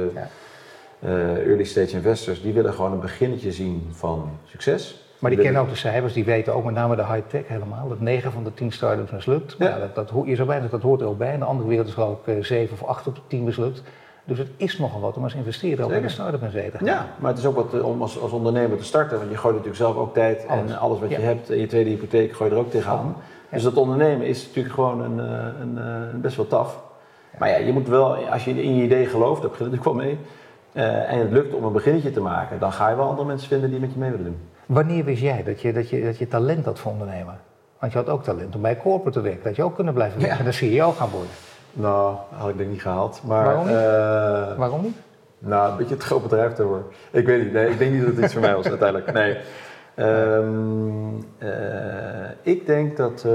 early 1.02 1.64
stage 1.64 1.96
investors, 1.96 2.42
die 2.42 2.52
willen 2.52 2.72
gewoon 2.72 2.92
een 2.92 3.00
beginnetje 3.00 3.52
zien 3.52 3.88
van 3.90 4.30
succes. 4.44 5.04
Maar 5.20 5.30
die 5.30 5.40
kennen 5.40 5.62
ook 5.62 5.68
de 5.68 5.76
cijfers, 5.76 6.12
die 6.12 6.24
weten 6.24 6.54
ook 6.54 6.64
met 6.64 6.74
name 6.74 6.96
de 6.96 7.04
high-tech 7.04 7.48
helemaal. 7.48 7.88
Dat 7.88 8.00
9 8.00 8.32
van 8.32 8.44
de 8.44 8.54
10 8.54 8.72
start-ups 8.72 9.10
mislukt. 9.10 9.56
Ja. 9.58 9.68
ja 9.68 9.78
dat, 9.78 9.94
dat, 9.94 10.24
je 10.24 10.36
zou 10.36 10.48
bijna 10.48 10.66
dat 10.66 10.82
hoort 10.82 11.00
er 11.00 11.06
ook 11.06 11.18
bij. 11.18 11.32
In 11.32 11.38
de 11.38 11.44
andere 11.44 11.68
wereld 11.68 11.88
is 11.88 11.94
geloof 11.94 12.26
ik 12.26 12.44
7 12.44 12.72
of 12.80 12.88
8 12.88 13.06
op 13.06 13.14
de 13.14 13.20
10 13.26 13.44
mislukt. 13.44 13.82
Dus 14.24 14.38
het 14.38 14.48
is 14.56 14.78
nogal 14.78 15.00
wat 15.00 15.16
om 15.16 15.22
als 15.22 15.34
investeerder 15.34 15.84
ook 15.84 15.90
in 15.90 16.02
een 16.02 16.10
start-up 16.10 16.42
in 16.42 16.50
zitten. 16.50 16.84
Ja, 16.84 17.06
maar 17.18 17.30
het 17.30 17.38
is 17.38 17.46
ook 17.46 17.54
wat 17.54 17.82
om 17.82 18.02
als, 18.02 18.20
als 18.20 18.32
ondernemer 18.32 18.78
te 18.78 18.84
starten. 18.84 19.18
Want 19.18 19.30
je 19.30 19.36
gooit 19.36 19.54
natuurlijk 19.54 19.82
zelf 19.82 19.96
ook 19.96 20.14
tijd 20.14 20.46
en 20.46 20.78
alles 20.78 21.00
wat 21.00 21.10
je 21.10 21.16
hebt. 21.16 21.50
En 21.50 21.58
je 21.58 21.66
tweede 21.66 21.90
hypotheek 21.90 22.32
gooi 22.32 22.50
je 22.50 22.56
er 22.56 22.62
ook 22.62 22.70
tegenaan. 22.70 23.16
Dus 23.50 23.62
dat 23.62 23.74
ondernemen 23.74 24.26
is 24.26 24.46
natuurlijk 24.46 24.74
gewoon 24.74 25.00
een, 25.00 25.18
een, 25.18 25.76
een 26.12 26.20
best 26.20 26.36
wel 26.36 26.46
taf. 26.46 26.82
Maar 27.38 27.48
ja, 27.48 27.56
je 27.56 27.72
moet 27.72 27.88
wel, 27.88 28.16
als 28.16 28.44
je 28.44 28.62
in 28.62 28.76
je 28.76 28.82
idee 28.82 29.06
gelooft, 29.06 29.42
dat 29.42 29.50
begint 29.50 29.70
natuurlijk 29.70 29.98
wel 29.98 30.06
mee. 30.06 30.18
Uh, 30.72 31.12
en 31.12 31.18
het 31.18 31.30
lukt 31.30 31.54
om 31.54 31.64
een 31.64 31.72
beginnetje 31.72 32.10
te 32.10 32.20
maken, 32.20 32.58
dan 32.58 32.72
ga 32.72 32.88
je 32.88 32.96
wel 32.96 33.08
andere 33.08 33.26
mensen 33.26 33.48
vinden 33.48 33.70
die 33.70 33.80
met 33.80 33.92
je 33.92 33.98
mee 33.98 34.10
willen 34.10 34.24
doen. 34.24 34.38
Wanneer 34.66 35.04
wist 35.04 35.22
jij 35.22 35.42
dat 35.42 35.60
je, 35.60 35.72
dat 35.72 35.90
je, 35.90 36.02
dat 36.02 36.18
je 36.18 36.28
talent 36.28 36.64
had 36.64 36.78
voor 36.78 36.92
ondernemen? 36.92 37.38
Want 37.78 37.92
je 37.92 37.98
had 37.98 38.08
ook 38.08 38.22
talent 38.22 38.54
om 38.54 38.62
bij 38.62 38.76
corporate 38.76 39.18
te 39.18 39.24
werken, 39.24 39.44
dat 39.44 39.56
je 39.56 39.62
ook 39.62 39.74
kunnen 39.74 39.94
blijven 39.94 40.20
werken 40.20 40.38
en 40.38 40.44
dan 40.44 40.52
CEO 40.52 40.90
gaan 40.90 41.10
worden. 41.10 41.30
Nou, 41.72 42.16
had 42.30 42.48
ik 42.48 42.56
denk 42.56 42.70
niet 42.70 42.82
gehaald. 42.82 43.20
Maar, 43.24 43.44
Waarom 43.44 43.66
niet? 43.66 43.74
Uh, 43.74 44.58
Waarom 44.58 44.82
niet? 44.82 44.96
Nou, 45.38 45.70
een 45.70 45.76
beetje 45.76 45.94
het 45.94 46.02
groot 46.04 46.22
bedrijf 46.22 46.52
te 46.52 46.64
worden. 46.64 46.86
Ik 47.10 47.26
weet 47.26 47.42
niet. 47.42 47.52
Nee, 47.52 47.70
ik 47.70 47.78
denk 47.78 47.92
niet 47.92 48.04
dat 48.04 48.14
het 48.14 48.24
iets 48.24 48.32
voor 48.32 48.42
mij 48.42 48.54
was 48.54 48.66
uiteindelijk. 48.76 49.12
Nee. 49.12 49.36
Um, 49.96 51.24
uh, 51.38 51.48
ik 52.42 52.66
denk 52.66 52.96
dat 52.96 53.24
uh, 53.26 53.32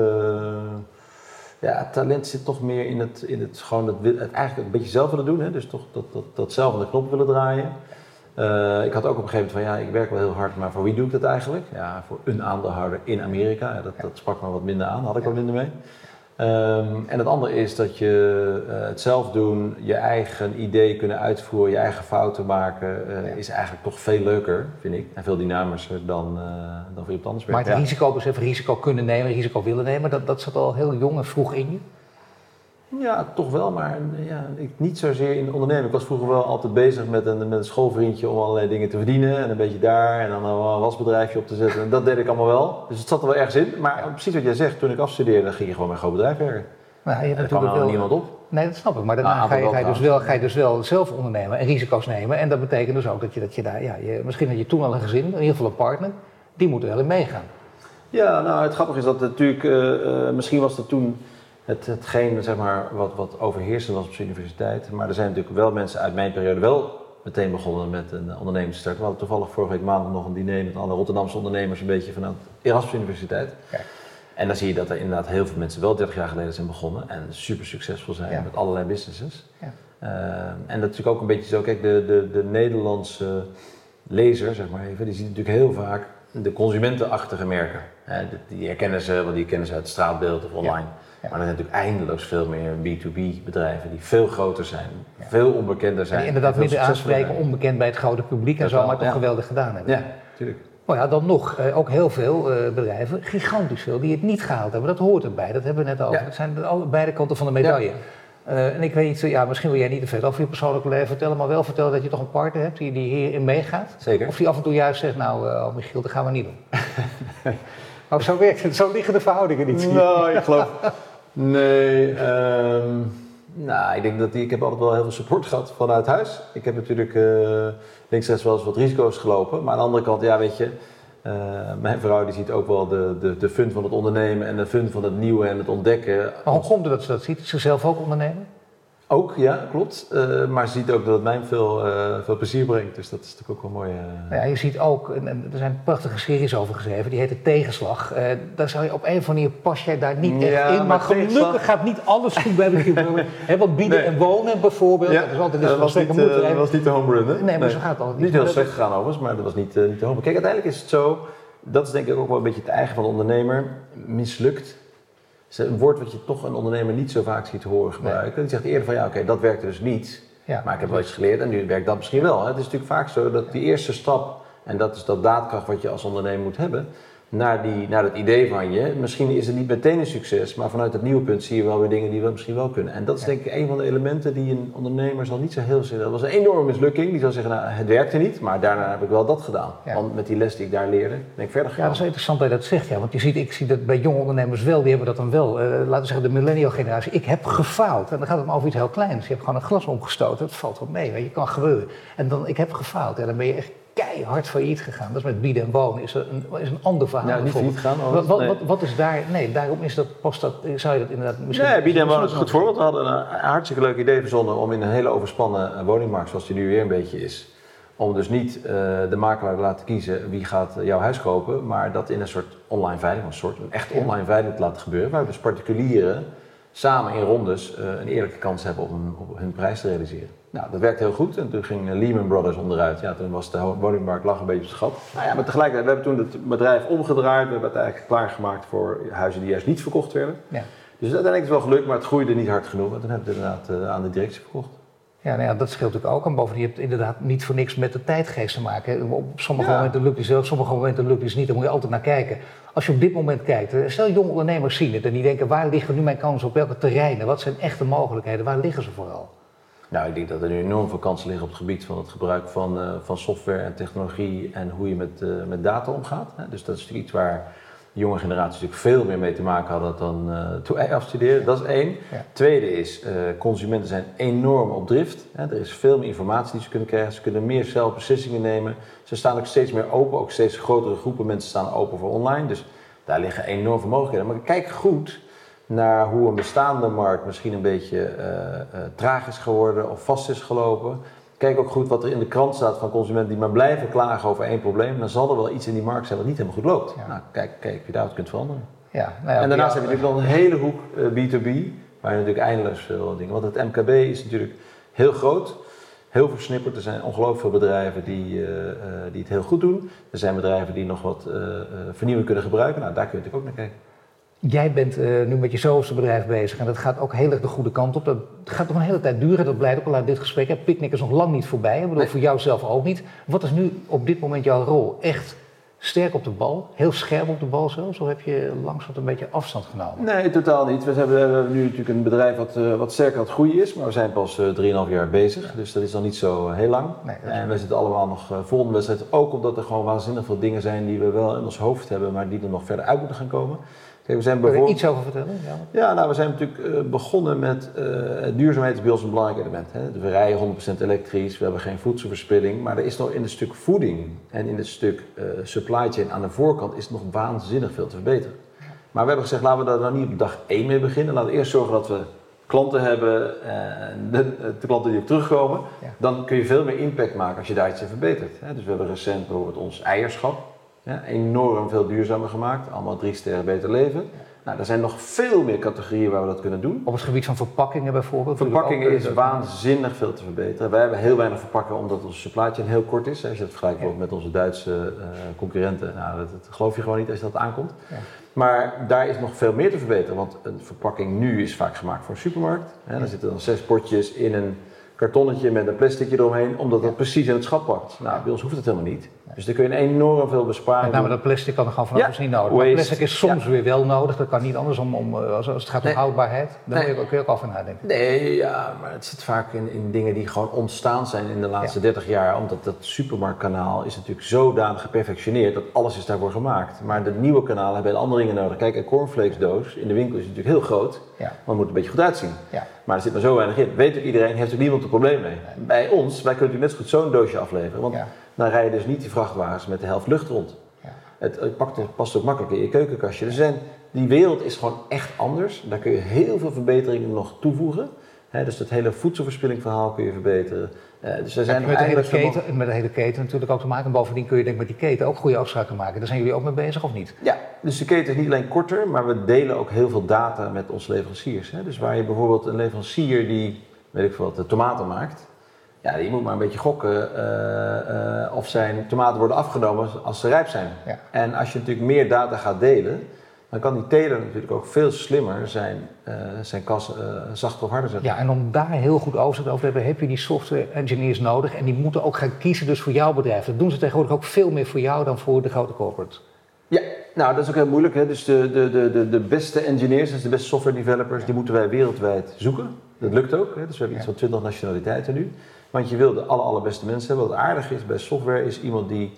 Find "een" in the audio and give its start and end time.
4.66-4.72, 9.24-9.30, 12.24-12.44, 37.26-37.38, 37.58-37.66, 39.50-39.58, 40.46-40.80, 45.96-46.02, 54.94-55.02, 55.66-55.76, 68.12-68.38, 70.26-70.34, 71.80-71.88, 81.22-81.28, 112.20-112.32, 149.04-149.18, 162.38-162.44, 165.72-165.78, 166.44-166.54, 180.00-180.06, 183.54-183.68, 184.52-184.72, 186.22-186.30, 199.62-199.68, 206.32-206.62, 206.70-206.80, 212.32-212.38, 213.06-213.40, 214.82-214.90, 216.82-216.88, 222.22-222.28, 223.28-223.34, 223.58-223.72, 227.86-228.08, 234.40-234.46, 286.28-286.36, 287.54-287.62, 300.24-300.30, 318.78-318.84, 328.96-329.04, 331.90-332.04, 349.04-349.10, 390.44-390.60, 392.16-392.22, 394.34-394.58, 395.68-395.76, 418.76-418.86, 421.68-421.74, 424.84-424.90, 452.46-452.56, 456.34-456.40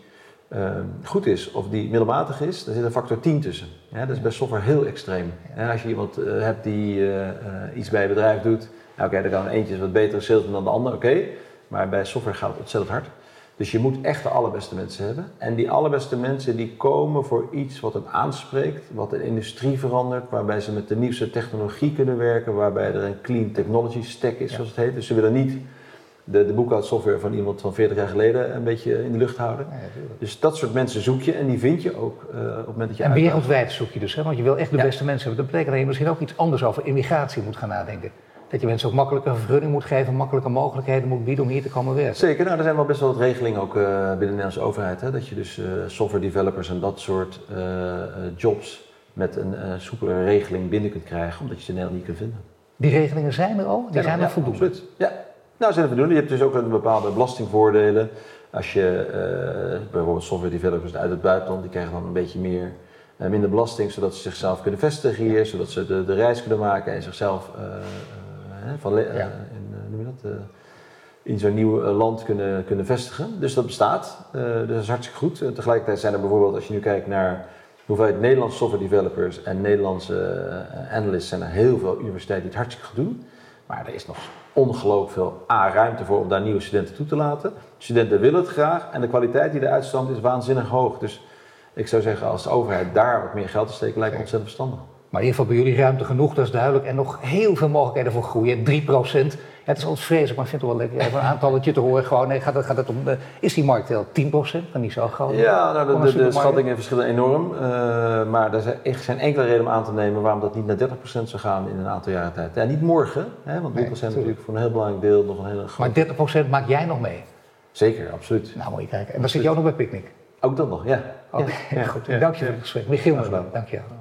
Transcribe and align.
ehm, 0.47 0.83
goed 1.03 1.25
is 1.25 1.51
of 1.51 1.69
die 1.69 1.89
middelmatig 1.89 2.41
is. 2.41 2.63
Daar 2.63 2.75
zit 2.75 2.83
een 2.83 2.91
factor 2.91 3.19
10 3.19 3.41
tussen. 3.41 3.67
Ja, 3.87 4.05
dat 4.05 4.15
is 4.15 4.21
bij 4.21 4.31
software 4.31 4.63
heel 4.63 4.85
extreem. 4.85 5.33
Ja, 5.55 5.71
als 5.71 5.81
je 5.81 5.89
iemand 5.89 6.17
eh, 6.17 6.41
hebt 6.41 6.63
die 6.63 6.99
eh, 6.99 7.29
eh, 7.29 7.35
iets 7.75 7.89
bij 7.89 8.01
een 8.01 8.07
bedrijf 8.07 8.41
doet. 8.41 8.69
Nou, 8.97 9.09
oké, 9.09 9.21
dan 9.21 9.31
kan 9.31 9.47
eentje 9.47 9.73
is 9.73 9.79
wat 9.79 9.93
betere 9.93 10.21
salesman 10.21 10.53
dan 10.53 10.63
de 10.63 10.69
ander. 10.69 10.93
Oké, 10.93 11.23
maar 11.67 11.89
bij 11.89 12.05
software 12.05 12.37
gaat 12.37 12.49
het 12.49 12.59
ontzettend 12.59 12.91
hard. 12.93 13.07
Dus 13.55 13.71
je 13.71 13.79
moet 13.79 14.01
echt 14.01 14.23
de 14.23 14.29
allerbeste 14.29 14.75
mensen 14.75 15.05
hebben. 15.05 15.31
En 15.37 15.55
die 15.55 15.71
allerbeste 15.71 16.17
mensen 16.17 16.55
die 16.55 16.75
komen 16.77 17.25
voor 17.25 17.47
iets 17.51 17.79
wat 17.79 17.93
hen 17.93 18.07
aanspreekt, 18.11 18.83
wat 18.93 19.13
een 19.13 19.21
industrie 19.21 19.79
verandert, 19.79 20.29
waarbij 20.29 20.59
ze 20.59 20.71
met 20.71 20.87
de 20.87 20.95
nieuwste 20.95 21.29
technologie 21.29 21.93
kunnen 21.93 22.17
werken, 22.17 22.53
waarbij 22.55 22.93
er 22.93 23.03
een 23.03 23.21
clean 23.21 23.51
technology 23.51 24.01
stack 24.03 24.33
is, 24.33 24.49
Ja. 24.49 24.55
zoals 24.55 24.69
het 24.69 24.79
heet. 24.79 24.95
Dus 24.95 25.07
ze 25.07 25.13
willen 25.13 25.33
niet 25.33 25.57
de, 26.29 26.45
de 26.45 26.53
boekhoudsoftware 26.53 27.19
van 27.19 27.33
iemand 27.33 27.61
van 27.61 27.73
40 27.73 27.97
jaar 27.97 28.07
geleden 28.07 28.55
een 28.55 28.63
beetje 28.63 29.03
in 29.03 29.11
de 29.11 29.17
lucht 29.17 29.37
houden. 29.37 29.65
Ja. 29.71 29.77
Dus 30.19 30.39
dat 30.39 30.57
soort 30.57 30.73
mensen 30.73 31.01
zoek 31.01 31.21
je 31.21 31.33
en 31.33 31.47
die 31.47 31.59
vind 31.59 31.81
je 31.81 31.95
ook 31.97 32.23
eh, 32.33 32.39
op 32.39 32.55
het 32.57 32.65
moment 32.67 32.87
dat 32.87 32.97
je 32.97 33.03
En 33.03 33.11
uitdaagt. 33.11 33.31
wereldwijd 33.33 33.71
zoek 33.71 33.89
je 33.89 33.99
dus, 33.99 34.15
hè? 34.15 34.23
want 34.23 34.37
je 34.37 34.43
wil 34.43 34.57
echt 34.57 34.71
de 34.71 34.77
Ja. 34.77 34.83
beste 34.83 35.05
mensen 35.05 35.27
hebben. 35.27 35.43
Dat 35.43 35.51
betekent 35.51 35.71
dat 35.71 35.79
je 35.79 35.85
misschien 35.87 36.09
ook 36.09 36.19
iets 36.19 36.37
anders 36.37 36.63
over 36.63 36.85
immigratie 36.85 37.41
moet 37.43 37.57
gaan 37.57 37.69
nadenken. 37.69 38.11
Dat 38.49 38.61
je 38.61 38.67
mensen 38.67 38.87
ook 38.89 38.93
makkelijker 38.95 39.31
een 39.31 39.37
vergunning 39.37 39.71
moet 39.71 39.85
geven, 39.85 40.13
makkelijke 40.15 40.49
mogelijkheden 40.49 41.07
moet 41.09 41.25
bieden 41.25 41.43
om 41.43 41.49
hier 41.49 41.61
te 41.61 41.69
komen 41.69 41.95
werken. 41.95 42.15
Zeker, 42.15 42.45
nou, 42.45 42.57
er 42.57 42.63
zijn 42.63 42.75
wel 42.75 42.85
best 42.85 42.99
wel 42.99 43.09
wat 43.13 43.19
regelingen 43.21 43.61
ook 43.61 43.75
eh, 43.75 43.83
binnen 43.83 44.17
de 44.19 44.25
Nederlandse 44.25 44.59
overheid. 44.61 45.01
Hè, 45.01 45.11
dat 45.11 45.27
je 45.27 45.35
dus 45.35 45.57
eh, 45.57 45.65
software 45.87 46.23
developers 46.23 46.69
en 46.69 46.79
dat 46.79 46.99
soort 46.99 47.39
jobs 48.35 48.85
met 49.13 49.35
een 49.35 49.55
soepele 49.77 50.23
regeling 50.23 50.69
binnen 50.69 50.91
kunt 50.91 51.03
krijgen, 51.03 51.41
omdat 51.41 51.57
je 51.57 51.63
ze 51.63 51.69
in 51.69 51.75
Nederland 51.77 51.97
niet 51.97 52.05
kunt 52.17 52.17
vinden. 52.31 52.55
Die 52.75 52.91
regelingen 52.91 53.33
zijn 53.33 53.59
er 53.59 53.65
al, 53.65 53.87
die 53.91 54.01
zijn 54.01 54.19
er 54.21 54.29
voldoende. 54.29 54.65
absoluut. 54.65 54.83
Ja, 54.97 55.11
Nou, 55.57 55.73
zijn 55.73 55.83
er 55.83 55.89
voldoende. 55.89 56.13
Je 56.13 56.19
hebt 56.19 56.31
dus 56.31 56.41
ook 56.41 56.53
een 56.53 56.69
bepaalde 56.69 57.11
belastingvoordelen. 57.11 58.09
Als 58.49 58.73
je 58.73 59.05
uh, 59.07 59.91
bijvoorbeeld 59.91 60.23
software 60.23 60.53
developers 60.53 60.95
uit 60.95 61.09
het 61.09 61.21
buitenland, 61.21 61.61
die 61.61 61.71
krijgen 61.71 61.91
dan 61.91 62.05
een 62.05 62.13
beetje 62.13 62.39
meer, 62.39 62.71
uh, 63.17 63.27
minder 63.27 63.49
belasting, 63.49 63.91
zodat 63.91 64.15
ze 64.15 64.21
zichzelf 64.21 64.61
kunnen 64.61 64.79
vestigen 64.79 65.23
hier, 65.23 65.45
zodat 65.45 65.69
ze 65.69 65.85
de, 65.85 66.05
de 66.05 66.13
reis 66.13 66.41
kunnen 66.41 66.59
maken 66.59 66.93
en 66.93 67.01
zichzelf 67.01 67.49
uh, 67.57 67.63
van, 68.79 68.93
ja. 68.95 69.31
in, 69.91 70.17
dat, 70.21 71.39
zo'n 71.39 71.53
nieuw 71.53 71.81
land 71.81 72.23
kunnen, 72.23 72.65
kunnen 72.65 72.85
vestigen. 72.85 73.39
Dus 73.39 73.53
dat 73.53 73.65
bestaat. 73.65 74.27
dus 74.31 74.67
dat 74.67 74.81
is 74.81 74.87
hartstikke 74.87 75.19
goed. 75.19 75.41
En 75.41 75.53
tegelijkertijd 75.53 75.99
zijn 75.99 76.13
er 76.13 76.19
bijvoorbeeld, 76.19 76.55
als 76.55 76.67
je 76.67 76.73
nu 76.73 76.79
kijkt 76.79 77.07
naar 77.07 77.45
hoeveelheid 77.85 78.19
Nederlandse 78.19 78.57
software 78.57 78.83
developers 78.83 79.43
en 79.43 79.61
Nederlandse 79.61 80.65
analysts, 80.91 81.29
zijn 81.29 81.41
er 81.41 81.47
heel 81.47 81.77
veel 81.77 81.99
universiteiten 81.99 82.49
die 82.49 82.57
het 82.57 82.67
hartstikke 82.67 82.85
goed 82.85 83.05
doen. 83.05 83.25
Maar 83.65 83.87
er 83.87 83.93
is 83.93 84.07
nog 84.07 84.17
ongelooflijk 84.57 85.11
veel 85.11 85.45
A, 85.51 85.71
ruimte 85.71 86.05
voor 86.05 86.19
om 86.19 86.29
daar 86.29 86.41
nieuwe 86.41 86.59
studenten 86.59 86.95
toe 86.95 87.05
te 87.05 87.15
laten. 87.15 87.53
Studenten 87.77 88.19
willen 88.19 88.39
het 88.39 88.49
graag 88.49 88.87
en 88.91 89.01
de 89.01 89.07
kwaliteit 89.07 89.51
die 89.51 89.61
eruit 89.61 89.85
stroomt 89.85 90.09
is 90.09 90.19
waanzinnig 90.19 90.69
hoog. 90.69 90.97
Dus 90.97 91.21
ik 91.73 91.87
zou 91.87 92.01
zeggen, 92.01 92.27
als 92.27 92.43
de 92.43 92.49
overheid 92.49 92.93
daar 92.93 93.21
wat 93.21 93.33
meer 93.33 93.49
geld 93.49 93.67
te 93.67 93.73
steken, 93.73 93.99
lijkt 93.99 94.13
me 94.13 94.21
ontzettend 94.21 94.51
verstandig. 94.51 94.79
Maar 95.09 95.21
in 95.21 95.27
ieder 95.27 95.39
geval 95.39 95.55
bij 95.55 95.63
jullie 95.63 95.81
ruimte 95.81 96.03
genoeg, 96.03 96.33
dat 96.33 96.45
is 96.45 96.51
duidelijk. 96.51 96.85
En 96.85 96.95
nog 96.95 97.17
heel 97.21 97.55
veel 97.55 97.69
mogelijkheden 97.69 98.11
voor 98.11 98.23
groeien. 98.23 98.63
3 98.63 98.83
procent. 98.83 99.33
Ja, 99.33 99.39
het 99.67 99.77
is 99.77 99.85
altijd 99.85 100.05
vreselijk, 100.05 100.35
maar 100.35 100.43
ik 100.43 100.49
vind 100.49 100.61
het 100.61 100.71
wel 100.71 100.79
lekker 100.79 100.99
even 100.99 101.19
een 101.19 101.25
aantalletje 101.25 101.71
te 101.71 101.79
horen. 101.79 102.03
Gewoon, 102.03 102.27
nee, 102.27 102.41
gaat 102.41 102.53
het, 102.53 102.65
gaat 102.65 102.77
het 102.77 102.89
om, 102.89 102.95
is 103.39 103.53
die 103.53 103.63
markt 103.63 103.89
wel 103.89 104.05
10 104.11 104.29
procent? 104.29 104.71
Dan 104.71 104.81
niet 104.81 104.91
zo 104.91 105.07
groot. 105.07 105.35
Ja, 105.35 105.71
nou, 105.71 106.01
de, 106.01 106.11
de, 106.11 106.23
de 106.23 106.31
schattingen 106.31 106.75
verschillen 106.75 107.05
enorm. 107.05 107.51
Uh, 107.53 107.59
maar 108.29 108.53
er 108.53 108.61
zijn, 108.61 108.75
echt, 108.83 109.03
zijn 109.03 109.19
enkele 109.19 109.45
redenen 109.45 109.65
om 109.65 109.71
aan 109.71 109.83
te 109.83 109.91
nemen 109.91 110.21
waarom 110.21 110.41
dat 110.41 110.55
niet 110.55 110.65
naar 110.65 110.77
30 110.77 110.97
procent 110.97 111.29
zou 111.29 111.41
gaan 111.41 111.69
in 111.69 111.77
een 111.77 111.87
aantal 111.87 112.11
jaren 112.11 112.33
tijd. 112.33 112.55
Ja, 112.55 112.63
niet 112.63 112.81
morgen, 112.81 113.25
hè, 113.43 113.61
want 113.61 113.75
winkels 113.75 113.99
zijn 113.99 114.11
natuurlijk 114.11 114.39
voor 114.39 114.53
een 114.53 114.59
heel 114.59 114.71
belangrijk 114.71 115.01
deel 115.01 115.23
nog 115.23 115.39
een 115.39 115.45
hele 115.45 115.67
grote... 115.67 115.81
Maar 115.81 115.93
30 115.93 116.15
procent 116.15 116.49
maak 116.49 116.67
jij 116.67 116.85
nog 116.85 116.99
mee? 116.99 117.23
Zeker, 117.71 118.11
absoluut. 118.11 118.55
Nou, 118.55 118.71
moet 118.71 118.81
je 118.81 118.87
kijken. 118.87 119.13
En 119.13 119.19
dan 119.19 119.29
zit 119.29 119.41
je 119.41 119.49
ook 119.49 119.55
nog 119.55 119.63
bij 119.63 119.73
Picnic? 119.73 120.11
Ook 120.39 120.57
dan 120.57 120.69
nog, 120.69 120.85
ja. 120.85 121.01
Oké, 121.31 121.51
ja, 121.69 121.83
goed. 121.83 122.19
Dank 122.19 122.35
je 122.35 122.45
voor 122.45 122.53
het 122.53 122.61
gesprek. 122.61 122.87
Michiel, 122.87 123.15
dank 123.51 123.67
je 123.67 123.79
wel. 123.89 123.96